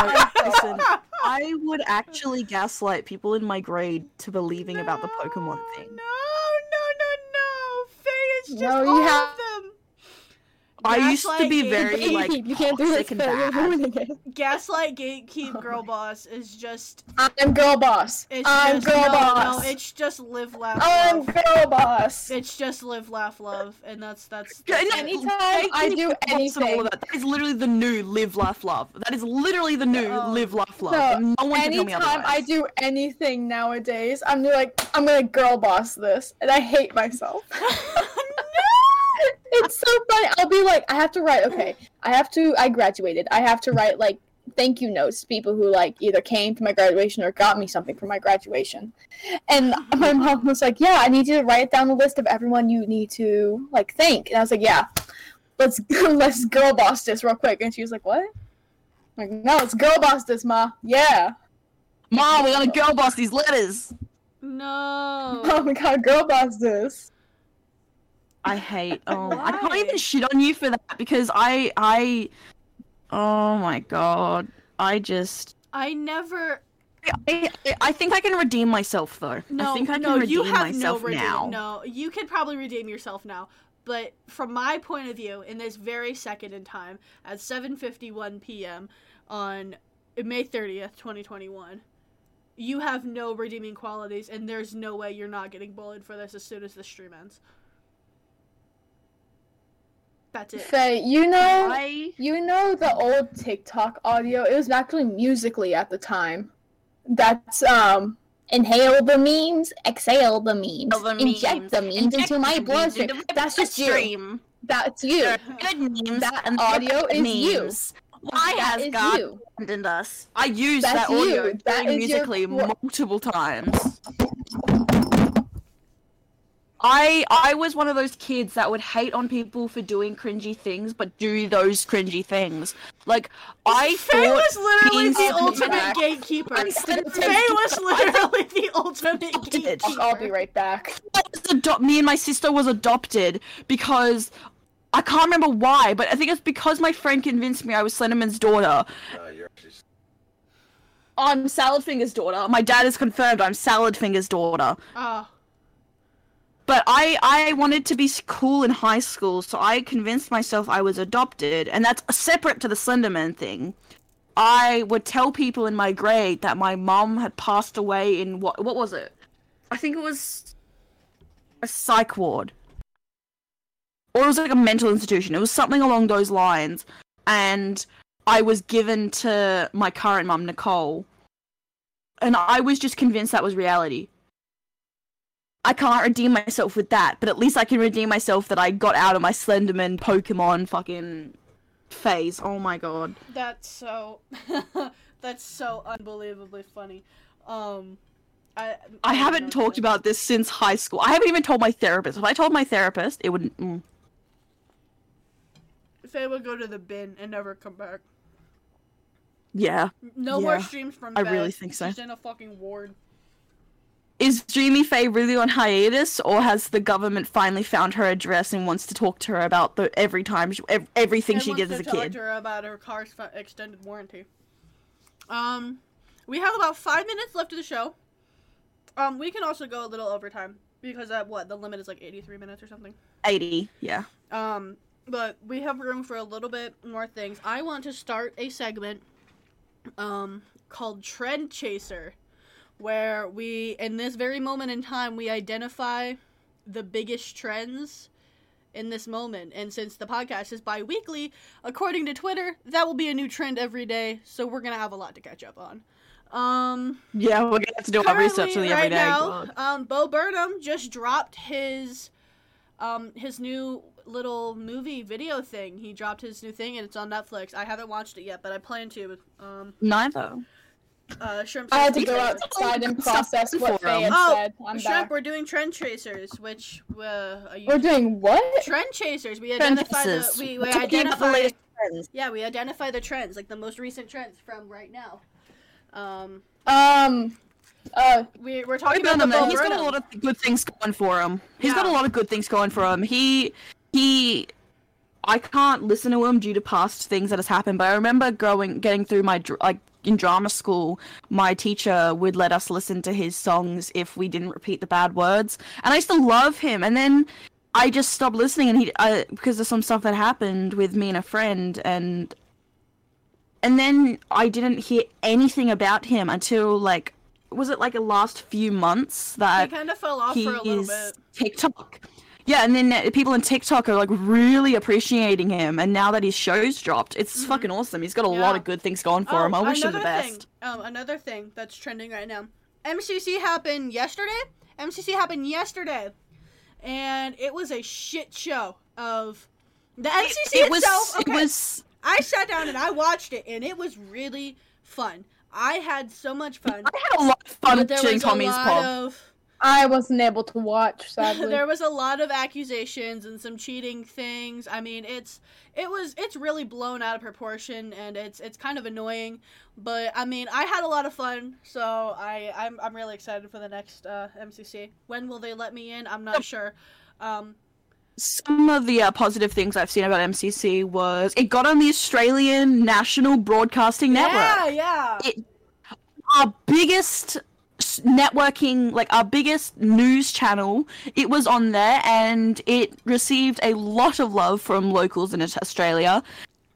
listen, 0.44 0.80
I 1.24 1.54
would 1.62 1.82
actually 1.86 2.42
gaslight 2.44 3.04
people 3.04 3.34
in 3.34 3.44
my 3.44 3.58
grade 3.60 4.04
to 4.18 4.30
believing 4.30 4.76
about 4.78 5.02
the 5.02 5.08
Pokemon 5.08 5.58
thing. 5.76 5.88
No, 5.90 6.12
no, 6.72 6.84
no, 7.00 7.10
no. 7.32 7.84
Fae 8.02 8.10
is 8.44 8.48
just 8.50 8.60
No, 8.62 8.82
you 8.82 8.88
all 8.88 9.02
have- 9.02 9.28
of. 10.84 10.90
I 10.92 11.10
used 11.10 11.26
to 11.26 11.48
be 11.48 11.70
very 11.70 12.08
like 12.14 12.32
you 12.32 12.54
can't 12.56 12.76
do 12.78 12.88
this. 12.88 13.08
toxic 13.08 13.10
and 13.12 13.20
You're 13.20 13.50
bad. 13.50 13.54
ruining 13.54 13.94
it. 13.94 14.34
Gaslight, 14.34 14.96
gatekeep, 14.96 15.52
Oh 15.56 15.60
girl 15.60 15.82
boss 15.82 16.26
is 16.26 16.56
just. 16.56 17.04
I'm 17.18 17.52
girl 17.54 17.76
boss. 17.76 18.26
It's 18.30 18.48
I'm 18.48 18.76
just, 18.80 18.86
girl 18.86 19.02
no, 19.02 19.12
boss. 19.12 19.62
No, 19.64 19.70
it's 19.70 19.92
just 19.92 20.20
live, 20.20 20.54
laugh, 20.54 20.78
I'm 20.82 21.18
love. 21.18 21.26
girl 21.34 21.66
boss. 21.68 22.30
It's 22.30 22.56
just 22.56 22.82
live, 22.82 23.10
laugh, 23.10 23.40
love, 23.40 23.74
and 23.84 24.02
that's 24.02 24.26
that's. 24.26 24.62
That's 24.62 24.90
no. 24.90 24.98
Anytime 24.98 25.28
Fake 25.62 25.70
I 25.74 25.88
do 25.88 26.08
Nick 26.08 26.18
all 26.30 26.36
anything- 26.36 26.78
of 26.80 26.90
that, 26.90 27.00
that 27.00 27.14
is 27.14 27.24
literally 27.24 27.52
the 27.54 27.66
new 27.66 28.02
live, 28.02 28.36
laugh, 28.36 28.64
love. 28.64 28.88
That 28.94 29.14
is 29.14 29.22
literally 29.22 29.76
the 29.76 29.86
new 29.86 30.08
No. 30.08 30.30
live, 30.30 30.54
laugh, 30.54 30.80
love. 30.82 30.92
No, 31.20 31.34
no 31.40 31.46
one 31.46 31.60
can 31.60 31.72
tell 31.72 31.84
me 31.84 31.92
Anytime 31.92 32.02
otherwise. 32.20 32.24
I 32.26 32.40
do 32.42 32.66
anything 32.78 33.48
nowadays, 33.48 34.22
I'm 34.26 34.42
like, 34.42 34.80
I'm 34.94 35.04
gonna 35.06 35.22
girl 35.24 35.56
boss 35.56 35.94
this, 35.94 36.34
and 36.40 36.50
I 36.50 36.60
hate 36.60 36.94
myself. 36.94 37.42
it's 39.52 39.78
so 39.78 40.04
funny. 40.10 40.28
I'll 40.38 40.48
be 40.48 40.62
like, 40.62 40.84
I 40.90 40.94
have 40.94 41.12
to 41.12 41.22
write. 41.22 41.44
Okay, 41.44 41.76
I 42.02 42.14
have 42.14 42.30
to. 42.32 42.54
I 42.58 42.68
graduated. 42.68 43.28
I 43.30 43.40
have 43.40 43.60
to 43.62 43.72
write 43.72 43.98
like 43.98 44.18
thank 44.56 44.80
you 44.80 44.90
notes 44.90 45.20
to 45.20 45.26
people 45.26 45.54
who 45.54 45.70
like 45.70 45.94
either 46.00 46.20
came 46.20 46.54
to 46.54 46.62
my 46.62 46.72
graduation 46.72 47.22
or 47.22 47.32
got 47.32 47.58
me 47.58 47.66
something 47.66 47.96
for 47.96 48.06
my 48.06 48.18
graduation. 48.18 48.92
And 49.48 49.74
my 49.96 50.12
mom 50.24 50.44
was 50.44 50.62
like, 50.62 50.80
"Yeah, 50.80 50.96
I 51.00 51.08
need 51.08 51.26
you 51.28 51.38
to 51.38 51.44
write 51.44 51.70
down 51.70 51.90
a 51.90 51.94
list 51.94 52.18
of 52.18 52.26
everyone 52.26 52.68
you 52.68 52.86
need 52.86 53.10
to 53.12 53.68
like 53.72 53.94
thank." 53.94 54.28
And 54.28 54.38
I 54.38 54.40
was 54.40 54.50
like, 54.50 54.62
"Yeah, 54.62 54.86
let's 55.58 55.80
let's 55.90 56.44
girl 56.44 56.74
boss 56.74 57.04
this 57.04 57.22
real 57.24 57.36
quick." 57.36 57.62
And 57.62 57.74
she 57.74 57.82
was 57.82 57.90
like, 57.90 58.04
"What?" 58.04 58.24
I'm 59.16 59.28
like, 59.28 59.30
no, 59.30 59.56
let's 59.56 59.74
girl 59.74 59.98
boss 60.00 60.24
this, 60.24 60.44
ma. 60.44 60.70
Yeah. 60.82 61.32
Mom, 62.10 62.44
we 62.44 62.52
gotta 62.52 62.70
girl 62.70 62.94
boss 62.94 63.14
these 63.14 63.32
letters. 63.32 63.92
no. 64.40 65.42
Oh 65.44 65.62
my 65.62 65.72
god, 65.72 66.02
girl 66.02 66.26
boss 66.26 66.56
this. 66.56 67.11
I 68.44 68.56
hate. 68.56 69.02
Oh, 69.06 69.30
I 69.32 69.52
can't 69.52 69.74
even 69.76 69.98
shit 69.98 70.24
on 70.32 70.40
you 70.40 70.54
for 70.54 70.70
that 70.70 70.98
because 70.98 71.30
I, 71.34 71.72
I. 71.76 72.28
Oh 73.10 73.58
my 73.58 73.80
god, 73.80 74.48
I 74.78 74.98
just. 74.98 75.56
I 75.72 75.94
never. 75.94 76.60
I, 77.04 77.50
I, 77.66 77.74
I 77.80 77.92
think 77.92 78.12
I 78.12 78.20
can 78.20 78.36
redeem 78.38 78.68
myself 78.68 79.18
though. 79.18 79.42
No, 79.50 79.70
I 79.72 79.74
think 79.74 79.90
I 79.90 79.94
can 79.94 80.02
no, 80.02 80.18
redeem 80.18 80.30
you 80.30 80.42
have 80.44 80.66
myself 80.68 81.02
no 81.02 81.06
redeem. 81.08 81.22
now. 81.22 81.48
No, 81.50 81.84
you 81.84 82.10
can 82.10 82.26
probably 82.26 82.56
redeem 82.56 82.88
yourself 82.88 83.24
now. 83.24 83.48
But 83.84 84.12
from 84.28 84.52
my 84.52 84.78
point 84.78 85.08
of 85.08 85.16
view, 85.16 85.42
in 85.42 85.58
this 85.58 85.76
very 85.76 86.14
second 86.14 86.54
in 86.54 86.64
time, 86.64 86.98
at 87.24 87.38
7:51 87.38 88.40
p.m. 88.40 88.88
on 89.28 89.76
May 90.16 90.44
30th, 90.44 90.94
2021, 90.96 91.80
you 92.56 92.80
have 92.80 93.04
no 93.04 93.34
redeeming 93.34 93.74
qualities, 93.74 94.28
and 94.28 94.48
there's 94.48 94.74
no 94.74 94.94
way 94.94 95.10
you're 95.10 95.26
not 95.28 95.50
getting 95.50 95.72
bullied 95.72 96.04
for 96.04 96.16
this 96.16 96.34
as 96.34 96.44
soon 96.44 96.62
as 96.62 96.74
the 96.74 96.84
stream 96.84 97.12
ends. 97.12 97.40
That's 100.32 100.54
it. 100.54 100.62
Fae, 100.62 100.92
you 100.94 101.26
know 101.26 101.68
I. 101.70 102.12
you 102.16 102.40
know 102.40 102.74
the 102.74 102.94
old 102.94 103.36
TikTok 103.36 104.00
audio? 104.04 104.44
It 104.44 104.54
was 104.56 104.70
actually 104.70 105.04
musically 105.04 105.74
at 105.74 105.90
the 105.90 105.98
time. 105.98 106.50
That's 107.06 107.62
um 107.64 108.16
inhale 108.48 109.02
the 109.04 109.18
memes, 109.18 109.72
exhale 109.86 110.40
the 110.40 110.54
memes, 110.54 110.88
the 111.02 111.16
inject 111.18 111.60
memes, 111.60 111.70
the 111.72 111.82
memes 111.82 111.96
Inject 111.96 112.30
into 112.30 112.38
my 112.38 112.58
bloodstream. 112.60 113.10
into 113.10 113.14
my 113.16 113.34
That's 113.34 113.56
just 113.56 113.78
you. 113.78 114.40
That's 114.62 115.04
you. 115.04 115.20
There 115.22 115.32
are 115.32 115.56
good 115.60 115.80
memes 115.80 116.20
That 116.20 116.42
and 116.46 116.58
audio 116.60 117.06
is 117.06 117.18
you. 117.28 117.60
memes. 117.62 117.94
Why 118.20 118.54
That 118.56 118.80
has 118.80 118.92
God 118.92 119.18
you. 119.18 119.40
abandoned 119.58 119.86
us? 119.86 120.28
I 120.36 120.44
used 120.46 120.84
That's 120.84 121.08
that 121.08 121.10
audio 121.10 121.44
you. 121.46 121.58
That 121.66 121.86
is 121.86 121.90
your 121.92 121.98
musically 121.98 122.46
multiple 122.46 123.18
times. 123.18 124.00
I 126.84 127.24
I 127.30 127.54
was 127.54 127.76
one 127.76 127.86
of 127.88 127.94
those 127.96 128.16
kids 128.16 128.54
that 128.54 128.70
would 128.70 128.80
hate 128.80 129.14
on 129.14 129.28
people 129.28 129.68
for 129.68 129.80
doing 129.82 130.16
cringy 130.16 130.56
things, 130.56 130.92
but 130.92 131.16
do 131.18 131.48
those 131.48 131.86
cringy 131.86 132.24
things. 132.24 132.74
Like 133.06 133.30
I 133.64 133.94
Fae 133.96 134.24
thought 134.26 134.34
was 134.36 134.56
literally 134.56 135.02
being 135.02 135.12
the 135.12 135.34
ultimate 135.36 135.70
back- 135.70 135.94
gatekeeper. 135.96 136.54
I 136.56 136.68
said 136.70 137.04
Fae 137.12 137.46
was 137.50 137.78
literally 137.80 138.42
the 138.44 138.70
ultimate 138.74 139.22
Adopted. 139.22 139.62
gatekeeper. 139.62 140.00
I'll 140.00 140.16
be 140.16 140.30
right 140.30 140.52
back. 140.54 141.00
Ado- 141.50 141.78
me 141.78 141.98
and 141.98 142.06
my 142.06 142.16
sister 142.16 142.50
was 142.50 142.66
adopted 142.66 143.40
because 143.68 144.30
I 144.92 145.02
can't 145.02 145.24
remember 145.24 145.48
why, 145.48 145.94
but 145.94 146.08
I 146.08 146.16
think 146.16 146.30
it's 146.30 146.40
because 146.40 146.80
my 146.80 146.92
friend 146.92 147.22
convinced 147.22 147.64
me 147.64 147.74
I 147.74 147.82
was 147.82 147.94
Slenderman's 147.94 148.38
daughter. 148.38 148.66
Uh, 149.18 149.28
you're 149.28 149.46
actually 149.46 149.70
s- 149.70 149.84
I'm 151.16 151.46
Salad 151.48 151.84
Finger's 151.84 152.12
daughter. 152.12 152.48
My 152.48 152.60
dad 152.62 152.84
has 152.84 152.96
confirmed 152.96 153.40
I'm 153.40 153.54
Salad 153.54 153.96
Finger's 153.96 154.28
daughter. 154.28 154.76
Oh. 154.96 155.28
But 156.72 156.84
I 156.86 157.18
I 157.22 157.52
wanted 157.52 157.84
to 157.84 157.94
be 157.94 158.10
cool 158.26 158.62
in 158.62 158.70
high 158.70 159.00
school, 159.00 159.42
so 159.42 159.58
I 159.60 159.82
convinced 159.82 160.30
myself 160.30 160.70
I 160.70 160.80
was 160.80 160.96
adopted, 160.96 161.68
and 161.68 161.84
that's 161.84 162.02
separate 162.16 162.60
to 162.62 162.68
the 162.68 162.74
Slenderman 162.74 163.36
thing. 163.36 163.74
I 164.38 164.84
would 164.84 165.04
tell 165.04 165.32
people 165.32 165.66
in 165.66 165.74
my 165.74 165.92
grade 165.92 166.40
that 166.40 166.56
my 166.56 166.74
mom 166.74 167.18
had 167.18 167.36
passed 167.36 167.76
away 167.76 168.18
in 168.18 168.40
what 168.40 168.64
what 168.64 168.74
was 168.74 168.94
it? 168.94 169.14
I 169.70 169.76
think 169.76 169.96
it 169.96 170.02
was 170.02 170.54
a 171.60 171.68
psych 171.68 172.16
ward. 172.16 172.52
Or 174.14 174.22
it 174.22 174.26
was 174.26 174.38
like 174.38 174.50
a 174.50 174.56
mental 174.56 174.88
institution. 174.88 175.34
It 175.34 175.40
was 175.40 175.50
something 175.50 175.82
along 175.82 176.06
those 176.06 176.30
lines. 176.30 176.86
And 177.26 177.84
I 178.26 178.40
was 178.40 178.62
given 178.62 179.10
to 179.20 179.68
my 179.74 179.90
current 179.90 180.26
mum, 180.26 180.46
Nicole. 180.46 181.04
And 182.22 182.34
I 182.34 182.60
was 182.60 182.78
just 182.78 182.96
convinced 182.96 183.32
that 183.32 183.42
was 183.42 183.54
reality. 183.54 184.08
I 185.64 185.72
can't 185.72 186.02
redeem 186.02 186.32
myself 186.32 186.74
with 186.74 186.90
that, 186.90 187.16
but 187.20 187.28
at 187.28 187.38
least 187.38 187.56
I 187.56 187.64
can 187.64 187.78
redeem 187.78 188.08
myself 188.08 188.48
that 188.48 188.58
I 188.58 188.70
got 188.72 188.96
out 188.96 189.14
of 189.14 189.22
my 189.22 189.30
Slenderman 189.30 189.98
Pokemon 189.98 190.68
fucking 190.68 191.36
phase. 191.90 192.40
Oh 192.42 192.58
my 192.58 192.78
god. 192.78 193.14
That's 193.32 193.68
so. 193.68 194.18
that's 195.20 195.44
so 195.44 195.82
unbelievably 195.86 196.64
funny. 196.74 197.04
Um, 197.46 197.96
I. 198.56 198.76
I 199.04 199.12
don't 199.12 199.22
haven't 199.22 199.50
talked 199.50 199.68
what- 199.68 199.78
about 199.78 200.04
this 200.04 200.18
since 200.18 200.48
high 200.48 200.74
school. 200.74 201.00
I 201.00 201.12
haven't 201.12 201.28
even 201.28 201.42
told 201.42 201.60
my 201.60 201.70
therapist. 201.70 202.18
If 202.18 202.24
I 202.24 202.32
told 202.32 202.52
my 202.52 202.64
therapist, 202.64 203.20
it 203.22 203.30
would. 203.30 203.56
Mm. 203.58 203.82
Fae 206.08 206.26
would 206.26 206.44
go 206.44 206.56
to 206.56 206.66
the 206.66 206.78
bin 206.78 207.16
and 207.20 207.30
never 207.30 207.54
come 207.54 207.74
back. 207.74 208.00
Yeah. 209.54 209.90
No 210.16 210.40
more 210.40 210.60
streams 210.60 210.94
from. 210.94 211.16
I 211.16 211.22
bed. 211.22 211.32
really 211.32 211.52
think 211.52 211.72
so. 211.74 211.86
She's 211.86 211.98
in 211.98 212.10
a 212.10 212.16
fucking 212.16 212.58
ward. 212.58 212.94
Is 214.22 214.44
Dreamy 214.44 214.84
Fae 214.84 215.04
really 215.04 215.34
on 215.34 215.48
hiatus, 215.48 216.20
or 216.20 216.42
has 216.42 216.68
the 216.68 216.78
government 216.78 217.26
finally 217.26 217.64
found 217.64 217.94
her 217.94 218.04
address 218.04 218.52
and 218.52 218.66
wants 218.68 218.86
to 218.86 218.94
talk 218.94 219.18
to 219.20 219.32
her 219.32 219.40
about 219.40 219.74
the 219.74 219.96
every 219.98 220.22
time 220.22 220.52
she, 220.52 220.62
ev- 220.68 220.88
everything 220.94 221.36
and 221.36 221.42
she 221.42 221.54
did 221.54 221.72
as 221.72 221.80
a 221.80 221.84
kid? 221.84 222.12
to 222.12 222.18
her 222.18 222.30
about 222.30 222.62
her 222.62 222.76
car's 222.76 223.12
extended 223.34 223.84
warranty. 223.84 224.24
Um, 225.28 225.78
we 226.28 226.38
have 226.38 226.54
about 226.54 226.76
five 226.76 227.04
minutes 227.06 227.34
left 227.34 227.52
of 227.52 227.58
the 227.58 227.64
show. 227.64 227.94
Um, 228.96 229.18
we 229.18 229.32
can 229.32 229.42
also 229.42 229.66
go 229.66 229.84
a 229.84 229.88
little 229.88 230.06
overtime 230.06 230.56
because 230.82 231.10
at 231.10 231.26
what 231.26 231.48
the 231.48 231.56
limit 231.56 231.80
is 231.80 231.88
like 231.88 232.00
eighty-three 232.00 232.38
minutes 232.38 232.62
or 232.62 232.68
something. 232.68 232.94
Eighty. 233.26 233.68
Yeah. 233.80 234.04
Um, 234.30 234.76
but 235.08 235.36
we 235.46 235.62
have 235.62 235.80
room 235.80 236.04
for 236.04 236.16
a 236.16 236.22
little 236.22 236.48
bit 236.48 236.74
more 236.86 237.08
things. 237.08 237.40
I 237.44 237.62
want 237.62 237.82
to 237.84 237.92
start 237.92 238.34
a 238.38 238.50
segment, 238.50 239.02
um, 239.98 240.42
called 240.68 241.02
Trend 241.02 241.50
Chaser, 241.50 242.14
where 242.82 243.28
we, 243.28 243.76
in 243.78 243.96
this 243.96 244.16
very 244.16 244.40
moment 244.40 244.70
in 244.70 244.82
time, 244.82 245.14
we 245.14 245.30
identify 245.30 246.14
the 246.66 246.82
biggest 246.82 247.36
trends 247.36 248.08
in 248.74 248.90
this 248.90 249.06
moment. 249.06 249.52
And 249.54 249.72
since 249.72 249.96
the 249.96 250.06
podcast 250.06 250.52
is 250.52 250.60
bi 250.60 250.82
weekly, 250.82 251.32
according 251.62 252.06
to 252.06 252.14
Twitter, 252.14 252.56
that 252.66 252.86
will 252.86 252.94
be 252.94 253.08
a 253.08 253.14
new 253.14 253.28
trend 253.28 253.58
every 253.58 253.86
day. 253.86 254.20
So 254.24 254.46
we're 254.46 254.60
gonna 254.60 254.76
have 254.76 254.92
a 254.92 254.96
lot 254.96 255.14
to 255.14 255.20
catch 255.20 255.44
up 255.44 255.58
on. 255.58 255.82
Um, 256.32 256.98
Yeah, 257.14 257.42
we're 257.42 257.58
gonna 257.58 257.66
have 257.76 257.84
to 257.84 257.90
do 257.90 258.04
our 258.04 258.18
research 258.18 258.56
on 258.56 258.62
the 258.62 258.70
right 258.70 258.92
everyday. 258.92 258.96
now, 258.96 259.46
um, 259.56 259.84
Bo 259.84 260.08
Burnham 260.08 260.60
just 260.60 260.90
dropped 260.90 261.36
his, 261.36 262.10
um, 262.80 263.12
his 263.14 263.38
new 263.38 263.82
little 264.06 264.56
movie 264.56 265.02
video 265.02 265.40
thing. 265.40 265.78
He 265.78 265.92
dropped 265.92 266.22
his 266.22 266.42
new 266.42 266.50
thing 266.50 266.78
and 266.78 266.86
it's 266.86 266.96
on 266.96 267.10
Netflix. 267.10 267.54
I 267.54 267.64
haven't 267.64 267.88
watched 267.88 268.16
it 268.18 268.22
yet, 268.22 268.42
but 268.42 268.50
I 268.50 268.58
plan 268.58 268.88
to. 268.90 269.18
Um, 269.38 269.74
Neither. 269.80 270.38
Uh, 271.20 271.44
Shrimp. 271.44 271.68
I 271.72 271.78
had 271.78 271.94
to 271.94 272.04
go 272.04 272.18
outside 272.18 272.82
and 272.82 272.98
process 273.02 273.54
what 273.56 273.80
they 273.82 274.02
had 274.02 274.12
Oh, 274.14 274.34
said. 274.34 274.54
I'm 274.66 274.78
Shrimp, 274.78 274.94
back. 275.04 275.10
we're 275.10 275.20
doing 275.20 275.44
trend 275.44 275.72
chasers, 275.72 276.30
which 276.40 276.82
uh, 276.98 277.02
are 277.50 277.56
you? 277.58 277.66
We're 277.68 277.78
doing 277.78 278.20
what? 278.20 278.64
trend 278.64 278.92
chasers. 278.92 279.40
We 279.40 279.48
Trend 279.56 279.78
identify 279.78 280.02
chasers. 280.04 280.34
the 280.34 280.44
we, 280.44 280.58
We're 280.58 280.66
we 280.66 280.72
talking 280.72 280.82
about 280.82 281.18
the 281.18 281.24
identify 281.26 281.32
latest 281.32 281.54
trends. 281.76 282.08
yeah 282.12 282.30
we 282.30 282.44
identify 282.44 282.90
the 282.90 283.00
trends 283.00 283.36
like 283.36 283.48
the 283.48 283.56
most 283.56 283.78
recent 283.78 284.08
trends 284.08 284.38
from 284.44 284.68
right 284.68 284.90
now. 284.90 285.20
Um, 285.92 286.42
Um, 286.66 287.36
uh, 287.94 288.24
we 288.40 288.64
we're 288.64 288.78
talking 288.78 289.00
about 289.02 289.18
the 289.18 289.26
Burnham, 289.26 289.44
Bo 289.44 289.50
he's 289.50 289.60
got 289.60 289.72
a 289.78 289.82
lot 289.82 289.94
of 289.96 290.20
good 290.20 290.38
things 290.38 290.64
going 290.64 290.92
for 290.92 291.20
him. 291.20 291.40
He's 291.58 291.74
got 291.74 291.84
a 291.86 291.90
lot 291.90 292.04
of 292.06 292.12
good 292.12 292.28
things 292.28 292.48
going 292.48 292.70
for 292.70 292.84
him. 292.86 293.02
He 293.02 293.52
he 293.92 294.46
I 295.24 295.38
can't 295.38 295.82
listen 295.84 296.10
to 296.12 296.24
him 296.24 296.40
due 296.40 296.54
to 296.54 296.60
past 296.60 297.08
things 297.08 297.30
that 297.30 297.38
has 297.38 297.46
happened, 297.46 297.78
but 297.78 297.88
I 297.88 297.94
remember 297.94 298.30
growing 298.30 298.80
getting 298.80 299.04
through 299.04 299.24
my 299.24 299.42
like 299.62 299.78
in 300.04 300.16
drama 300.16 300.48
school, 300.48 300.98
my 301.30 301.54
teacher 301.54 302.14
would 302.14 302.36
let 302.36 302.52
us 302.52 302.70
listen 302.70 303.02
to 303.02 303.12
his 303.12 303.36
songs 303.36 303.90
if 303.94 304.16
we 304.16 304.28
didn't 304.28 304.50
repeat 304.50 304.80
the 304.80 304.86
bad 304.86 305.14
words, 305.14 305.58
and 305.84 305.92
I 305.92 305.96
used 305.96 306.10
to 306.10 306.16
love 306.16 306.58
him. 306.58 306.82
And 306.82 306.96
then 306.96 307.26
I 307.74 307.90
just 307.90 308.12
stopped 308.12 308.36
listening, 308.36 308.68
and 308.68 308.78
he 308.78 308.92
I, 308.98 309.24
because 309.30 309.58
of 309.60 309.66
some 309.66 309.82
stuff 309.82 310.02
that 310.02 310.14
happened 310.14 310.74
with 310.74 310.94
me 310.94 311.08
and 311.08 311.16
a 311.16 311.22
friend, 311.22 311.80
and 311.84 312.34
and 313.62 313.78
then 313.78 314.18
I 314.30 314.48
didn't 314.48 314.78
hear 314.78 315.04
anything 315.22 315.70
about 315.70 316.04
him 316.06 316.28
until 316.28 316.78
like 316.78 317.14
was 317.50 317.68
it 317.68 317.78
like 317.78 317.92
the 317.92 318.00
last 318.00 318.42
few 318.42 318.72
months 318.72 319.34
He 319.34 319.40
that 319.40 319.70
kind 319.70 319.90
of 319.90 319.98
fell 319.98 320.20
off 320.20 320.34
for 320.34 320.54
a 320.54 320.62
little 320.62 320.86
bit. 320.86 321.16
TikTok. 321.32 322.00
Yeah, 322.46 322.64
and 322.64 322.74
then 322.74 322.92
uh, 322.92 323.10
people 323.12 323.32
on 323.32 323.40
TikTok 323.40 323.88
are 323.88 323.94
like 323.94 324.08
really 324.10 324.74
appreciating 324.74 325.50
him, 325.50 325.78
and 325.78 325.92
now 325.92 326.10
that 326.10 326.24
his 326.24 326.34
show's 326.34 326.80
dropped, 326.82 327.16
it's 327.16 327.44
fucking 327.44 327.70
awesome. 327.70 328.02
He's 328.02 328.14
got 328.14 328.24
a 328.24 328.28
lot 328.28 328.48
Mm-hmm. 328.50 328.56
Of 328.56 328.64
good 328.64 328.82
things 328.82 329.02
going 329.02 329.24
for 329.26 329.46
him. 329.46 329.54
I 329.54 329.60
wish 329.60 329.82
him 329.82 329.92
the 329.92 330.00
best. 330.00 330.28
Thing, 330.60 330.70
um, 330.70 330.80
another 330.80 331.18
thing 331.18 331.52
that's 331.54 331.76
trending 331.76 332.10
right 332.10 332.26
now. 332.26 332.46
MCC 332.84 333.38
happened 333.38 333.92
yesterday. 333.92 334.40
MCC 334.78 335.12
happened 335.12 335.46
yesterday, 335.46 336.10
and 336.82 337.34
it 337.38 337.54
was 337.54 337.70
a 337.70 337.82
shit 337.82 338.34
show 338.34 338.76
of 338.98 339.46
the 339.96 340.08
MCC 340.08 340.54
It 340.54 340.70
was. 340.70 340.82
itself. 340.82 341.20
It 341.20 341.28
was. 341.28 341.84
I 342.02 342.16
sat 342.20 342.48
down 342.48 342.68
and 342.68 342.76
I 342.76 342.90
watched 342.90 343.32
it, 343.32 343.44
and 343.46 343.62
it 343.62 343.78
was 343.78 343.96
really 343.96 344.56
fun. 344.82 345.24
I 345.52 345.74
had 345.74 346.10
so 346.10 346.34
much 346.34 346.58
fun. 346.58 346.82
I 346.84 346.98
had 347.10 347.20
a 347.20 347.28
lot 347.28 347.42
of 347.46 347.52
fun 347.52 347.86
watching 347.88 348.18
Tommy's 348.18 348.48
lot 348.48 348.84
of 348.84 349.31
I 349.62 349.86
wasn't 349.86 350.20
able 350.20 350.42
to 350.44 350.58
watch, 350.58 351.12
sadly. 351.12 351.46
there 351.46 351.66
was 351.66 351.80
a 351.80 351.88
lot 351.88 352.20
of 352.20 352.30
accusations 352.30 353.24
and 353.24 353.40
some 353.40 353.56
cheating 353.56 354.02
things. 354.04 354.66
I 354.68 354.80
mean, 354.80 355.04
it's 355.04 355.40
it 355.74 355.88
was 355.88 356.14
it's 356.18 356.34
really 356.34 356.64
blown 356.64 357.00
out 357.00 357.14
of 357.14 357.22
proportion 357.22 357.92
and 357.92 358.16
it's 358.16 358.40
it's 358.40 358.56
kind 358.56 358.76
of 358.76 358.86
annoying. 358.86 359.40
But 359.78 360.12
I 360.16 360.24
mean, 360.24 360.48
I 360.52 360.64
had 360.64 360.84
a 360.84 360.88
lot 360.88 361.06
of 361.06 361.14
fun, 361.14 361.56
so 361.62 361.80
I 361.80 362.52
I'm 362.56 362.80
I'm 362.82 362.94
really 362.94 363.14
excited 363.14 363.48
for 363.50 363.60
the 363.60 363.68
next 363.68 364.04
uh, 364.04 364.28
MCC. 364.40 364.90
When 365.06 365.28
will 365.28 365.38
they 365.38 365.54
let 365.54 365.72
me 365.72 365.92
in? 365.92 366.06
I'm 366.08 366.24
not 366.24 366.42
sure. 366.44 366.74
Um, 367.20 367.54
Some 368.16 368.68
of 368.68 368.86
the 368.86 369.02
uh, 369.02 369.10
positive 369.12 369.52
things 369.52 369.76
I've 369.76 369.90
seen 369.90 370.02
about 370.04 370.28
MCC 370.28 370.84
was 370.84 371.32
it 371.36 371.44
got 371.44 371.66
on 371.66 371.78
the 371.78 371.88
Australian 371.88 372.84
National 372.84 373.36
Broadcasting 373.36 374.12
Network. 374.12 374.34
yeah, 374.42 374.68
yeah. 374.68 375.18
it 375.24 375.44
our 376.34 376.52
biggest 376.66 377.38
networking 378.00 378.92
like 378.92 379.12
our 379.12 379.24
biggest 379.24 379.76
news 379.76 380.32
channel 380.32 380.88
it 381.16 381.28
was 381.30 381.46
on 381.46 381.72
there 381.72 382.00
and 382.04 382.60
it 382.66 382.92
received 383.04 383.60
a 383.62 383.74
lot 383.74 384.18
of 384.20 384.32
love 384.32 384.60
from 384.60 384.90
locals 384.90 385.32
in 385.34 385.42
australia 385.42 386.22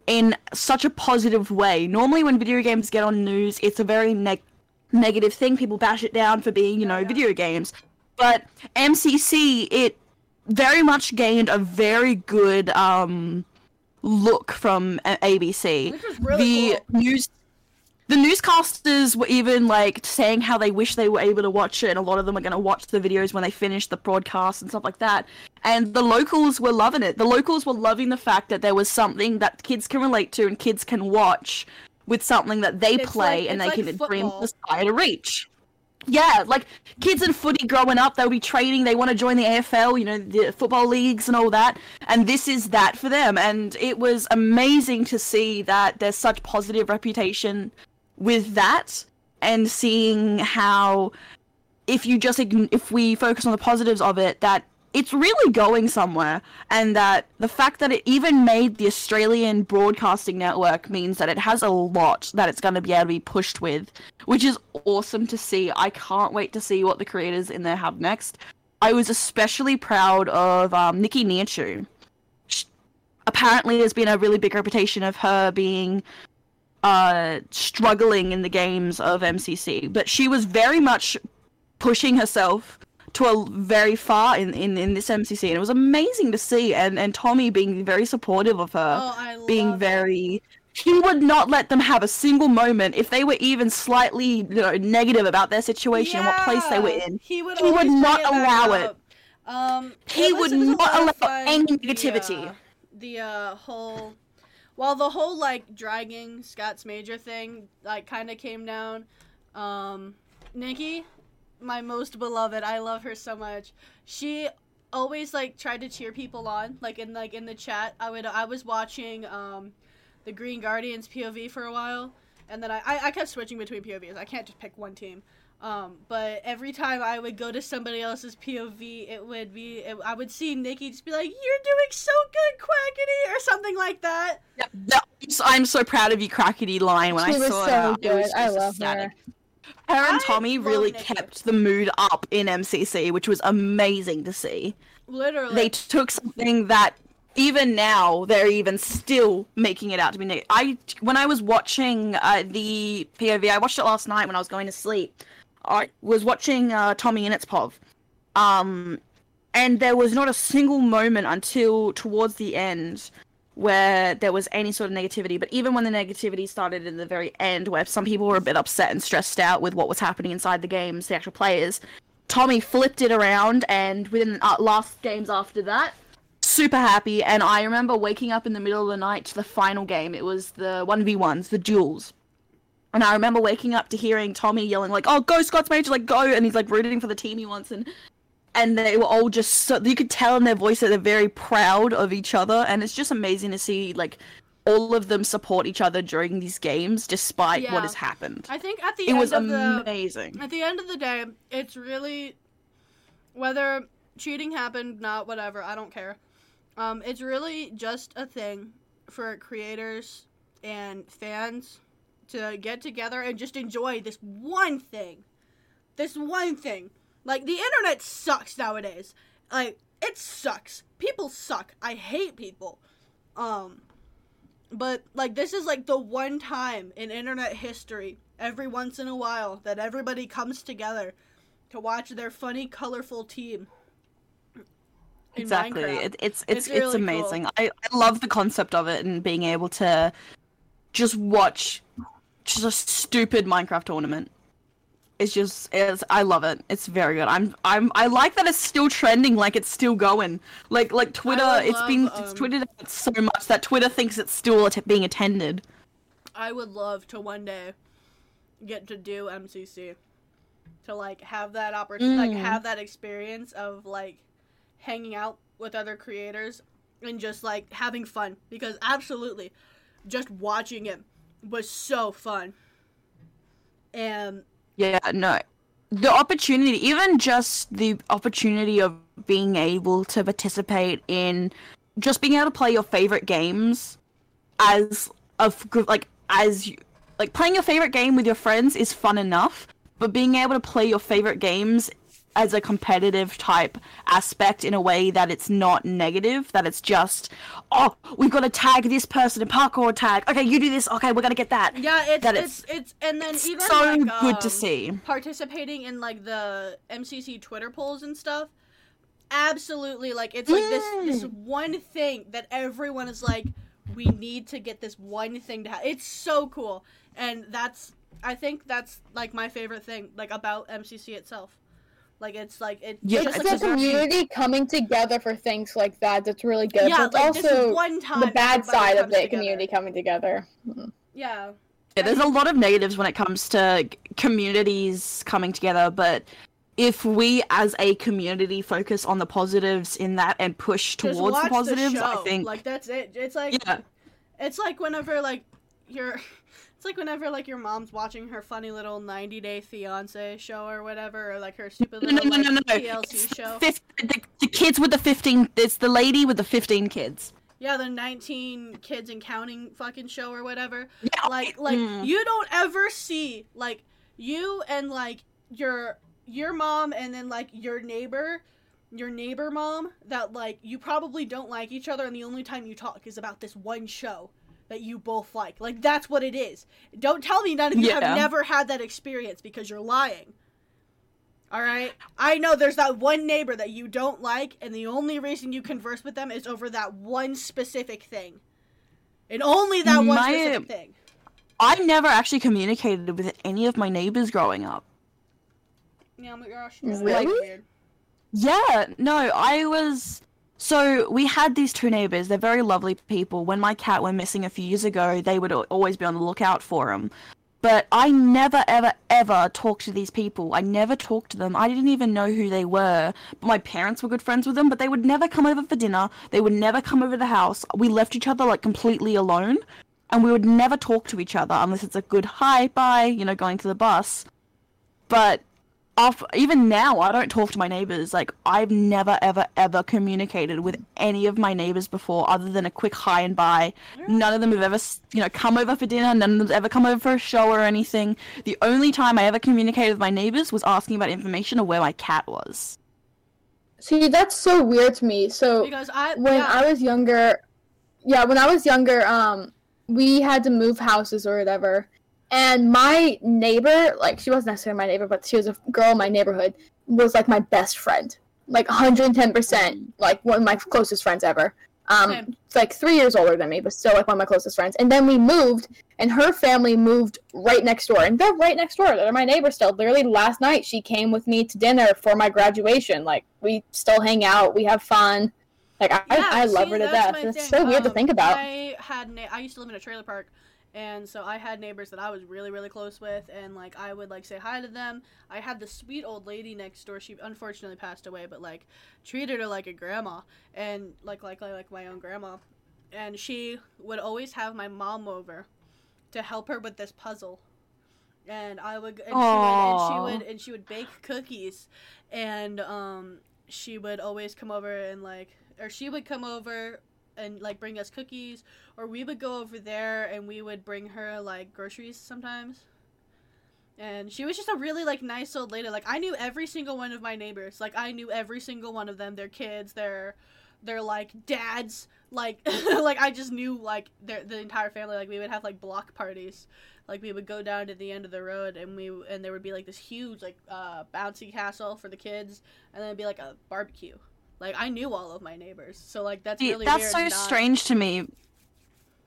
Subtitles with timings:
[0.07, 1.87] in such a positive way.
[1.87, 4.43] Normally when video games get on news it's a very neg-
[4.93, 5.57] negative thing.
[5.57, 7.73] People bash it down for being you know video games.
[8.17, 8.45] But
[8.77, 9.97] mcc it
[10.47, 13.45] very much gained a very good um
[14.03, 15.61] look from abc
[16.21, 17.01] really the cool.
[17.01, 17.29] news
[18.09, 21.91] the newscasters were even like saying how they wish they were able to watch it
[21.91, 23.97] and a lot of them are going to watch the videos when they finish the
[23.97, 25.27] broadcast and stuff like that
[25.65, 28.89] and the locals were loving it the locals were loving the fact that there was
[28.89, 31.67] something that kids can relate to and kids can watch
[32.07, 34.45] with something that they It's play like- and they like can dream football.
[34.45, 35.51] aspire to reach
[36.09, 36.67] yeah, like
[37.01, 40.05] kids in footy growing up, they'll be training, they want to join the AFL, you
[40.05, 41.79] know, the football leagues and all that.
[42.07, 43.37] And this is that for them.
[43.37, 47.73] And it was amazing to see that there's such positive reputation
[48.19, 49.05] with that
[49.43, 51.13] and seeing how
[51.87, 54.65] if you just if we focus on the positives of it that
[54.95, 56.41] it's really going somewhere
[56.71, 61.39] and that the fact that it even made the Australian broadcasting network means that it
[61.39, 63.93] has a lot that it's going to be able to be pushed with
[64.25, 67.77] which is awesome to see I can't wait to see what the creators in there
[67.77, 68.39] have next
[68.83, 71.87] I was especially proud of um, Nikki Nihachu.
[72.49, 72.65] Sh-
[73.27, 76.03] Apparently, there's been a really big reputation of her being
[76.87, 81.17] uh, struggling in the games of MCC, but she was very much
[81.79, 82.79] pushing herself
[83.15, 86.75] to a very far in, in, in this MCC, and it was amazing to see.
[86.75, 90.43] And, and Tommy being very supportive of her, Oh, I being very.
[90.85, 94.61] He would not let them have a single moment if they were even slightly you
[94.65, 97.19] know, negative about their situation and what place they were in.
[97.23, 98.95] He would, He would not allow it.
[99.47, 102.41] Um, He would it was a not allow any the, negativity.
[102.49, 102.53] uh,
[102.99, 104.13] The uh, whole,
[104.77, 109.07] well, the whole like dragging Scott's major thing like kind of came down.
[109.55, 110.15] Um,
[110.55, 111.05] Nikki,
[111.61, 113.73] my most beloved, I love her so much.
[114.05, 114.49] She
[114.93, 117.95] always like tried to cheer people on, like in like in the chat.
[117.99, 119.73] I would I was watching um,
[120.25, 122.13] the Green Guardians POV for a while,
[122.49, 124.17] and then I I, I kept switching between POVs.
[124.17, 125.23] I can't just pick one team.
[125.63, 129.97] Um, but every time I would go to somebody else's POV, it would be it,
[130.05, 134.03] I would see Nikki just be like, "You're doing so good, Quackity," or something like
[134.03, 134.39] that.
[134.59, 134.71] Yep.
[134.89, 137.15] No, I'm so- I'm so proud of you, Crackety line.
[137.15, 138.35] When She I was saw so her, it was good.
[138.35, 139.11] I just love ecstatic.
[139.89, 139.95] her.
[139.95, 141.05] Her and Tommy love really Nikki.
[141.05, 144.75] kept the mood up in MCC, which was amazing to see.
[145.07, 146.97] Literally, They took something that
[147.37, 150.47] even now they're even still making it out to be negative.
[150.51, 154.39] I when I was watching uh, the POV, I watched it last night when I
[154.39, 155.23] was going to sleep.
[155.67, 157.73] I was watching uh, TommyInnit's Pov,
[158.35, 158.99] um,
[159.55, 163.11] and there was not a single moment until towards the end
[163.55, 165.41] where there was any sort of negativity.
[165.41, 168.41] But even when the negativity started in the very end, where some people were a
[168.41, 171.81] bit upset and stressed out with what was happening inside the games, the actual players,
[172.29, 175.95] Tommy flipped it around, and within the uh, last games after that,
[176.43, 177.23] super happy.
[177.23, 180.15] And I remember waking up in the middle of the night to the final game.
[180.15, 182.13] It was the one v ones, the duels.
[182.97, 186.07] And I remember waking up to hearing Tommy yelling like, "Oh, go Scott's Major, like
[186.07, 187.87] go!" And he's like rooting for the team he wants, and
[188.55, 191.29] and they were all just so you could tell in their voice that they're very
[191.29, 194.17] proud of each other, and it's just amazing to see like
[194.65, 198.47] all of them support each other during these games despite what has happened.
[198.49, 200.41] I think at the It end was of the amazing.
[200.41, 202.35] at the end of the day, it's really
[203.35, 203.83] whether
[204.17, 206.17] cheating happened, not whatever, I don't care.
[206.79, 208.73] Um, it's really just a thing
[209.11, 210.25] for creators
[210.65, 211.81] and fans
[212.29, 215.25] to get together and just enjoy this one thing.
[215.97, 216.91] This one thing.
[217.25, 219.15] Like the internet sucks nowadays.
[219.51, 220.83] Like it sucks.
[220.99, 221.75] People suck.
[221.83, 222.79] I hate people.
[223.37, 223.83] Um
[224.73, 229.17] but like this is like the one time in internet history every once in a
[229.17, 231.15] while that everybody comes together
[231.71, 233.67] to watch their funny colorful team
[235.37, 237.09] exactly it, it's It's it's it's, really cool.
[237.09, 240.13] amazing I, I love the concept of it and being able to
[240.93, 241.83] just watch
[242.47, 244.31] just a stupid minecraft tournament.
[245.19, 246.63] It's just it's i love it.
[246.69, 247.29] It's very good.
[247.29, 250.41] I'm i'm i like that it's still trending like it's still going.
[250.69, 253.89] Like like twitter would it's been love, it's um, tweeted out so much that twitter
[253.89, 255.63] thinks it's still att- being attended.
[256.35, 257.73] I would love to one day
[258.67, 259.95] get to do MCC.
[260.85, 262.41] To like have that opportunity, like Mm.
[262.43, 264.19] have that experience of like
[264.79, 266.63] hanging out with other creators
[267.03, 268.37] and just like having fun.
[268.51, 269.51] Because absolutely
[270.07, 271.01] just watching it
[271.49, 272.55] was so fun.
[273.95, 274.43] And
[274.77, 275.39] Yeah, no.
[275.91, 278.95] The opportunity, even just the opportunity of
[279.27, 281.53] being able to participate in
[281.99, 283.97] just being able to play your favorite games
[284.59, 286.77] as of like as you,
[287.19, 289.67] like playing your favorite game with your friends is fun enough,
[289.99, 291.91] but being able to play your favorite games
[292.37, 297.33] as a competitive type aspect in a way that it's not negative, that it's just,
[297.73, 300.23] oh, we've got to tag this person in parkour tag.
[300.29, 300.87] Okay, you do this.
[300.89, 301.77] Okay, we're gonna get that.
[301.79, 304.93] yeah, it's That it's, it's and then It's even so like, good to um, see.
[305.05, 308.49] participating in like the MCC Twitter polls and stuff.
[309.31, 311.33] Absolutely, like it's like this this Mm.
[311.45, 313.47] one thing that everyone is like,
[313.95, 315.89] we need to get this one thing to happen.
[315.89, 316.85] It's so cool,
[317.17, 321.57] and that's I think that's like my favorite thing like about MCC itself.
[322.19, 325.77] Like it's like it Yeah, just it's like the this- community coming together for things
[325.77, 326.89] like that that's really good.
[326.89, 329.37] Yeah, but like it's this also one time the bad side of comes the together.
[329.37, 330.47] community coming together.
[331.15, 331.51] Yeah,
[331.97, 336.25] Yeah, there's a lot of negatives when it comes to communities coming together, but
[336.77, 341.33] if we as a community focus on the positives in that and push Just towards
[341.33, 342.21] watch the positives, show.
[342.21, 343.13] I think like that's it.
[343.15, 343.79] It's like yeah,
[344.41, 345.43] It's like whenever like
[345.89, 346.21] you're
[346.77, 350.83] it's like whenever like your mom's watching her funny little 90 day fiance show or
[350.83, 353.01] whatever or like her stupid no, little no, no, no, like, no, no.
[353.01, 353.59] TLC It's show.
[353.59, 357.33] fif- the, the kids with the 15 it's the lady with the 15 kids.
[357.59, 360.89] Yeah, the 19 kids and counting fucking show or whatever.
[361.03, 362.05] Yeah, Like like mm.
[362.05, 363.83] you don't ever see like
[364.19, 368.43] you and like your your mom and then like your neighbor
[368.91, 372.67] your neighbor mom that like you probably don't like each other and the only time
[372.67, 374.31] you talk is about this one show
[374.69, 375.61] that you both like.
[375.61, 376.67] Like that's what it is.
[376.99, 378.01] Don't tell me none of you Yeah.
[378.01, 380.33] have never had that experience because you're lying.
[381.53, 381.93] All right?
[382.19, 385.63] I know there's that one neighbor that you don't like and the only reason you
[385.63, 388.41] converse with them is over that one specific thing.
[389.31, 390.95] And only that one My- specific thing.
[391.59, 394.85] I never actually communicated with any of my neighbors growing up.
[396.19, 396.79] Yeah, oh my gosh.
[396.83, 397.27] Really?
[397.27, 397.65] Weird.
[398.33, 400.21] Yeah, no, I was.
[400.59, 402.29] So we had these two neighbors.
[402.29, 403.45] They're very lovely people.
[403.45, 406.23] When my cat went missing a few years ago, they would always be on the
[406.23, 407.11] lookout for him.
[407.63, 410.55] But I never, ever, ever talked to these people.
[410.55, 411.57] I never talked to them.
[411.57, 413.13] I didn't even know who they were.
[413.41, 415.77] But my parents were good friends with them, but they would never come over for
[415.77, 416.09] dinner.
[416.31, 417.65] They would never come over to the house.
[417.75, 419.59] We left each other like completely alone.
[420.11, 423.25] And we would never talk to each other unless it's a good hi, bye, you
[423.25, 424.25] know, going to the bus.
[425.09, 425.43] But
[425.99, 428.13] off, even now, I don't talk to my neighbors.
[428.13, 432.71] Like, I've never, ever, ever communicated with any of my neighbors before, other than a
[432.71, 433.73] quick hi and bye.
[434.07, 434.79] None of them have ever,
[435.13, 436.15] you know, come over for dinner.
[436.15, 438.17] None of them have ever come over for a show or anything.
[438.45, 441.81] The only time I ever communicated with my neighbors was asking about information of where
[441.81, 442.79] my cat was.
[443.81, 445.29] See, that's so weird to me.
[445.29, 446.47] So Because I when yeah.
[446.49, 447.41] I was younger,
[448.05, 449.53] yeah, when I was younger, um,
[449.87, 451.89] we had to move houses or whatever,
[452.31, 455.99] and my neighbor, like she wasn't necessarily my neighbor, but she was a girl in
[455.99, 456.55] my neighborhood,
[456.87, 458.17] was like my best friend,
[458.49, 461.55] like 110 percent, like one of my closest friends ever.
[461.89, 464.57] Um, it's like three years older than me, but still like one of my closest
[464.57, 464.75] friends.
[464.81, 465.69] And then we moved,
[466.01, 468.89] and her family moved right next door, and they're right next door.
[468.97, 469.73] They're my neighbors still.
[469.73, 473.05] Literally last night, she came with me to dinner for my graduation.
[473.05, 475.33] Like we still hang out, we have fun.
[475.81, 477.15] Like I, Yeah, I love see, her to death.
[477.19, 478.37] It's so weird to Um, think about.
[478.37, 480.27] I had na- I used to live in a trailer park,
[480.77, 483.95] and so I had neighbors that I was really really close with, and like I
[483.95, 485.03] would like say hi to them.
[485.31, 487.01] I had the sweet old lady next door.
[487.01, 488.67] She unfortunately passed away, but like
[489.03, 490.21] treated her like a grandma,
[490.55, 492.37] and like like like, like my own grandma,
[492.93, 495.47] and she would always have my mom over
[496.13, 497.41] to help her with this puzzle.
[498.29, 501.69] And I would, and she would, and she would, and she would bake cookies,
[502.13, 503.19] and um,
[503.49, 506.81] she would always come over and like or she would come over
[507.17, 508.45] and like bring us cookies
[508.77, 512.61] or we would go over there and we would bring her like groceries sometimes.
[513.79, 515.69] And she was just a really like nice old lady.
[515.69, 517.61] Like i knew every single one of my neighbors.
[517.61, 519.15] Like i knew every single one of them.
[519.15, 520.15] Their kids their
[520.63, 521.89] their like dads.
[522.11, 522.39] Like
[522.81, 524.97] like i just knew like their the entire family.
[524.97, 526.47] Like we would have like block parties.
[526.89, 529.33] Like we would go down to the end of the road and we and there
[529.33, 532.43] would be like this huge like uh bouncy castle for the kids
[532.73, 533.97] and then it'd be like a barbecue
[534.41, 537.13] like I knew all of my neighbors, so like that's See, really that's weird.
[537.13, 538.09] so not- strange to me.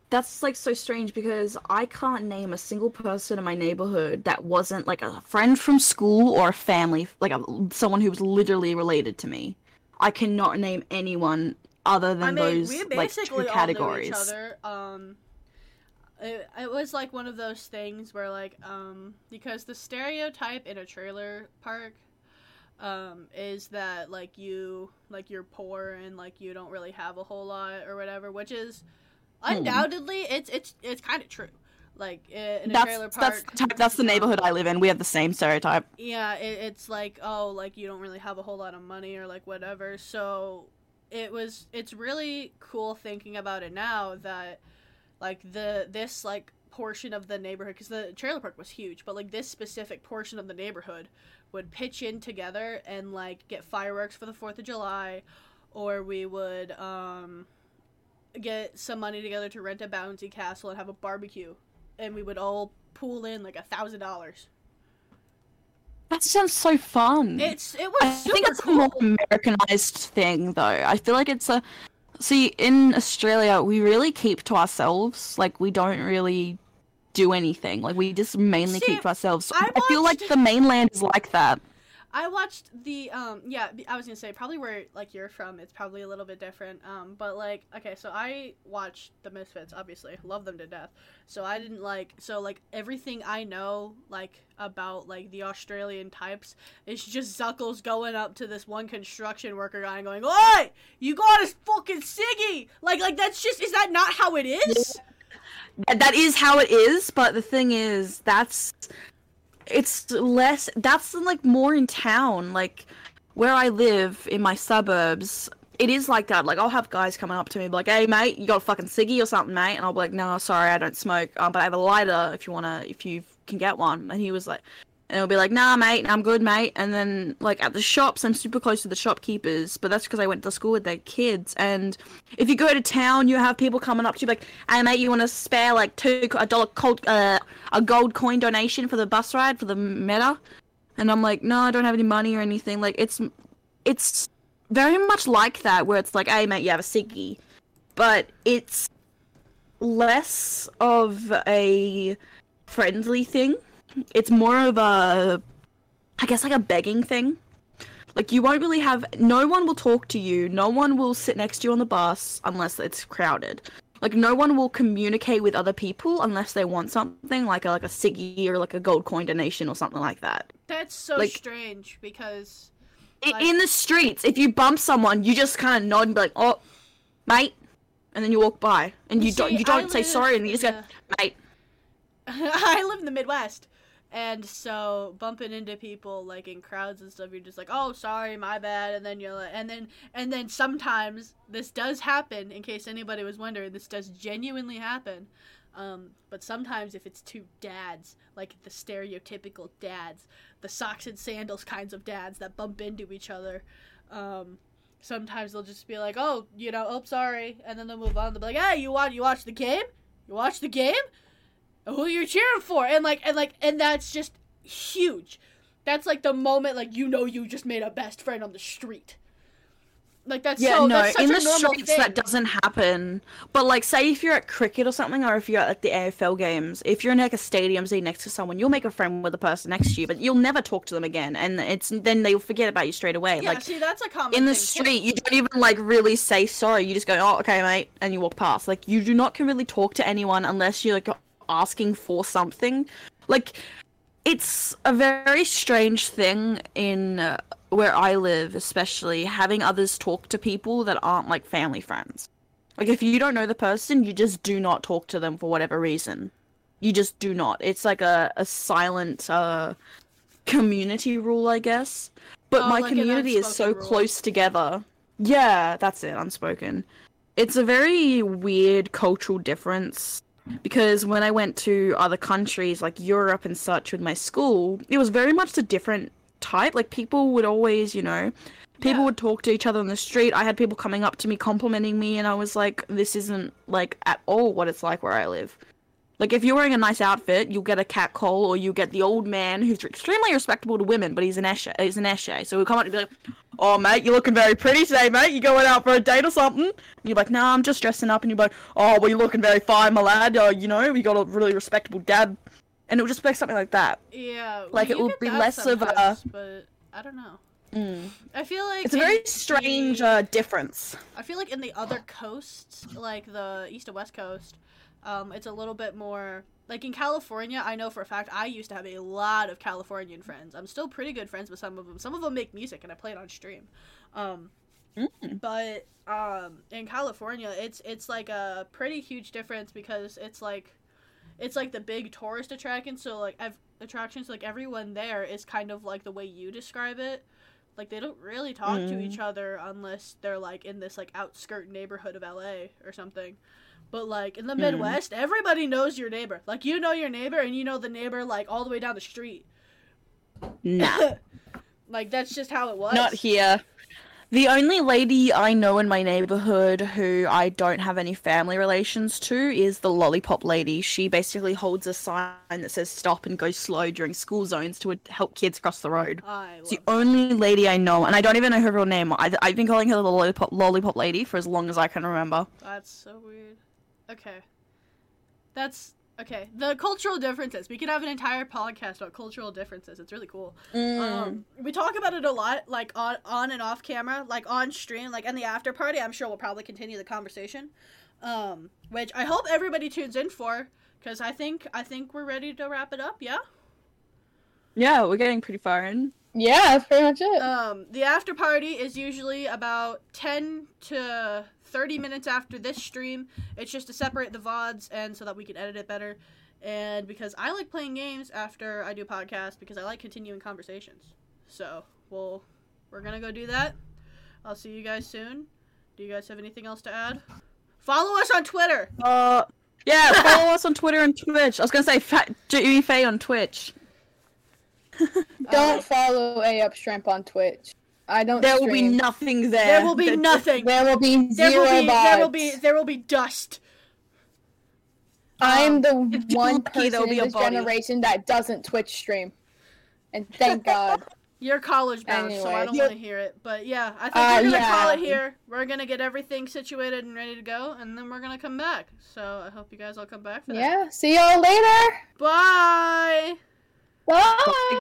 [0.09, 4.43] That's like so strange because I can't name a single person in my neighborhood that
[4.43, 8.73] wasn't like a friend from school or a family, like a, someone who was literally
[8.73, 9.55] related to me.
[9.99, 11.55] I cannot name anyone
[11.85, 14.07] other than I mean, those we like basically two all categories.
[14.07, 14.57] each other.
[14.63, 15.15] Um,
[16.21, 20.79] it, it was like one of those things where like um because the stereotype in
[20.79, 21.93] a trailer park
[22.79, 27.23] um is that like you like you're poor and like you don't really have a
[27.23, 28.83] whole lot or whatever, which is
[29.41, 29.55] Hmm.
[29.57, 31.47] undoubtedly it's it's it's kind of true.
[31.95, 34.79] Like in a That's trailer that's the type, that's the neighborhood I live in.
[34.79, 35.85] We have the same stereotype.
[35.97, 39.17] yeah it, it's like oh like you don't really have a whole lot of money
[39.17, 40.67] or like whatever so
[41.11, 44.59] it was it's really cool thinking about it now that
[45.19, 49.15] like the this like portion of the neighborhood because the trailer park was huge but
[49.15, 51.09] like this specific portion of the neighborhood
[51.51, 55.21] would pitch in together and like get fireworks for the fourth of july
[55.73, 57.45] or we would um
[58.41, 61.53] get some money together to rent a bouncy castle and have a barbecue
[61.97, 64.47] and we would all pool in like a thousand dollars
[66.09, 67.39] That sounds so fun.
[67.39, 68.73] it's it was I think it's cool.
[68.73, 70.63] a more Americanized thing, though.
[70.93, 71.61] I feel like it's a.
[72.19, 75.37] See, in Australia, we really keep to ourselves.
[75.37, 76.57] Like, we don't really
[77.23, 77.81] do anything.
[77.81, 79.51] Like, we just mainly See, keep to ourselves.
[79.53, 81.59] I I, feel like the mainland is like that.
[82.11, 85.71] I watched the um yeah I was gonna say probably where like you're from it's
[85.71, 90.17] probably a little bit different um but like okay so I watched the Misfits obviously
[90.23, 90.89] love them to death
[91.27, 96.55] so I didn't like so like everything I know like about like the Australian types
[96.87, 101.13] is just Zuckles going up to this one construction worker guy and going oi you
[101.13, 105.03] got us fucking ciggy like like that's just is that not how it is That-
[105.87, 108.73] That is how it is, but the thing is, that's.
[109.67, 110.69] It's less.
[110.75, 112.53] That's like more in town.
[112.53, 112.85] Like,
[113.35, 116.45] where I live in my suburbs, it is like that.
[116.45, 118.87] Like, I'll have guys coming up to me, like, "Hey, mate, you got a fucking
[118.87, 121.29] ciggy or something, mate?" And I'll be like, "No, sorry, I don't smoke.
[121.37, 124.19] Um, but I have a lighter if you wanna, if you can get one." And
[124.19, 124.61] he was like,
[125.09, 128.23] and it'll be like, "Nah, mate, I'm good, mate." And then like at the shops,
[128.23, 130.97] I'm super close to the shopkeepers, but that's because I went to school with their
[130.97, 131.55] kids.
[131.57, 131.97] And
[132.37, 134.99] if you go to town, you have people coming up to you like, "Hey, mate,
[134.99, 137.39] you want to spare like two a dollar cold uh,
[137.71, 140.37] a gold coin donation for the bus ride for the meta?"
[140.97, 143.19] And I'm like, "No, I don't have any money or anything." Like it's
[143.85, 144.29] it's
[144.69, 147.39] very much like that, where it's like, "Hey, mate, you have a ciggy,"
[147.95, 148.89] but it's
[149.79, 152.15] less of a
[152.67, 153.55] friendly thing.
[154.13, 155.41] It's more of a,
[156.19, 157.37] I guess, like a begging thing.
[158.15, 159.05] Like you won't really have.
[159.19, 160.49] No one will talk to you.
[160.49, 163.61] No one will sit next to you on the bus unless it's crowded.
[164.01, 167.83] Like no one will communicate with other people unless they want something like a like
[167.83, 170.51] a ciggy or like a gold coin donation or something like that.
[170.67, 172.71] That's so Like- strange because
[173.25, 176.21] Like- in the streets, if you bump someone, you just kind of nod and be
[176.21, 176.59] like, "Oh,
[177.27, 177.53] mate,"
[178.15, 180.47] and then you walk by, and you, don't you don't I say live sorry, and
[180.47, 180.81] you just in go,
[181.19, 181.35] "Mate."
[182.27, 183.67] I live in the Midwest.
[184.11, 188.37] And so bumping into people like in crowds and stuff, you're just like, "Oh, sorry,
[188.37, 192.51] my bad," and then you're like, and then and then sometimes this does happen.
[192.51, 195.27] In case anybody was wondering, this does genuinely happen.
[195.75, 200.25] Um, but sometimes if it's two dads, like the stereotypical dads,
[200.61, 203.61] the socks and sandals kinds of dads that bump into each other,
[204.09, 204.57] um,
[205.01, 208.33] sometimes they'll just be like, "Oh, you know, oh, sorry," and then they'll move on.
[208.33, 209.83] They'll be like, "Hey, you watch, you watch the game?
[210.27, 210.95] You watch the game?
[211.87, 214.33] Who you're cheering for?" And like, and like, and that's just
[214.63, 215.39] huge.
[215.85, 218.59] That's like the moment, like you know, you just made a best friend on the
[218.59, 219.15] street.
[220.25, 221.97] Like that's Yeah, so no, that's such in a the streets thing.
[221.97, 223.21] that doesn't happen.
[223.51, 226.37] But like, say if you're at cricket or something, or if you're at the AFL
[226.37, 229.23] games, if you're in like a stadium sitting next to someone, you'll make a friend
[229.23, 231.89] with the person next to you, but you'll never talk to them again, and it's
[231.89, 233.39] then they'll forget about you straight away.
[233.41, 234.55] yeah, like see, that's a common in the too.
[234.59, 236.83] street, you don't even like really say sorry.
[236.83, 238.67] You just go, "Oh, okay, mate," and you walk past.
[238.67, 241.09] Like you do not can really talk to anyone unless you're like
[241.49, 242.87] asking for something.
[243.27, 243.57] Like
[244.25, 247.37] it's a very strange thing in uh,
[247.69, 252.29] where I live, especially having others talk to people that aren't like family friends.
[252.77, 255.49] Like if you don't know the person, you just do not talk to them for
[255.49, 256.31] whatever reason.
[256.79, 257.57] You just do not.
[257.59, 259.73] It's like a a silent uh
[260.45, 262.11] community rule, I guess.
[262.49, 263.75] But Oh, my like community is so rule.
[263.75, 264.83] close together.
[265.19, 266.83] Yeah, that's it, unspoken.
[267.35, 270.23] It's a very weird cultural difference
[270.63, 274.97] because when I went to other countries like Europe and such with my school, it
[274.97, 276.75] was very much a different type.
[276.75, 278.31] Like people would always, you know,
[278.81, 279.05] people Yeah.
[279.05, 280.33] would talk to each other on the street.
[280.33, 283.53] I had people coming up to me complimenting me and I was like this isn't
[283.67, 285.57] like at all what it's like where I live.
[286.19, 288.91] Like if you're wearing a nice outfit, you'll get a cat call, or you get
[288.91, 291.71] the old man who's extremely respectable to women, but he's an eshe.
[291.79, 292.45] He's an eshe.
[292.45, 293.09] So he'll come up and be like,
[293.57, 295.31] "Oh mate, you're looking very pretty today, mate.
[295.31, 296.73] You going out for a date or something?" And
[297.05, 299.61] you're like, "No, I'm just dressing up." And you're like, "Oh, well, you're looking very
[299.61, 300.35] fine, my lad.
[300.35, 302.35] Uh, you know, we got a really respectable dad."
[302.89, 303.99] And it would just be something like that.
[304.11, 308.09] Yeah, Like, it will be less of a- But I don't know.
[308.33, 310.97] I feel like It's a very strange the- uh, difference.
[311.15, 314.55] I feel like in the other coasts, like the east and west coast,
[315.03, 316.43] um, it's a little bit more.
[316.67, 319.57] Like in California, I know for a fact I used to have a lot of
[319.57, 320.53] Californian friends.
[320.53, 321.97] I'm still pretty good friends with some of them.
[321.97, 323.67] Some of them make music, and I play it on stream.
[324.13, 324.51] Um,
[324.97, 325.39] Mm.
[325.39, 330.73] but um, in California, it's it's like a pretty huge difference because it's like
[331.37, 332.97] it's like the big tourist attraction.
[332.97, 336.99] So like ev- attractions, like everyone there is kind of like the way you describe
[336.99, 337.23] it.
[337.77, 339.01] Like they don't really talk to Mm.
[339.03, 343.37] each other unless they're like in this like outskirt neighborhood of LA or something.
[343.91, 344.59] But like in the Mm.
[344.59, 346.41] Midwest, everybody knows your neighbor.
[346.45, 348.95] Like you know your neighbor and you know the neighbor like all the way down
[348.95, 349.45] the street.
[350.63, 351.13] Nah.
[351.89, 352.93] like that's just how it was.
[352.93, 353.61] Not here.
[354.31, 359.19] The only lady I know in my neighborhood who I don't have any family relations
[359.21, 360.81] to is the lollipop lady.
[360.81, 364.99] She basically holds a sign that says stop and go slow during school zones to
[365.09, 366.21] help kids cross the road.
[366.59, 369.13] It's the love only lady I know, and I don't even know her real name.
[369.13, 372.05] I, I've been calling her the lollipop, lollipop lady for as long as I can
[372.05, 372.45] remember.
[372.61, 373.57] That's so weird.
[374.09, 374.39] Okay.
[375.53, 376.49] That's okay.
[376.55, 377.69] The cultural differences.
[377.69, 379.99] We could have an entire podcast about cultural differences.
[379.99, 380.55] It's really cool.
[380.73, 380.99] Mm.
[380.99, 384.71] Um, we talk about it a lot, like on on and off camera, like on
[384.71, 385.99] stream, like in the after party.
[385.99, 387.69] I'm sure we'll probably continue the conversation.
[388.21, 390.67] Um, which I hope everybody tunes in for,
[390.99, 393.17] because I think I think we're ready to wrap it up.
[393.19, 393.37] Yeah.
[394.75, 396.13] Yeah, we're getting pretty far in.
[396.33, 397.41] Yeah, that's pretty much it.
[397.41, 403.27] Um, the after party is usually about 10 to 30 minutes after this stream.
[403.57, 406.17] It's just to separate the VODs and so that we can edit it better.
[406.61, 411.13] And because I like playing games after I do podcasts because I like continuing conversations.
[411.47, 412.43] So, we'll,
[412.91, 413.75] we're going to go do that.
[414.45, 415.45] I'll see you guys soon.
[415.95, 417.21] Do you guys have anything else to add?
[417.79, 418.89] Follow us on Twitter.
[419.01, 419.43] Uh,
[419.85, 421.59] yeah, follow us on Twitter and Twitch.
[421.59, 423.73] I was gonna say Fat Jimmy Fae on Twitch.
[425.51, 427.71] Don't Uh, follow A Up Shrimp on Twitch.
[428.09, 428.41] I don't.
[428.41, 429.65] There will be nothing there.
[429.65, 430.65] there will be The- nothing.
[430.65, 433.59] There will be There zero will be there will be there will be dust.
[435.41, 437.55] I am the If you're one lucky, person in this body.
[437.55, 439.31] generation that doesn't Twitch stream,
[440.13, 441.03] and thank God.
[441.41, 443.37] You're college bound, so I don't want to hear it.
[443.43, 445.37] But yeah, I think Uh, we're gonna call it here.
[445.47, 448.87] We're gonna get everything situated and ready to go, and then we're gonna come back.
[449.13, 450.59] So I hope you guys all come back for that.
[450.59, 450.89] yeah.
[450.89, 451.95] See y'all later.
[452.17, 453.35] Bye.
[454.05, 454.78] Bye.